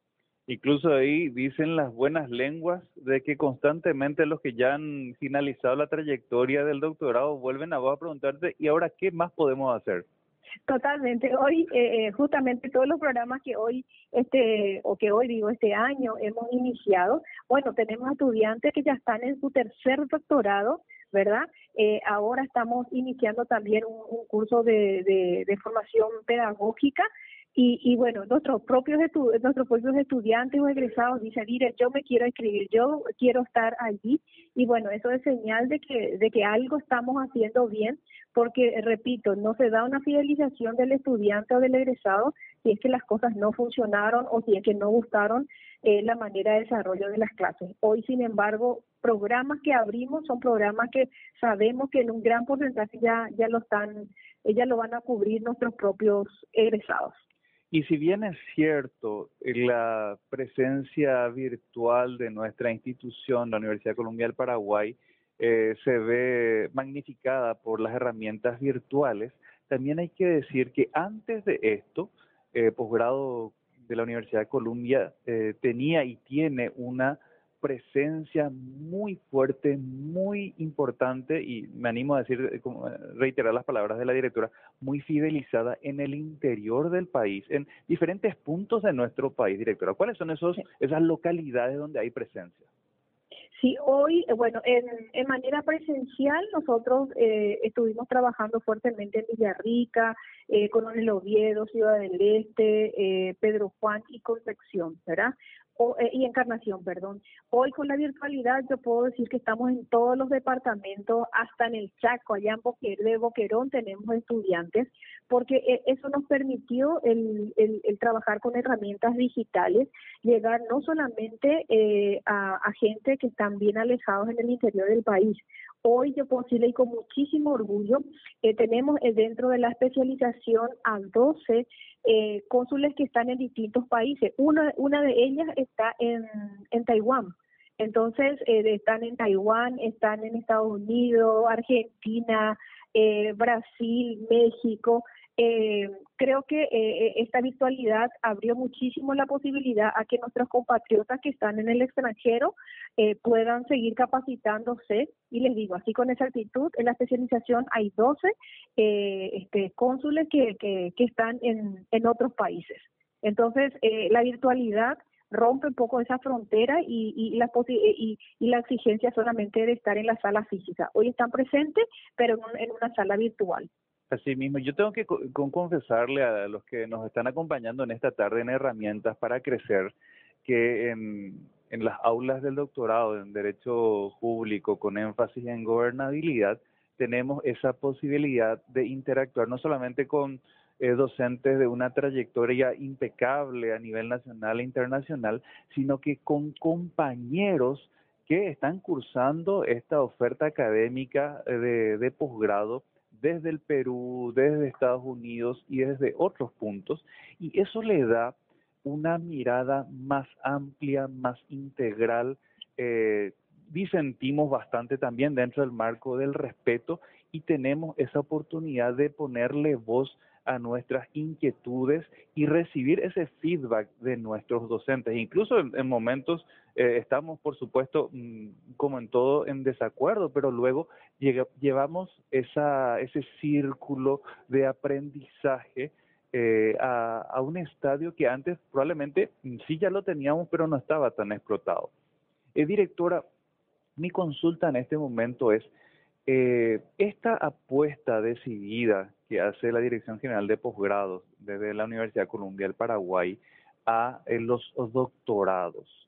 Incluso 0.46 0.94
ahí 0.94 1.30
dicen 1.30 1.78
las 1.78 1.94
buenas 1.94 2.30
lenguas 2.30 2.84
de 2.96 3.22
que 3.22 3.38
constantemente 3.38 4.26
los 4.26 4.42
que 4.42 4.54
ya 4.54 4.74
han 4.74 5.16
finalizado 5.18 5.76
la 5.76 5.88
trayectoria 5.88 6.66
del 6.66 6.82
doctorado 6.82 7.38
vuelven 7.38 7.72
a 7.72 7.78
vos 7.78 7.96
a 7.96 8.00
preguntarte, 8.00 8.56
¿y 8.60 8.68
ahora 8.68 8.92
qué 8.98 9.12
más 9.12 9.32
podemos 9.32 9.74
hacer? 9.74 10.06
Totalmente. 10.66 11.36
Hoy, 11.36 11.66
eh, 11.74 12.12
justamente 12.12 12.70
todos 12.70 12.88
los 12.88 13.00
programas 13.00 13.42
que 13.42 13.56
hoy, 13.56 13.86
este, 14.12 14.82
o 14.84 14.98
que 14.98 15.12
hoy 15.12 15.28
digo, 15.28 15.50
este 15.50 15.74
año 15.74 16.16
hemos 16.20 16.52
iniciado, 16.52 17.24
bueno, 17.48 17.74
tenemos 17.74 18.12
estudiantes 18.12 18.74
que 18.74 18.84
ya 18.84 18.94
están 18.94 19.24
en 19.24 19.40
su 19.40 19.50
tercer 19.50 20.06
doctorado, 20.08 20.82
¿verdad? 21.12 21.48
Eh, 21.76 22.02
ahora 22.06 22.44
estamos 22.44 22.86
iniciando 22.92 23.46
también 23.46 23.84
un, 23.86 24.28
curso 24.28 24.62
de, 24.64 25.04
de 25.48 25.58
formación 25.58 26.10
pedagógica 26.26 27.04
y, 27.56 27.80
y 27.84 27.96
bueno, 27.96 28.26
nuestros 28.26 28.64
propios, 28.64 29.00
estu 29.00 29.30
nuestros 29.44 29.68
propios 29.68 29.96
estudiantes 29.96 30.60
o 30.60 30.68
egresados 30.68 31.22
dicen, 31.22 31.46
mire, 31.46 31.76
yo 31.80 31.92
me 31.92 32.02
quiero 32.02 32.26
escribir, 32.26 32.68
yo 32.72 33.04
quiero 33.20 33.44
estar 33.44 33.76
allí. 33.80 34.20
Y 34.56 34.66
bueno, 34.66 34.90
eso 34.90 35.12
es 35.12 35.22
señal 35.22 35.70
de 35.70 35.80
que, 35.80 36.18
de 36.18 36.32
que 36.32 36.44
algo 36.44 36.80
estamos 36.80 37.16
haciendo 37.18 37.68
bien, 37.68 38.00
porque, 38.34 38.82
repito, 38.82 39.36
no 39.36 39.54
se 39.54 39.70
da 39.70 39.84
una 39.84 40.00
fidelización 40.00 40.76
del 40.78 40.94
estudiante 40.94 41.56
o 41.56 41.60
del 41.60 41.76
egresado 41.76 42.34
si 42.64 42.72
es 42.72 42.80
que 42.80 42.90
las 42.90 43.04
cosas 43.04 43.36
no 43.36 43.52
funcionaron 43.52 44.26
o 44.32 44.42
si 44.42 44.58
es 44.58 44.64
que 44.64 44.74
no 44.74 44.90
gustaron 44.90 45.48
eh, 45.84 46.02
la 46.02 46.16
manera 46.16 46.54
de 46.54 46.62
desarrollo 46.62 47.10
de 47.10 47.20
las 47.20 47.30
clases. 47.32 47.76
Hoy, 47.82 48.02
sin 48.04 48.24
embargo, 48.24 48.84
programas 49.02 49.60
que 49.64 49.74
abrimos 49.74 50.26
son 50.26 50.40
programas 50.40 50.90
que 50.92 51.10
sabemos 51.40 51.92
que 51.92 52.02
en 52.02 52.10
un 52.10 52.24
gran 52.24 52.46
porcentaje 52.46 52.98
ya, 53.00 53.28
ya 53.38 53.48
lo 53.48 53.60
están, 53.60 54.08
ya 54.44 54.66
lo 54.66 54.78
van 54.78 54.96
a 54.96 55.02
cubrir 55.02 55.44
nuestros 55.44 55.76
propios 55.76 56.28
egresados. 56.54 57.14
Y 57.74 57.82
si 57.86 57.98
bien 57.98 58.24
es 58.24 58.38
cierto 58.54 59.32
la 59.42 60.20
presencia 60.30 61.28
virtual 61.30 62.20
de 62.20 62.30
nuestra 62.30 62.72
institución, 62.72 63.50
la 63.50 63.58
Universidad 63.58 63.96
Columbia 63.96 64.28
del 64.28 64.36
Paraguay, 64.36 64.96
eh, 65.40 65.74
se 65.84 65.98
ve 65.98 66.70
magnificada 66.74 67.56
por 67.56 67.80
las 67.80 67.96
herramientas 67.96 68.60
virtuales, 68.60 69.34
también 69.70 69.98
hay 69.98 70.10
que 70.10 70.28
decir 70.28 70.72
que 70.72 70.92
antes 70.94 71.46
de 71.46 71.60
esto, 71.64 72.12
eh, 72.54 72.72
posgrado 72.72 73.54
de 73.88 73.96
la 73.96 74.04
Universidad 74.04 74.42
de 74.42 74.50
Columbia 74.50 75.12
eh, 75.26 75.56
tenía 75.60 76.04
y 76.04 76.18
tiene 76.18 76.72
una 76.76 77.18
presencia 77.64 78.52
muy 78.52 79.16
fuerte, 79.32 79.78
muy 79.78 80.54
importante 80.58 81.42
y 81.42 81.62
me 81.74 81.88
animo 81.88 82.14
a 82.14 82.20
decir, 82.20 82.42
eh, 82.42 82.62
reiterar 83.16 83.54
las 83.54 83.64
palabras 83.64 83.98
de 83.98 84.04
la 84.04 84.12
directora, 84.12 84.52
muy 84.82 85.00
fidelizada 85.00 85.78
en 85.82 86.02
el 86.02 86.14
interior 86.14 86.90
del 86.90 87.08
país, 87.08 87.46
en 87.48 87.66
diferentes 87.88 88.36
puntos 88.36 88.84
de 88.84 88.92
nuestro 88.92 89.32
país, 89.32 89.58
directora. 89.58 89.94
¿Cuáles 89.94 90.18
son 90.18 90.32
esos, 90.32 90.58
esas 90.82 91.02
localidades 91.02 91.78
donde 91.78 92.02
hay 92.02 92.10
presencia? 92.10 92.68
Sí, 93.62 93.78
hoy, 93.86 94.26
eh, 94.28 94.34
bueno, 94.34 94.60
en, 94.66 94.84
en 95.14 95.26
manera 95.26 95.62
presencial 95.62 96.46
nosotros 96.52 97.08
eh, 97.16 97.60
estuvimos 97.64 98.10
trabajando 98.10 98.60
fuertemente 98.60 99.20
en 99.20 99.26
Villarrica, 99.32 100.18
eh, 100.50 100.70
el 100.96 101.10
Oviedo, 101.10 101.66
Ciudad 101.68 101.98
del 101.98 102.20
Este, 102.20 103.30
eh, 103.30 103.36
Pedro 103.40 103.72
Juan 103.80 104.04
y 104.10 104.20
Concepción, 104.20 105.00
¿verdad? 105.08 105.34
Eh, 105.80 106.10
y 106.14 106.26
Encarnación, 106.26 106.84
perdón. 106.84 107.22
Hoy 107.50 107.72
con 107.72 107.88
la 107.88 107.96
virtualidad 107.96 108.64
yo 108.70 108.78
puedo 108.78 109.04
decir 109.04 109.28
que 109.28 109.38
estamos 109.38 109.72
en 109.72 109.86
todos 109.88 110.18
los 110.18 110.30
departamentos, 110.30 111.26
hasta 111.34 111.68
en 111.68 111.76
el 111.76 111.92
Chaco, 112.00 112.36
allá 112.36 112.54
en 112.54 112.62
Boquer, 112.62 112.98
de 113.00 113.18
Boquerón 113.18 113.70
tenemos 113.70 114.16
estudiantes, 114.16 114.88
porque 115.28 115.58
eh, 115.58 115.82
eso 115.88 116.10
nos 116.10 116.26
permitió 116.26 117.02
el, 117.04 117.54
el, 117.58 118.00
trabajar 118.00 118.40
con 118.40 118.56
herramientas 118.56 119.16
digitales, 119.16 119.90
llegar 120.22 120.62
no 120.70 120.82
solamente 120.82 121.66
eh, 121.70 122.22
a, 122.26 122.56
a 122.56 122.72
gente 122.74 123.18
que 123.18 123.28
están 123.28 123.58
bien 123.58 123.78
alejados 123.78 124.30
en 124.30 124.40
el 124.40 124.52
interior 124.52 124.88
del 124.88 125.04
país, 125.04 125.38
Hoy 125.86 126.14
yo 126.16 126.26
puedo 126.26 126.44
decirle 126.44 126.68
y 126.68 126.74
con 126.74 126.88
muchísimo 126.88 127.52
orgullo, 127.52 128.00
eh, 128.42 128.56
tenemos 128.56 128.98
eh, 129.02 129.12
dentro 129.12 129.50
de 129.50 129.58
la 129.58 129.68
especialización 129.68 130.70
a 130.86 130.98
12 130.98 131.68
eh, 132.06 132.42
cónsules 132.48 132.96
que 132.96 133.04
están 133.04 133.30
en 133.30 133.38
distintos 133.38 133.86
países. 133.90 134.34
Una, 134.38 134.72
una 134.78 135.02
de 135.02 135.12
ellas 135.12 135.48
está 135.58 135.94
en, 136.00 136.26
en 136.72 136.86
Taiwán. 136.86 137.36
Entonces, 137.78 138.40
están 138.46 139.04
en 139.04 139.18
Taiwán, 139.18 139.78
están 139.80 140.24
en 140.24 140.38
Estados 140.38 140.72
Unidos, 140.72 141.46
Argentina, 141.50 142.58
Brasil, 143.36 144.26
México. 144.30 145.04
Eh, 145.38 145.90
creo 146.16 146.44
que 146.44 146.64
eh, 146.64 147.14
esta 147.18 147.42
virtualidad 147.42 148.10
abrió 148.22 148.56
muchísimo 148.56 149.16
la 149.16 149.26
posibilidad 149.26 149.92
a 149.96 150.06
que 150.06 150.20
nuestros 150.20 150.48
compatriotas 150.48 151.20
que 151.22 151.30
están 151.30 151.58
en 151.58 151.70
el 151.70 151.82
extranjero 151.82 152.54
eh, 152.98 153.16
puedan 153.16 153.66
seguir 153.66 153.96
capacitándose 153.96 155.10
y 155.32 155.40
les 155.40 155.56
digo 155.56 155.74
así 155.74 155.92
con 155.92 156.12
esa 156.12 156.26
actitud 156.26 156.72
en 156.78 156.86
la 156.86 156.92
especialización 156.92 157.66
hay 157.72 157.92
12 157.98 158.28
eh, 158.78 159.32
este, 159.34 159.72
cónsules 159.72 160.28
que, 160.30 160.56
que, 160.60 161.04
están 161.04 161.40
en, 161.42 161.88
en 161.90 162.06
otros 162.06 162.34
países 162.34 162.78
entonces 163.24 163.74
eh, 163.82 164.10
la 164.12 164.22
virtualidad 164.22 165.00
rompe 165.32 165.68
un 165.68 165.74
poco 165.74 166.00
esa 166.00 166.20
frontera 166.20 166.82
y, 166.86 167.14
y, 167.18 167.38
la, 167.38 167.50
y, 167.68 168.20
y, 168.40 168.48
la 168.48 168.60
exigencia 168.60 169.12
solamente 169.16 169.66
de 169.66 169.72
estar 169.72 169.98
en 169.98 170.06
la 170.06 170.16
sala 170.18 170.46
física. 170.46 170.92
Hoy 170.94 171.10
están 171.10 171.32
presentes, 171.32 171.86
pero 172.16 172.38
en 172.56 172.70
una 172.70 172.94
sala 172.94 173.18
virtual. 173.18 173.68
Así 174.14 174.36
mismo, 174.36 174.60
yo 174.60 174.76
tengo 174.76 174.92
que 174.92 175.06
confesarle 175.06 176.24
a 176.24 176.48
los 176.48 176.64
que 176.66 176.86
nos 176.86 177.04
están 177.06 177.26
acompañando 177.26 177.84
en 177.84 177.90
esta 177.90 178.12
tarde 178.12 178.42
en 178.42 178.50
herramientas 178.50 179.18
para 179.18 179.40
crecer 179.40 179.92
que 180.44 180.92
en, 180.92 181.50
en 181.72 181.84
las 181.84 181.98
aulas 182.04 182.44
del 182.44 182.54
doctorado 182.54 183.20
en 183.20 183.34
Derecho 183.34 184.14
Público 184.22 184.78
con 184.78 185.00
énfasis 185.00 185.48
en 185.48 185.64
gobernabilidad 185.64 186.60
tenemos 186.98 187.44
esa 187.44 187.74
posibilidad 187.74 188.62
de 188.68 188.86
interactuar 188.86 189.48
no 189.48 189.58
solamente 189.58 190.06
con 190.06 190.40
eh, 190.80 190.90
docentes 190.90 191.58
de 191.58 191.66
una 191.66 191.92
trayectoria 191.96 192.76
impecable 192.76 193.74
a 193.74 193.80
nivel 193.80 194.10
nacional 194.10 194.60
e 194.60 194.64
internacional, 194.64 195.42
sino 195.74 196.00
que 196.00 196.18
con 196.18 196.52
compañeros 196.52 197.90
que 198.28 198.50
están 198.50 198.80
cursando 198.80 199.66
esta 199.66 200.04
oferta 200.04 200.46
académica 200.46 201.42
de, 201.48 201.98
de 201.98 202.12
posgrado 202.12 202.84
desde 203.24 203.50
el 203.50 203.60
Perú, 203.60 204.34
desde 204.36 204.68
Estados 204.68 205.02
Unidos 205.04 205.64
y 205.70 205.78
desde 205.78 206.14
otros 206.18 206.52
puntos, 206.52 207.04
y 207.40 207.58
eso 207.60 207.82
le 207.82 208.06
da 208.06 208.36
una 208.84 209.18
mirada 209.18 209.88
más 209.90 210.28
amplia, 210.44 211.08
más 211.08 211.40
integral. 211.48 212.38
Eh, 212.78 213.32
disentimos 213.70 214.50
bastante 214.50 214.98
también 214.98 215.36
dentro 215.36 215.64
del 215.64 215.72
marco 215.72 216.18
del 216.18 216.34
respeto 216.34 217.00
y 217.32 217.40
tenemos 217.40 217.98
esa 217.98 218.20
oportunidad 218.20 218.94
de 218.94 219.10
ponerle 219.10 219.76
voz 219.76 220.20
a 220.44 220.60
nuestras 220.60 221.08
inquietudes 221.14 222.06
y 222.36 222.46
recibir 222.46 223.00
ese 223.00 223.28
feedback 223.40 223.90
de 224.02 224.18
nuestros 224.18 224.68
docentes. 224.68 225.16
Incluso 225.16 225.60
en, 225.60 225.88
momentos 225.88 226.46
eh, 226.76 226.98
estamos, 226.98 227.40
por 227.40 227.56
supuesto, 227.58 228.10
mm, 228.12 228.76
como 228.78 229.00
en 229.00 229.08
todo, 229.08 229.48
en 229.48 229.64
desacuerdo, 229.64 230.30
pero 230.30 230.52
luego 230.52 230.88
llevamos 231.60 232.10
esa, 232.32 233.00
ese 233.00 233.26
círculo 233.40 234.22
de 234.48 234.66
aprendizaje 234.66 235.92
eh, 236.32 236.76
a, 236.80 237.22
a, 237.30 237.42
un 237.42 237.58
estadio 237.58 238.16
que 238.16 238.28
antes 238.28 238.58
probablemente 238.72 239.30
mm, 239.44 239.58
sí 239.68 239.78
ya 239.78 239.90
lo 239.90 240.04
teníamos, 240.04 240.48
pero 240.50 240.68
no 240.68 240.78
estaba 240.78 241.12
tan 241.12 241.32
explotado. 241.32 241.92
Eh, 242.56 242.66
directora, 242.66 243.24
mi 243.96 244.10
consulta 244.10 244.70
en 244.70 244.78
este 244.78 244.98
momento 244.98 245.52
es, 245.52 245.64
eh, 246.26 246.82
esta 246.98 247.36
apuesta 247.36 248.22
decidida 248.22 249.14
que 249.28 249.42
hace 249.42 249.72
la 249.72 249.80
Dirección 249.80 250.20
General 250.20 250.48
de 250.48 250.58
Posgrados 250.58 251.24
desde 251.40 251.74
la 251.74 251.86
Universidad 251.86 252.28
Columbia 252.28 252.68
del 252.68 252.76
Paraguay 252.76 253.38
a 253.86 254.22
eh, 254.26 254.40
los, 254.40 254.74
doctorados, 254.76 256.03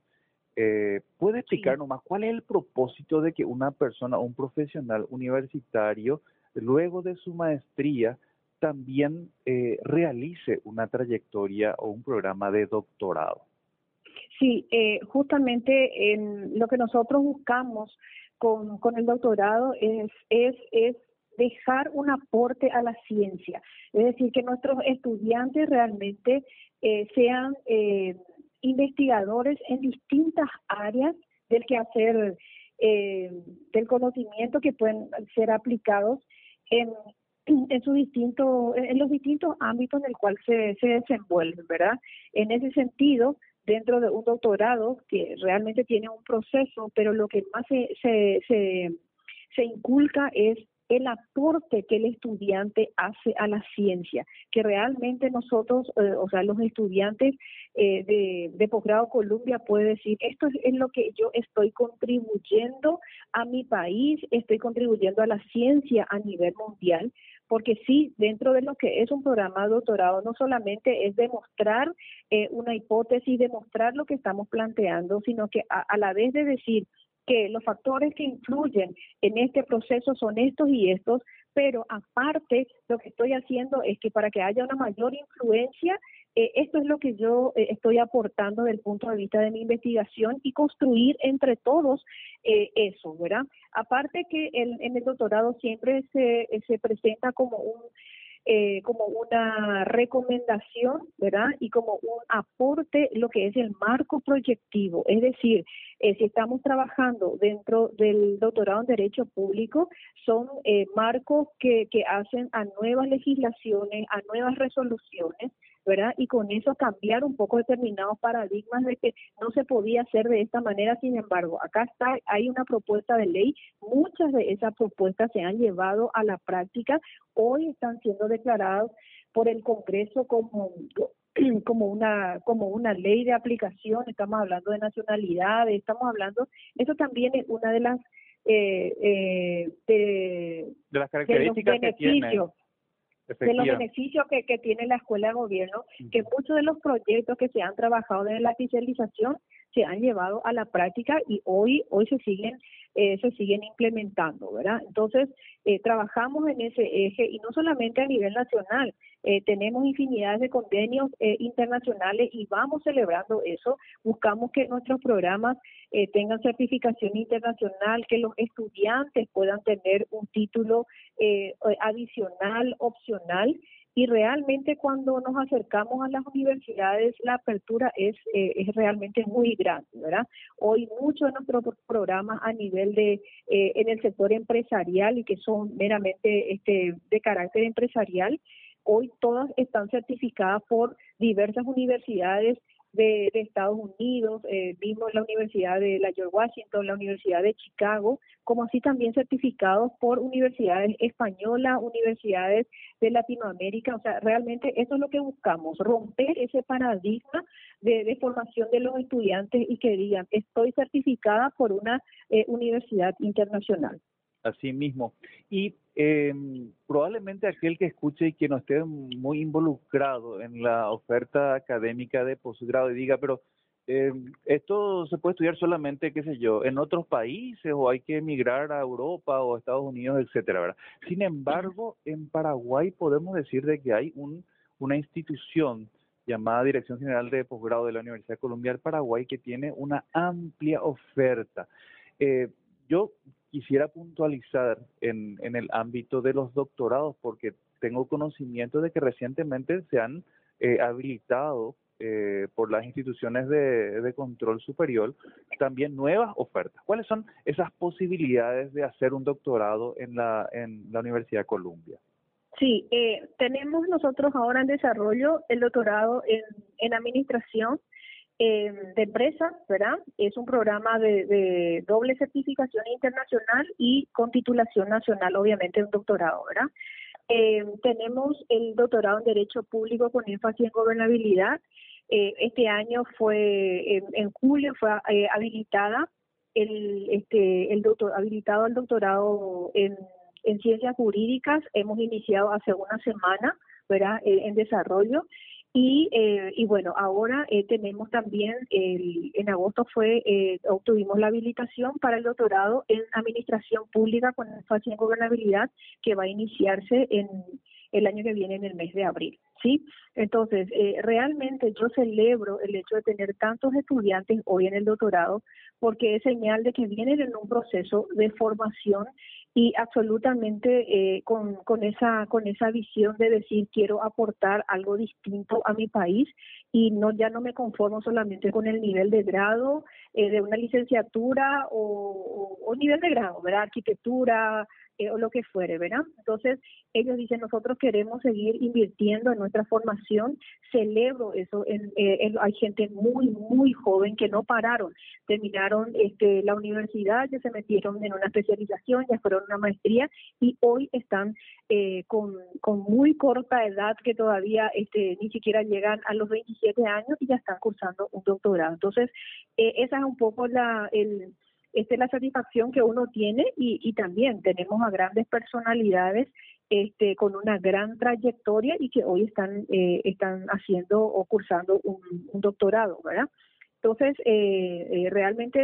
eh, 0.55 1.01
¿puede 1.17 1.39
explicarnos 1.39 1.87
más 1.87 2.01
cuál 2.03 2.23
es 2.23 2.31
el 2.31 2.41
propósito 2.41 3.21
de 3.21 3.33
que 3.33 3.45
una 3.45 3.71
persona, 3.71 4.17
un 4.17 4.33
profesional 4.33 5.05
universitario, 5.09 6.21
luego 6.53 7.01
de 7.01 7.15
su 7.15 7.33
maestría, 7.33 8.17
también 8.59 9.31
eh, 9.45 9.77
realice 9.83 10.61
una 10.63 10.87
trayectoria 10.87 11.75
o 11.77 11.89
un 11.89 12.03
programa 12.03 12.51
de 12.51 12.65
doctorado? 12.67 13.41
Sí, 14.39 14.67
eh, 14.71 14.99
justamente 15.07 16.13
en 16.13 16.57
lo 16.57 16.67
que 16.67 16.77
nosotros 16.77 17.21
buscamos 17.21 17.97
con, 18.37 18.77
con 18.79 18.97
el 18.97 19.05
doctorado 19.05 19.73
es, 19.79 20.11
es, 20.29 20.55
es 20.71 20.95
dejar 21.37 21.89
un 21.93 22.09
aporte 22.09 22.69
a 22.71 22.81
la 22.81 22.93
ciencia, 23.07 23.61
es 23.93 24.05
decir, 24.05 24.31
que 24.31 24.41
nuestros 24.41 24.77
estudiantes 24.85 25.69
realmente 25.69 26.43
eh, 26.81 27.07
sean 27.15 27.55
eh, 27.65 28.15
investigadores 28.75 29.57
en 29.69 29.81
distintas 29.81 30.49
áreas 30.67 31.15
del 31.49 31.65
quehacer, 31.65 32.37
eh, 32.79 33.31
del 33.73 33.87
conocimiento 33.87 34.59
que 34.59 34.73
pueden 34.73 35.09
ser 35.33 35.51
aplicados 35.51 36.19
en, 36.69 36.89
en, 37.45 37.81
su 37.81 37.93
distinto, 37.93 38.75
en 38.75 38.99
los 38.99 39.09
distintos 39.09 39.55
ámbitos 39.59 40.01
en 40.01 40.09
el 40.09 40.17
cual 40.17 40.35
se, 40.45 40.75
se 40.79 40.87
desenvuelven, 40.87 41.65
¿verdad? 41.67 41.97
En 42.33 42.51
ese 42.51 42.71
sentido, 42.71 43.37
dentro 43.65 43.99
de 43.99 44.09
un 44.09 44.23
doctorado 44.23 44.97
que 45.07 45.35
realmente 45.41 45.83
tiene 45.85 46.09
un 46.09 46.23
proceso, 46.23 46.91
pero 46.95 47.13
lo 47.13 47.27
que 47.27 47.43
más 47.53 47.65
se, 47.67 47.89
se, 48.01 48.41
se, 48.47 48.91
se 49.55 49.63
inculca 49.63 50.29
es 50.33 50.57
el 50.89 51.07
aporte 51.07 51.83
que 51.83 51.97
el 51.97 52.05
estudiante 52.05 52.89
hace 52.95 53.33
a 53.37 53.47
la 53.47 53.63
ciencia, 53.75 54.25
que 54.51 54.63
realmente 54.63 55.29
nosotros, 55.31 55.87
eh, 55.95 56.13
o 56.17 56.29
sea, 56.29 56.43
los 56.43 56.59
estudiantes 56.59 57.35
eh, 57.73 58.03
de, 58.05 58.51
de 58.53 58.67
posgrado 58.67 59.09
Columbia 59.09 59.59
puede 59.59 59.89
decir, 59.89 60.17
esto 60.21 60.47
es 60.63 60.73
lo 60.73 60.89
que 60.89 61.11
yo 61.17 61.31
estoy 61.33 61.71
contribuyendo 61.71 62.99
a 63.33 63.45
mi 63.45 63.63
país, 63.63 64.19
estoy 64.31 64.59
contribuyendo 64.59 65.21
a 65.21 65.27
la 65.27 65.39
ciencia 65.51 66.05
a 66.09 66.19
nivel 66.19 66.53
mundial, 66.55 67.11
porque 67.47 67.79
sí, 67.85 68.13
dentro 68.17 68.53
de 68.53 68.61
lo 68.61 68.75
que 68.75 69.01
es 69.01 69.11
un 69.11 69.23
programa 69.23 69.63
de 69.63 69.69
doctorado, 69.69 70.21
no 70.21 70.33
solamente 70.33 71.07
es 71.07 71.15
demostrar 71.15 71.93
eh, 72.29 72.47
una 72.51 72.75
hipótesis, 72.75 73.37
demostrar 73.37 73.95
lo 73.95 74.05
que 74.05 74.15
estamos 74.15 74.47
planteando, 74.47 75.21
sino 75.21 75.47
que 75.47 75.61
a 75.69 75.97
la 75.97 76.13
vez 76.13 76.33
de 76.33 76.43
decir, 76.43 76.87
que 77.25 77.49
los 77.49 77.63
factores 77.63 78.13
que 78.15 78.23
influyen 78.23 78.95
en 79.21 79.37
este 79.37 79.63
proceso 79.63 80.15
son 80.15 80.37
estos 80.37 80.69
y 80.69 80.91
estos, 80.91 81.21
pero 81.53 81.85
aparte 81.89 82.67
lo 82.89 82.97
que 82.97 83.09
estoy 83.09 83.33
haciendo 83.33 83.81
es 83.81 83.97
que 83.99 84.11
para 84.11 84.29
que 84.29 84.41
haya 84.41 84.65
una 84.65 84.75
mayor 84.75 85.13
influencia, 85.13 85.97
eh, 86.35 86.51
esto 86.55 86.79
es 86.79 86.85
lo 86.85 86.97
que 86.97 87.15
yo 87.15 87.53
eh, 87.55 87.67
estoy 87.71 87.97
aportando 87.97 88.63
desde 88.63 88.75
el 88.75 88.81
punto 88.81 89.09
de 89.09 89.15
vista 89.15 89.39
de 89.39 89.51
mi 89.51 89.61
investigación 89.61 90.39
y 90.43 90.51
construir 90.51 91.15
entre 91.21 91.55
todos 91.55 92.03
eh, 92.43 92.71
eso, 92.75 93.15
¿verdad? 93.17 93.43
Aparte 93.71 94.25
que 94.29 94.49
el, 94.51 94.77
en 94.81 94.97
el 94.97 95.03
doctorado 95.05 95.53
siempre 95.61 96.03
se, 96.11 96.47
se 96.67 96.77
presenta 96.77 97.31
como 97.31 97.57
un 97.57 97.81
eh, 98.45 98.81
como 98.83 99.05
una 99.05 99.85
recomendación, 99.85 101.01
¿verdad? 101.17 101.47
Y 101.59 101.69
como 101.69 101.99
un 102.03 102.19
aporte 102.29 103.09
lo 103.13 103.29
que 103.29 103.47
es 103.47 103.55
el 103.55 103.71
marco 103.79 104.19
proyectivo. 104.19 105.03
Es 105.07 105.21
decir, 105.21 105.65
eh, 105.99 106.15
si 106.15 106.25
estamos 106.25 106.61
trabajando 106.61 107.37
dentro 107.41 107.89
del 107.97 108.37
doctorado 108.39 108.81
en 108.81 108.87
Derecho 108.87 109.25
Público, 109.25 109.89
son 110.25 110.47
eh, 110.63 110.85
marcos 110.95 111.47
que, 111.57 111.87
que 111.89 112.03
hacen 112.03 112.49
a 112.51 112.65
nuevas 112.79 113.07
legislaciones, 113.07 114.05
a 114.11 114.21
nuevas 114.31 114.55
resoluciones, 114.59 115.51
¿verdad? 115.85 116.13
Y 116.17 116.27
con 116.27 116.51
eso 116.51 116.75
cambiar 116.75 117.23
un 117.23 117.35
poco 117.35 117.57
determinados 117.57 118.19
paradigmas 118.19 118.83
de 118.83 118.97
que 118.97 119.13
no 119.39 119.51
se 119.51 119.63
podía 119.63 120.01
hacer 120.01 120.27
de 120.27 120.41
esta 120.41 120.61
manera. 120.61 120.97
Sin 120.99 121.17
embargo, 121.17 121.59
acá 121.63 121.83
está, 121.83 122.17
hay 122.25 122.49
una 122.49 122.65
propuesta 122.65 123.17
de 123.17 123.27
ley, 123.27 123.55
muchas 123.81 124.31
de 124.31 124.51
esas 124.51 124.73
propuestas 124.75 125.31
se 125.31 125.41
han 125.41 125.57
llevado 125.57 126.11
a 126.13 126.23
la 126.23 126.37
práctica, 126.37 126.99
hoy 127.33 127.67
están 127.69 127.99
siendo 127.99 128.27
declaradas 128.27 128.91
por 129.31 129.49
el 129.49 129.61
Congreso 129.61 130.25
como 130.25 130.71
como 131.65 131.87
una 131.87 132.39
como 132.45 132.69
una 132.69 132.93
ley 132.93 133.25
de 133.25 133.33
aplicación 133.33 134.05
estamos 134.07 134.39
hablando 134.39 134.71
de 134.71 134.77
nacionalidad 134.79 135.67
estamos 135.69 136.03
hablando 136.03 136.47
eso 136.75 136.95
también 136.95 137.35
es 137.35 137.45
una 137.49 137.73
de 137.73 137.79
las 137.81 137.99
eh, 138.45 138.93
eh, 139.01 139.69
de, 139.87 140.73
de 140.89 140.99
las 140.99 141.09
características 141.09 141.79
que 141.81 141.93
tiene 141.93 142.39
de 143.27 143.53
los 143.53 143.65
beneficios 143.65 144.25
que, 144.29 144.43
que 144.43 144.57
tiene 144.57 144.87
la 144.87 144.97
escuela 144.97 145.29
de 145.29 145.33
gobierno, 145.33 145.85
que 146.11 146.23
muchos 146.23 146.55
de 146.55 146.63
los 146.63 146.79
proyectos 146.79 147.37
que 147.37 147.49
se 147.49 147.61
han 147.61 147.75
trabajado 147.75 148.23
desde 148.23 148.39
la 148.39 148.51
oficialización 148.51 149.37
se 149.73 149.83
han 149.83 149.99
llevado 149.99 150.45
a 150.45 150.53
la 150.53 150.65
práctica 150.65 151.17
y 151.27 151.41
hoy 151.43 151.83
hoy 151.89 152.07
se 152.07 152.17
siguen 152.19 152.57
eh, 152.97 153.17
se 153.19 153.31
siguen 153.31 153.61
implementando, 153.61 154.53
¿verdad? 154.53 154.81
Entonces 154.87 155.27
eh, 155.65 155.79
trabajamos 155.79 156.47
en 156.47 156.61
ese 156.61 156.81
eje 157.07 157.25
y 157.29 157.39
no 157.39 157.51
solamente 157.51 158.01
a 158.01 158.07
nivel 158.07 158.33
nacional, 158.33 158.93
eh, 159.23 159.41
tenemos 159.41 159.85
infinidad 159.85 160.39
de 160.39 160.49
convenios 160.49 161.11
internacionales 161.19 162.29
y 162.31 162.45
vamos 162.45 162.83
celebrando 162.83 163.41
eso. 163.43 163.77
Buscamos 164.03 164.51
que 164.51 164.67
nuestros 164.67 165.01
programas 165.01 165.57
tengan 166.13 166.41
certificación 166.41 167.17
internacional, 167.17 168.05
que 168.07 168.19
los 168.19 168.33
estudiantes 168.37 169.27
puedan 169.33 169.63
tener 169.63 170.07
un 170.11 170.27
título 170.27 170.85
adicional, 171.79 172.75
opcional 172.77 173.59
y 173.97 174.07
realmente 174.07 174.75
cuando 174.75 175.21
nos 175.21 175.37
acercamos 175.37 176.05
a 176.05 176.09
las 176.09 176.25
universidades 176.27 177.15
la 177.23 177.35
apertura 177.35 177.93
es, 177.95 178.15
eh, 178.33 178.51
es 178.57 178.75
realmente 178.75 179.23
muy 179.25 179.55
grande, 179.55 179.87
¿verdad? 179.93 180.27
Hoy 180.57 180.89
muchos 180.99 181.29
de 181.29 181.33
nuestros 181.33 181.75
programas 181.87 182.39
a 182.43 182.51
nivel 182.51 182.93
de, 182.93 183.13
eh, 183.47 183.71
en 183.75 183.87
el 183.87 184.01
sector 184.01 184.33
empresarial 184.33 185.17
y 185.17 185.23
que 185.23 185.37
son 185.37 185.77
meramente 185.77 186.53
este, 186.53 186.95
de 187.09 187.21
carácter 187.21 187.63
empresarial, 187.63 188.41
hoy 188.83 189.09
todas 189.21 189.49
están 189.55 189.89
certificadas 189.89 190.61
por 190.67 190.97
diversas 191.17 191.65
universidades 191.65 192.59
de, 192.95 193.29
Estados 193.33 193.77
Unidos, 193.77 194.41
eh, 194.49 194.75
vimos 194.79 195.13
la 195.13 195.23
Universidad 195.23 195.79
de 195.79 195.99
la 195.99 196.11
George 196.13 196.35
Washington, 196.35 196.87
la 196.87 196.93
Universidad 196.93 197.43
de 197.43 197.53
Chicago, 197.53 198.19
como 198.43 198.63
así 198.63 198.79
también 198.81 199.13
certificados 199.13 199.91
por 199.99 200.19
universidades 200.19 200.95
españolas, 200.99 201.79
universidades 201.81 202.67
de 203.01 203.11
Latinoamérica. 203.11 203.95
O 203.95 204.01
sea, 204.01 204.19
realmente 204.19 204.73
eso 204.81 204.95
es 204.95 204.99
lo 204.99 205.09
que 205.09 205.19
buscamos, 205.19 205.77
romper 205.77 206.37
ese 206.37 206.63
paradigma 206.63 207.43
de, 207.81 208.17
formación 208.19 208.69
de 208.71 208.79
los 208.79 208.97
estudiantes 208.97 209.65
y 209.67 209.77
que 209.77 209.97
digan, 209.97 210.27
estoy 210.31 210.71
certificada 210.71 211.51
por 211.57 211.71
una 211.71 212.01
eh, 212.29 212.45
universidad 212.47 213.15
internacional. 213.19 213.99
Así 214.45 214.73
mismo. 214.73 215.15
Y 215.49 215.73
eh, 215.95 216.31
probablemente 216.85 217.47
aquel 217.47 217.79
que 217.79 217.85
escuche 217.85 218.27
y 218.27 218.33
que 218.33 218.47
no 218.47 218.57
esté 218.57 218.83
muy 218.83 219.41
involucrado 219.41 220.39
en 220.39 220.61
la 220.61 220.91
oferta 220.91 221.55
académica 221.55 222.23
de 222.23 222.37
posgrado 222.37 222.91
y 222.91 222.93
diga, 222.93 223.17
pero 223.17 223.41
eh, 223.87 224.13
esto 224.45 225.07
se 225.07 225.17
puede 225.17 225.31
estudiar 225.31 225.57
solamente, 225.57 226.13
qué 226.13 226.21
sé 226.21 226.37
yo, 226.37 226.63
en 226.63 226.77
otros 226.77 227.07
países 227.07 227.73
o 227.73 227.89
hay 227.89 228.01
que 228.01 228.17
emigrar 228.17 228.71
a 228.71 228.81
Europa 228.81 229.41
o 229.41 229.57
Estados 229.57 229.83
Unidos, 229.83 230.19
etcétera, 230.19 230.59
¿verdad? 230.61 230.77
Sin 231.07 231.23
embargo, 231.23 231.97
en 232.05 232.29
Paraguay 232.29 232.91
podemos 232.91 233.33
decir 233.33 233.65
de 233.65 233.81
que 233.81 233.93
hay 233.93 234.11
un, 234.15 234.45
una 234.77 234.95
institución 234.95 235.89
llamada 236.27 236.63
Dirección 236.63 236.99
General 236.99 237.31
de 237.31 237.45
Posgrado 237.45 237.87
de 237.87 237.93
la 237.93 238.01
Universidad 238.01 238.37
del 238.39 238.79
Paraguay 238.79 239.25
que 239.25 239.39
tiene 239.39 239.71
una 239.75 240.05
amplia 240.13 240.83
oferta. 240.83 241.67
Eh, 242.19 242.49
yo 242.87 243.11
quisiera 243.55 243.87
puntualizar 243.87 244.77
en, 244.99 245.37
en 245.41 245.55
el 245.55 245.69
ámbito 245.71 246.21
de 246.21 246.33
los 246.33 246.53
doctorados, 246.53 247.15
porque 247.21 247.53
tengo 247.79 248.05
conocimiento 248.05 248.81
de 248.81 248.91
que 248.91 248.99
recientemente 248.99 249.81
se 249.83 249.97
han 249.97 250.25
eh, 250.59 250.81
habilitado 250.81 251.77
eh, 251.99 252.49
por 252.53 252.69
las 252.69 252.83
instituciones 252.83 253.47
de, 253.47 254.01
de, 254.01 254.13
control 254.13 254.59
superior 254.59 255.15
también 255.57 255.95
nuevas 255.95 256.33
ofertas. 256.35 256.83
¿Cuáles 256.85 257.07
son 257.07 257.25
esas 257.45 257.71
posibilidades 257.71 258.73
de 258.73 258.83
hacer 258.83 259.13
un 259.13 259.23
doctorado 259.23 259.95
en 259.97 260.15
la, 260.15 260.49
en 260.51 260.91
la 260.91 260.99
Universidad 260.99 261.41
de 261.41 261.45
Columbia? 261.45 261.97
Sí, 262.59 262.85
eh, 262.91 263.25
tenemos 263.37 263.87
nosotros 263.87 264.35
ahora 264.35 264.59
en 264.59 264.67
desarrollo 264.67 265.39
el 265.47 265.61
doctorado 265.61 266.23
en, 266.27 266.41
en 266.79 266.93
administración 266.93 267.79
eh, 268.37 268.73
de 268.97 269.03
empresas, 269.03 269.53
¿verdad? 269.69 269.97
Es 270.17 270.35
un 270.35 270.45
programa 270.45 270.99
de, 270.99 271.85
doble 271.87 272.17
certificación 272.17 272.83
internacional 272.93 273.65
y 273.77 274.09
con 274.11 274.29
titulación 274.29 274.89
nacional, 274.89 275.37
obviamente 275.37 275.81
un 275.81 275.89
doctorado, 275.89 276.43
¿verdad? 276.49 276.69
Eh, 277.29 277.63
tenemos 277.81 278.35
el 278.49 278.75
doctorado 278.75 279.19
en 279.19 279.23
Derecho 279.23 279.63
Público 279.63 280.11
con 280.11 280.25
énfasis 280.27 280.65
en 280.65 280.71
gobernabilidad. 280.73 281.61
Eh, 282.09 282.33
este 282.39 282.67
año 282.67 283.03
fue, 283.17 284.03
en, 284.11 284.31
julio, 284.31 284.73
fue 284.77 284.89
habilitada 285.31 286.09
el, 286.55 287.07
este, 287.11 287.71
el 287.71 287.81
doctor, 287.83 288.11
habilitado 288.17 288.65
el 288.65 288.73
doctorado 288.73 289.71
en, 289.73 289.97
en 290.43 290.59
ciencias 290.59 290.93
jurídicas. 290.97 291.63
Hemos 291.73 291.99
iniciado 291.99 292.51
hace 292.51 292.73
una 292.73 292.97
semana, 292.97 293.57
¿verdad? 293.87 294.19
en 294.25 294.55
desarrollo 294.55 295.25
y, 295.77 296.07
eh, 296.13 296.53
y 296.55 296.65
bueno, 296.65 296.93
ahora 296.95 297.45
eh, 297.49 297.65
tenemos 297.67 298.09
también, 298.09 298.55
el, 298.69 299.29
en 299.33 299.49
agosto 299.49 299.85
fue, 299.93 300.23
eh, 300.25 300.57
obtuvimos 300.69 301.19
la 301.19 301.27
habilitación 301.27 301.95
para 301.99 302.15
el 302.15 302.23
doctorado 302.23 302.85
en 302.87 303.01
Administración 303.11 303.83
Pública 303.91 304.31
con 304.31 304.47
énfasis 304.47 304.93
en 304.93 304.97
gobernabilidad 304.97 305.69
que 306.01 306.15
va 306.15 306.23
a 306.23 306.29
iniciarse 306.29 307.07
en 307.09 307.27
el 307.91 308.07
año 308.07 308.23
que 308.23 308.33
viene, 308.33 308.55
en 308.55 308.63
el 308.63 308.75
mes 308.75 308.93
de 308.93 309.03
abril. 309.03 309.37
¿sí? 309.61 309.85
Entonces, 310.15 310.69
eh, 310.71 310.95
realmente 311.01 311.73
yo 311.79 311.89
celebro 311.89 312.59
el 312.61 312.75
hecho 312.75 312.95
de 312.95 313.01
tener 313.01 313.35
tantos 313.35 313.73
estudiantes 313.73 314.41
hoy 314.45 314.67
en 314.67 314.75
el 314.75 314.85
doctorado 314.85 315.43
porque 315.79 316.15
es 316.15 316.23
señal 316.23 316.63
de 316.63 316.71
que 316.71 316.87
vienen 316.87 317.19
en 317.19 317.35
un 317.35 317.49
proceso 317.49 318.07
de 318.15 318.29
formación 318.31 319.07
y 319.57 319.73
absolutamente 319.77 321.15
eh, 321.15 321.23
con, 321.23 321.55
con, 321.63 321.83
esa, 321.83 322.25
con 322.27 322.45
esa 322.45 322.71
visión 322.71 323.15
de 323.17 323.29
decir 323.29 323.69
quiero 323.71 324.03
aportar 324.03 324.65
algo 324.67 324.97
distinto 324.97 325.61
a 325.65 325.73
mi 325.73 325.87
país 325.87 326.27
y 326.77 326.91
no 326.91 327.11
ya 327.11 327.29
no 327.29 327.39
me 327.39 327.53
conformo 327.53 328.01
solamente 328.01 328.51
con 328.51 328.67
el 328.67 328.81
nivel 328.81 329.09
de 329.09 329.23
grado 329.23 329.85
eh, 330.13 330.29
de 330.29 330.41
una 330.41 330.57
licenciatura 330.57 331.67
o, 331.71 332.57
o, 332.65 332.75
nivel 332.75 332.99
de 332.99 333.11
grado, 333.11 333.41
¿verdad? 333.41 333.61
Arquitectura, 333.61 334.67
eh, 334.97 335.09
o 335.09 335.17
lo 335.17 335.29
que 335.29 335.43
fuere, 335.43 335.77
¿verdad? 335.77 336.03
Entonces, 336.19 336.57
ellos 336.93 337.17
dicen, 337.17 337.41
nosotros 337.41 337.77
queremos 337.77 338.21
seguir 338.21 338.55
invirtiendo 338.61 339.33
en 339.33 339.39
nuestra 339.39 339.65
formación, 339.65 340.37
celebro 340.71 341.33
eso, 341.33 341.65
en, 341.67 341.91
eh, 341.97 342.33
hay 342.39 342.53
gente 342.53 342.87
muy, 342.89 343.29
muy 343.29 343.73
joven 343.73 344.15
que 344.15 344.29
no 344.29 344.43
pararon, 344.43 344.93
terminaron 345.27 345.91
este, 345.95 346.43
la 346.43 346.55
universidad, 346.55 347.27
ya 347.29 347.39
se 347.39 347.51
metieron 347.51 348.01
en 348.05 348.13
una 348.13 348.27
especialización, 348.27 349.05
ya 349.09 349.19
fueron 349.19 349.43
una 349.47 349.57
maestría 349.57 350.09
y 350.39 350.57
hoy 350.61 350.87
están 350.93 351.35
eh, 351.69 352.03
con, 352.07 352.35
con 352.61 352.79
muy 352.79 353.15
corta 353.17 353.65
edad 353.65 353.95
que 354.03 354.13
todavía 354.13 354.69
este, 354.73 355.17
ni 355.21 355.29
siquiera 355.29 355.63
llegan 355.63 355.99
a 356.05 356.13
los 356.13 356.29
27 356.29 356.85
años 356.85 357.17
y 357.19 357.27
ya 357.27 357.35
están 357.35 357.57
cursando 357.59 358.09
un 358.11 358.23
doctorado. 358.23 358.73
Entonces, 358.73 359.09
esa 359.57 359.97
es 359.97 360.03
un 360.03 360.17
poco 360.17 360.47
la... 360.47 360.89
el 360.91 361.33
esta 361.73 361.95
es 361.95 361.99
la 361.99 362.07
satisfacción 362.07 362.71
que 362.71 362.81
uno 362.81 363.07
tiene 363.07 363.43
y, 363.57 363.81
y 363.83 363.91
también 363.91 364.41
tenemos 364.41 364.81
a 364.81 364.89
grandes 364.89 365.27
personalidades 365.27 366.29
este, 366.69 367.15
con 367.15 367.35
una 367.35 367.59
gran 367.59 367.97
trayectoria 367.97 368.75
y 368.79 368.89
que 368.89 369.03
hoy 369.03 369.25
están, 369.25 369.65
eh, 369.69 370.01
están 370.03 370.47
haciendo 370.47 371.03
o 371.03 371.25
cursando 371.25 371.79
un, 371.83 372.01
doctorado, 372.33 372.99
¿verdad? 373.03 373.29
Entonces, 373.81 374.15
eh, 374.25 374.87
eh, 374.89 375.09
realmente 375.11 375.59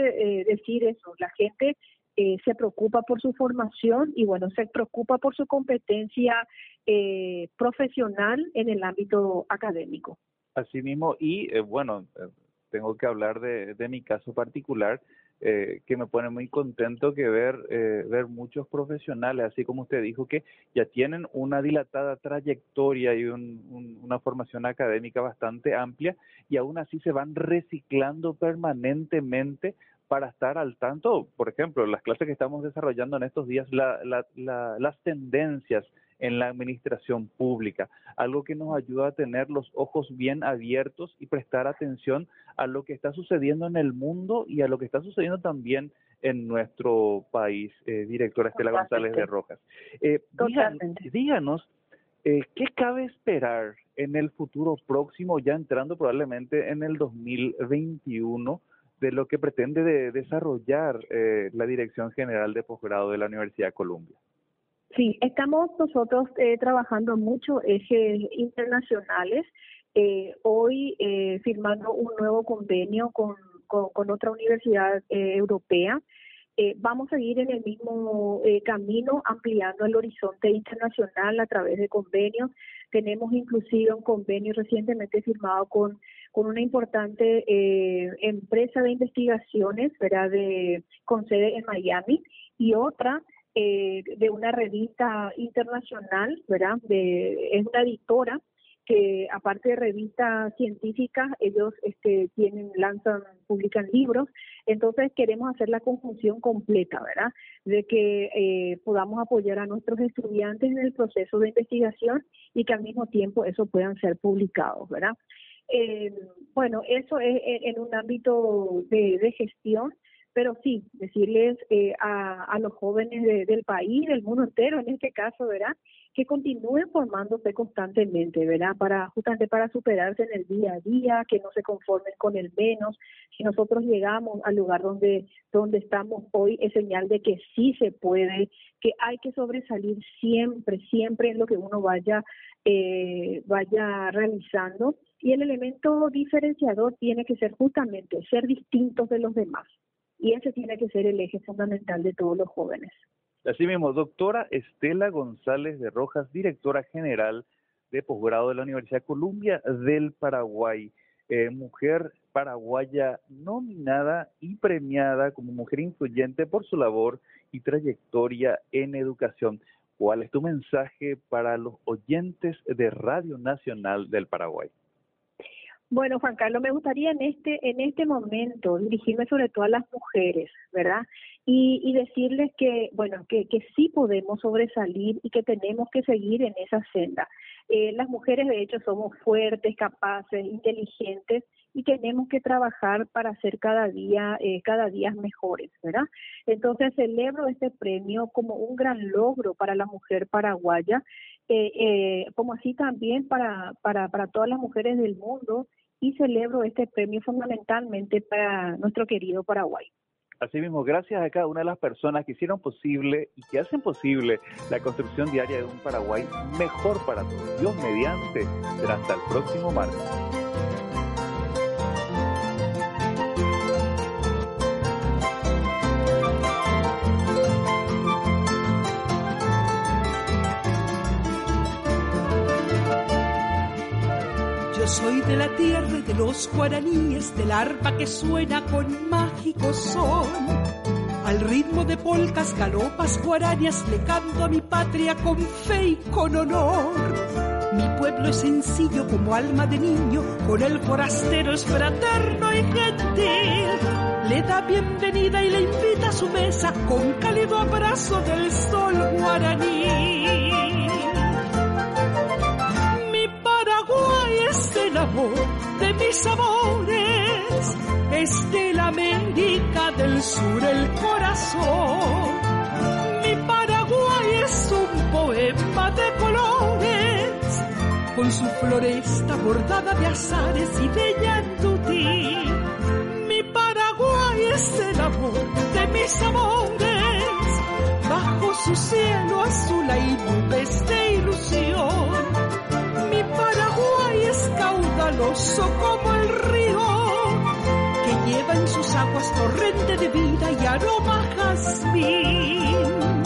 decir 0.47 0.83
eso, 0.83 1.15
la 1.17 1.29
gente 1.31 1.75
se 2.15 2.55
preocupa 2.55 3.01
por 3.01 3.21
su 3.21 3.33
formación 3.33 4.11
y 4.15 4.25
bueno, 4.25 4.49
se 4.51 4.67
preocupa 4.67 5.17
por 5.17 5.35
su 5.35 5.45
competencia 5.47 6.47
profesional 7.57 8.45
en 8.53 8.69
el 8.69 8.83
ámbito 8.83 9.45
académico. 9.49 10.17
Asimismo, 10.53 11.15
y 11.19 11.57
bueno, 11.61 12.05
tengo 12.71 12.97
que 12.97 13.05
hablar 13.05 13.39
de, 13.39 13.87
mi 13.89 14.01
caso 14.01 14.33
particular. 14.33 14.99
Eh, 15.43 15.81
que 15.87 15.97
me 15.97 16.05
pone 16.05 16.29
muy 16.29 16.47
contento 16.49 17.15
que 17.15 17.27
ver, 17.27 17.57
eh, 17.71 18.05
ver 18.07 18.27
muchos 18.27 18.67
profesionales, 18.67 19.47
así 19.47 19.65
como 19.65 19.81
usted 19.81 20.03
dijo, 20.03 20.27
que 20.27 20.43
ya 20.75 20.85
tienen 20.85 21.25
una 21.33 21.63
dilatada 21.63 22.15
trayectoria 22.17 23.15
y 23.15 23.23
una 23.23 24.19
formación 24.19 24.67
académica 24.67 25.19
bastante 25.19 25.73
amplia 25.73 26.15
y 26.47 26.57
aún 26.57 26.77
así 26.77 26.99
se 26.99 27.11
van 27.11 27.33
reciclando 27.33 28.35
permanentemente 28.35 29.73
para 30.11 30.27
estar 30.27 30.57
al 30.57 30.75
tanto, 30.75 31.29
por 31.37 31.47
ejemplo, 31.47 31.87
las 31.87 32.01
clases 32.01 32.25
que 32.25 32.33
estamos 32.33 32.63
desarrollando 32.63 33.15
en 33.15 33.23
estos 33.23 33.47
días, 33.47 33.71
la, 33.71 33.97
las 34.35 34.99
tendencias 35.03 35.85
en 36.19 36.37
la 36.37 36.49
administración 36.49 37.29
pública, 37.29 37.89
algo 38.17 38.43
que 38.43 38.53
nos 38.53 38.75
ayuda 38.75 39.07
a 39.07 39.11
tener 39.13 39.49
los 39.49 39.71
ojos 39.73 40.09
bien 40.17 40.43
abiertos 40.43 41.15
y 41.17 41.27
prestar 41.27 41.65
atención 41.65 42.27
a 42.57 42.67
lo 42.67 42.83
que 42.83 42.91
está 42.91 43.13
sucediendo 43.13 43.67
en 43.67 43.77
el 43.77 43.93
mundo 43.93 44.43
y 44.49 44.63
a 44.63 44.67
lo 44.67 44.77
que 44.77 44.83
está 44.83 44.99
sucediendo 44.99 45.39
también 45.39 45.93
en 46.21 46.45
nuestro 46.45 47.23
país, 47.31 47.71
eh, 47.85 48.05
directora 48.05 48.49
Estela 48.49 48.71
González 48.71 49.15
de 49.15 49.25
Rojas. 49.25 49.59
Eh, 50.01 50.19
díganos, 51.13 51.65
eh, 52.25 52.41
¿qué 52.53 52.65
cabe 52.75 53.05
esperar 53.05 53.75
en 53.95 54.17
el 54.17 54.29
futuro 54.31 54.75
próximo, 54.85 55.39
ya 55.39 55.53
entrando 55.53 55.95
probablemente 55.95 56.69
en 56.69 56.83
el 56.83 56.97
2021? 56.97 58.61
De 59.01 59.11
lo 59.11 59.25
que 59.25 59.39
pretende 59.39 60.11
desarrollar 60.11 60.99
eh, 61.09 61.49
la 61.53 61.65
Dirección 61.65 62.11
General 62.11 62.53
de 62.53 62.63
Posgrado 62.63 63.09
de 63.09 63.17
la 63.17 63.25
Universidad 63.25 63.69
de 63.69 63.73
Columbia. 63.73 64.15
Sí, 64.95 65.17
estamos 65.21 65.71
nosotros 65.79 66.29
eh, 66.37 66.57
trabajando 66.59 67.17
mucho 67.17 67.61
ejes 67.63 68.21
internacionales. 68.31 69.45
Eh, 69.95 70.33
hoy 70.43 70.95
firmando 71.43 71.91
un 71.91 72.11
nuevo 72.17 72.43
convenio 72.43 73.09
con, 73.09 73.35
con, 73.67 74.09
otra 74.09 74.31
universidad 74.31 75.03
europea. 75.09 75.99
vamos 76.77 77.07
a 77.11 77.15
seguir 77.15 77.39
en 77.39 77.51
el 77.51 77.63
mismo 77.63 78.41
camino, 78.63 79.21
ampliando 79.25 79.85
el 79.85 79.95
horizonte 79.95 80.49
internacional 80.49 81.39
a 81.39 81.47
través 81.47 81.77
de 81.77 81.89
convenios. 81.89 82.51
Tenemos 82.91 83.33
inclusive 83.33 83.93
un 83.93 84.03
convenio 84.03 84.53
recientemente 84.53 85.21
firmado 85.21 85.65
con 85.65 85.99
con 86.31 86.47
una 86.47 86.61
importante 86.61 87.43
eh, 87.47 88.11
empresa 88.21 88.81
de 88.81 88.91
investigaciones, 88.91 89.91
¿verdad? 89.99 90.29
De, 90.29 90.83
con 91.05 91.25
sede 91.27 91.57
en 91.57 91.65
Miami 91.65 92.23
y 92.57 92.73
otra 92.73 93.21
eh, 93.53 94.03
de 94.17 94.29
una 94.29 94.51
revista 94.51 95.33
internacional, 95.35 96.41
¿verdad? 96.47 96.77
De, 96.83 97.49
es 97.51 97.65
una 97.65 97.81
editora 97.81 98.39
que 98.85 99.27
aparte 99.31 99.69
de 99.69 99.75
revistas 99.75 100.55
científicas, 100.57 101.29
ellos 101.39 101.73
este, 101.83 102.29
tienen, 102.35 102.71
lanzan, 102.75 103.21
publican 103.47 103.87
libros, 103.93 104.27
entonces 104.65 105.11
queremos 105.15 105.53
hacer 105.53 105.69
la 105.69 105.79
conjunción 105.79 106.39
completa, 106.39 107.01
¿verdad? 107.03 107.31
De 107.63 107.83
que 107.83 108.29
eh, 108.35 108.79
podamos 108.83 109.19
apoyar 109.19 109.59
a 109.59 109.67
nuestros 109.67 109.99
estudiantes 109.99 110.71
en 110.71 110.79
el 110.79 110.93
proceso 110.93 111.39
de 111.39 111.49
investigación 111.49 112.25
y 112.53 112.65
que 112.65 112.73
al 112.73 112.81
mismo 112.81 113.05
tiempo 113.07 113.45
eso 113.45 113.65
puedan 113.65 113.95
ser 113.97 114.17
publicados, 114.17 114.89
¿verdad? 114.89 115.13
Eh, 115.69 116.13
bueno, 116.53 116.81
eso 116.87 117.19
es 117.19 117.41
en 117.45 117.79
un 117.79 117.93
ámbito 117.95 118.83
de, 118.89 119.33
gestión, 119.37 119.93
pero 120.33 120.55
sí, 120.63 120.83
decirles 120.93 121.57
eh, 121.69 121.93
a, 121.99 122.57
los 122.59 122.73
jóvenes 122.73 123.47
del 123.47 123.63
país, 123.63 124.07
del 124.07 124.21
mundo 124.21 124.43
entero 124.43 124.79
en 124.79 124.89
este 124.89 125.11
caso, 125.11 125.47
¿verdad? 125.47 125.75
Que 126.13 126.25
continúen 126.25 126.89
formándose 126.89 127.53
constantemente, 127.53 128.45
¿verdad? 128.45 128.75
Para 128.77 129.07
justamente 129.09 129.47
para 129.47 129.69
superarse 129.69 130.23
en 130.23 130.41
el 130.41 130.47
día 130.47 130.73
a 130.73 130.79
día, 130.81 131.25
que 131.27 131.39
no 131.39 131.49
se 131.53 131.63
conformen 131.63 132.13
con 132.17 132.35
el 132.35 132.51
menos. 132.57 132.97
Si 133.37 133.43
nosotros 133.43 133.83
llegamos 133.83 134.41
al 134.43 134.55
lugar 134.55 134.81
donde 134.81 135.25
donde 135.51 135.79
estamos 135.79 136.25
hoy 136.31 136.57
es 136.61 136.73
señal 136.73 137.07
de 137.07 137.21
que 137.21 137.37
sí 137.55 137.73
se 137.79 137.91
puede, 137.91 138.49
que 138.79 138.91
hay 138.99 139.17
que 139.19 139.31
sobresalir 139.31 139.97
siempre, 140.19 140.79
siempre 140.89 141.29
en 141.29 141.39
lo 141.39 141.45
que 141.45 141.57
uno 141.57 141.81
vaya 141.81 142.23
eh, 142.65 143.41
vaya 143.45 144.11
realizando 144.11 144.95
y 145.21 145.33
el 145.33 145.43
elemento 145.43 146.09
diferenciador 146.09 146.95
tiene 146.95 147.25
que 147.25 147.35
ser 147.35 147.51
justamente 147.51 148.19
ser 148.29 148.45
distintos 148.47 149.09
de 149.09 149.19
los 149.19 149.35
demás. 149.35 149.67
Y 150.17 150.33
ese 150.33 150.51
tiene 150.51 150.77
que 150.77 150.87
ser 150.89 151.05
el 151.05 151.19
eje 151.19 151.39
fundamental 151.39 152.03
de 152.03 152.13
todos 152.13 152.37
los 152.37 152.47
jóvenes. 152.49 152.91
Así 153.45 153.65
mismo, 153.65 153.93
doctora 153.93 154.47
Estela 154.51 155.09
González 155.09 155.79
de 155.79 155.89
Rojas, 155.89 156.31
directora 156.31 156.83
general 156.83 157.45
de 157.91 158.03
posgrado 158.03 158.49
de 158.49 158.55
la 158.55 158.63
Universidad 158.63 159.03
Columbia 159.03 159.61
del 159.65 160.13
Paraguay, 160.13 160.91
eh, 161.29 161.49
mujer 161.49 162.13
paraguaya 162.31 163.19
nominada 163.29 164.29
y 164.39 164.55
premiada 164.55 165.31
como 165.31 165.51
mujer 165.51 165.79
influyente 165.79 166.45
por 166.45 166.65
su 166.65 166.77
labor 166.77 167.19
y 167.51 167.61
trayectoria 167.61 168.59
en 168.71 168.95
educación. 168.95 169.61
¿Cuál 169.97 170.23
es 170.23 170.31
tu 170.31 170.41
mensaje 170.41 171.17
para 171.29 171.57
los 171.57 171.75
oyentes 171.85 172.57
de 172.65 172.89
Radio 172.89 173.37
Nacional 173.37 174.09
del 174.09 174.27
Paraguay? 174.27 174.69
Bueno, 175.91 176.19
Juan 176.21 176.37
Carlos, 176.37 176.61
me 176.61 176.71
gustaría 176.71 177.11
en 177.11 177.21
este 177.21 177.59
en 177.69 177.81
este 177.81 178.05
momento 178.05 178.77
dirigirme 178.77 179.25
sobre 179.25 179.49
todo 179.49 179.65
a 179.65 179.69
las 179.69 179.83
mujeres, 179.91 180.49
¿verdad? 180.71 181.05
Y, 181.45 181.81
y 181.83 181.91
decirles 181.91 182.51
que, 182.57 182.89
bueno, 182.93 183.25
que, 183.27 183.45
que 183.49 183.59
sí 183.75 183.89
podemos 183.89 184.39
sobresalir 184.39 185.19
y 185.21 185.29
que 185.29 185.43
tenemos 185.43 185.89
que 185.91 186.01
seguir 186.03 186.43
en 186.43 186.53
esa 186.63 186.81
senda. 186.93 187.27
Eh, 187.67 187.91
las 187.91 188.07
mujeres, 188.07 188.47
de 188.47 188.61
hecho, 188.61 188.77
somos 188.85 189.17
fuertes, 189.19 189.75
capaces, 189.75 190.45
inteligentes 190.45 191.43
y 191.73 191.83
tenemos 191.83 192.29
que 192.29 192.39
trabajar 192.39 193.07
para 193.07 193.35
ser 193.41 193.59
cada 193.59 193.89
día, 193.89 194.37
eh, 194.39 194.61
cada 194.63 194.89
día 194.89 195.11
mejores, 195.11 195.71
¿verdad? 195.83 196.05
Entonces 196.45 196.93
celebro 196.95 197.47
este 197.47 197.69
premio 197.69 198.27
como 198.27 198.55
un 198.55 198.77
gran 198.77 199.09
logro 199.09 199.55
para 199.55 199.75
la 199.75 199.85
mujer 199.85 200.27
paraguaya, 200.27 201.03
eh, 201.49 201.71
eh, 201.75 202.25
como 202.35 202.53
así 202.53 202.73
también 202.73 203.27
para, 203.27 203.73
para, 203.81 204.07
para 204.09 204.27
todas 204.27 204.47
las 204.49 204.59
mujeres 204.59 204.97
del 204.97 205.15
mundo 205.15 205.67
y 206.01 206.13
celebro 206.13 206.63
este 206.63 206.87
premio 206.87 207.21
fundamentalmente 207.21 208.19
para 208.21 208.75
nuestro 208.77 209.05
querido 209.05 209.43
Paraguay. 209.43 209.85
Asimismo, 210.41 210.83
gracias 210.83 211.21
a 211.21 211.29
cada 211.29 211.45
una 211.45 211.59
de 211.59 211.65
las 211.65 211.77
personas 211.77 212.25
que 212.25 212.31
hicieron 212.31 212.59
posible 212.59 213.29
y 213.35 213.43
que 213.51 213.59
hacen 213.59 213.79
posible 213.79 214.39
la 214.71 214.79
construcción 214.79 215.31
diaria 215.31 215.57
de 215.57 215.65
un 215.65 215.79
Paraguay 215.83 216.23
mejor 216.57 216.97
para 217.05 217.21
todos. 217.21 217.61
Dios 217.61 217.75
mediante. 217.75 218.41
Hasta 218.89 219.13
el 219.13 219.19
próximo 219.29 219.71
martes. 219.71 220.50
Soy 234.91 235.21
de 235.21 235.37
la 235.37 235.47
tierra 235.55 236.01
de 236.01 236.13
los 236.13 236.49
guaraníes, 236.53 237.35
del 237.37 237.51
arpa 237.51 237.95
que 237.95 238.05
suena 238.05 238.65
con 238.65 239.09
mágico 239.09 239.73
son. 239.73 240.27
Al 241.25 241.39
ritmo 241.39 241.85
de 241.85 241.95
polcas, 241.95 242.53
galopas 242.57 243.21
guarañas, 243.23 243.85
le 243.89 244.03
canto 244.03 244.43
a 244.43 244.49
mi 244.49 244.59
patria 244.59 245.15
con 245.15 245.37
fe 245.37 245.87
y 245.87 245.95
con 246.11 246.35
honor. 246.35 246.91
Mi 247.73 247.87
pueblo 247.99 248.27
es 248.27 248.35
sencillo 248.35 249.07
como 249.07 249.33
alma 249.33 249.65
de 249.65 249.79
niño, 249.79 250.23
con 250.45 250.61
el 250.61 250.77
forastero 250.81 251.53
es 251.53 251.63
fraterno 251.63 252.53
y 252.53 252.57
gentil. 252.57 253.69
Le 254.27 254.41
da 254.41 254.61
bienvenida 254.61 255.41
y 255.41 255.49
le 255.51 255.61
invita 255.61 256.09
a 256.09 256.11
su 256.11 256.27
mesa 256.27 256.73
con 256.89 257.13
cálido 257.13 257.57
abrazo 257.57 258.19
del 258.21 258.51
sol 258.51 258.95
guaraní. 259.17 260.41
De 264.73 265.93
mis 265.93 266.25
amores, 266.25 267.77
es 268.11 268.51
de 268.51 268.73
la 268.73 268.87
América 268.87 269.91
del 269.97 270.21
Sur 270.21 270.63
el 270.63 270.89
corazón. 270.93 272.31
Mi 273.21 273.35
Paraguay 273.47 274.27
es 274.43 274.71
un 274.71 275.11
poema 275.11 275.91
de 275.91 276.13
colores, 276.19 277.63
con 278.15 278.31
su 278.31 278.45
floresta 278.45 279.35
bordada 279.37 279.93
de 279.93 280.05
azares 280.07 280.69
y 280.81 280.87
de 280.87 281.15
yandutí. 281.23 282.37
Mi 283.27 283.43
Paraguay 283.43 284.41
es 284.53 284.79
el 284.79 285.01
amor 285.01 285.73
de 285.73 285.87
mis 285.87 286.21
amores, 286.21 287.45
bajo 288.09 288.53
su 288.63 288.75
cielo 288.75 289.41
azul 289.41 289.89
hay 289.89 290.17
nubes 290.25 290.87
de 290.87 291.13
ilusión 291.15 292.30
como 295.17 296.15
el 296.15 296.29
río, 296.29 296.79
que 298.03 298.31
lleva 298.31 298.53
en 298.55 298.67
sus 298.67 298.95
aguas 298.95 299.33
torrente 299.35 299.97
de 299.97 300.07
vida 300.09 300.51
y 300.51 300.65
aroma 300.65 301.23
jazmín. 301.35 303.20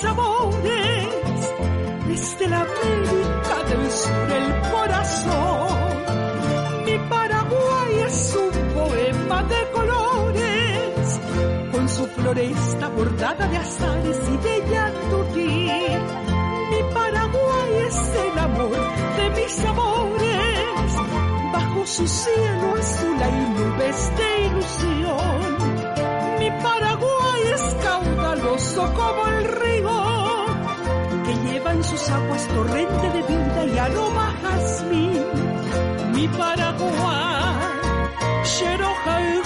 Mis 0.00 0.04
amores, 0.04 1.54
desde 2.06 2.48
la 2.48 2.60
América 2.60 3.56
del 3.68 3.90
Sur 3.90 4.32
el 4.32 4.70
corazón. 4.70 5.78
Mi 6.86 6.98
Paraguay 7.08 7.98
es 8.06 8.36
un 8.36 8.74
poema 8.74 9.42
de 9.44 9.70
colores 9.72 10.00
floresta 12.16 12.88
bordada 12.88 13.46
de 13.46 13.56
azares 13.56 14.18
y 14.28 14.36
de 14.36 14.70
yandutí. 14.70 15.68
Mi 16.70 16.94
Paraguay 16.94 17.70
es 17.86 18.14
el 18.26 18.38
amor 18.38 18.70
de 19.16 19.30
mis 19.30 19.64
amores, 19.64 20.94
bajo 21.52 21.86
su 21.86 22.06
cielo 22.06 22.74
azul 22.78 23.22
hay 23.22 23.38
nubes 23.56 24.12
de 24.16 24.46
ilusión. 24.46 25.58
Mi 26.38 26.50
Paraguay 26.62 27.42
es 27.54 27.80
hermoso 28.60 28.92
como 28.94 29.26
el 29.26 29.44
río, 29.44 30.46
que 31.24 31.34
lleva 31.48 31.72
en 31.72 31.84
sus 31.84 32.08
aguas 32.08 32.46
torrente 32.48 33.10
de 33.10 33.22
vida 33.22 33.64
y 33.66 33.78
aroma 33.78 34.28
a 34.28 34.50
jazmín. 34.50 35.24
Mi 36.14 36.28
Paraguay, 36.28 37.54
Xeroja 38.44 39.20
y 39.22 39.40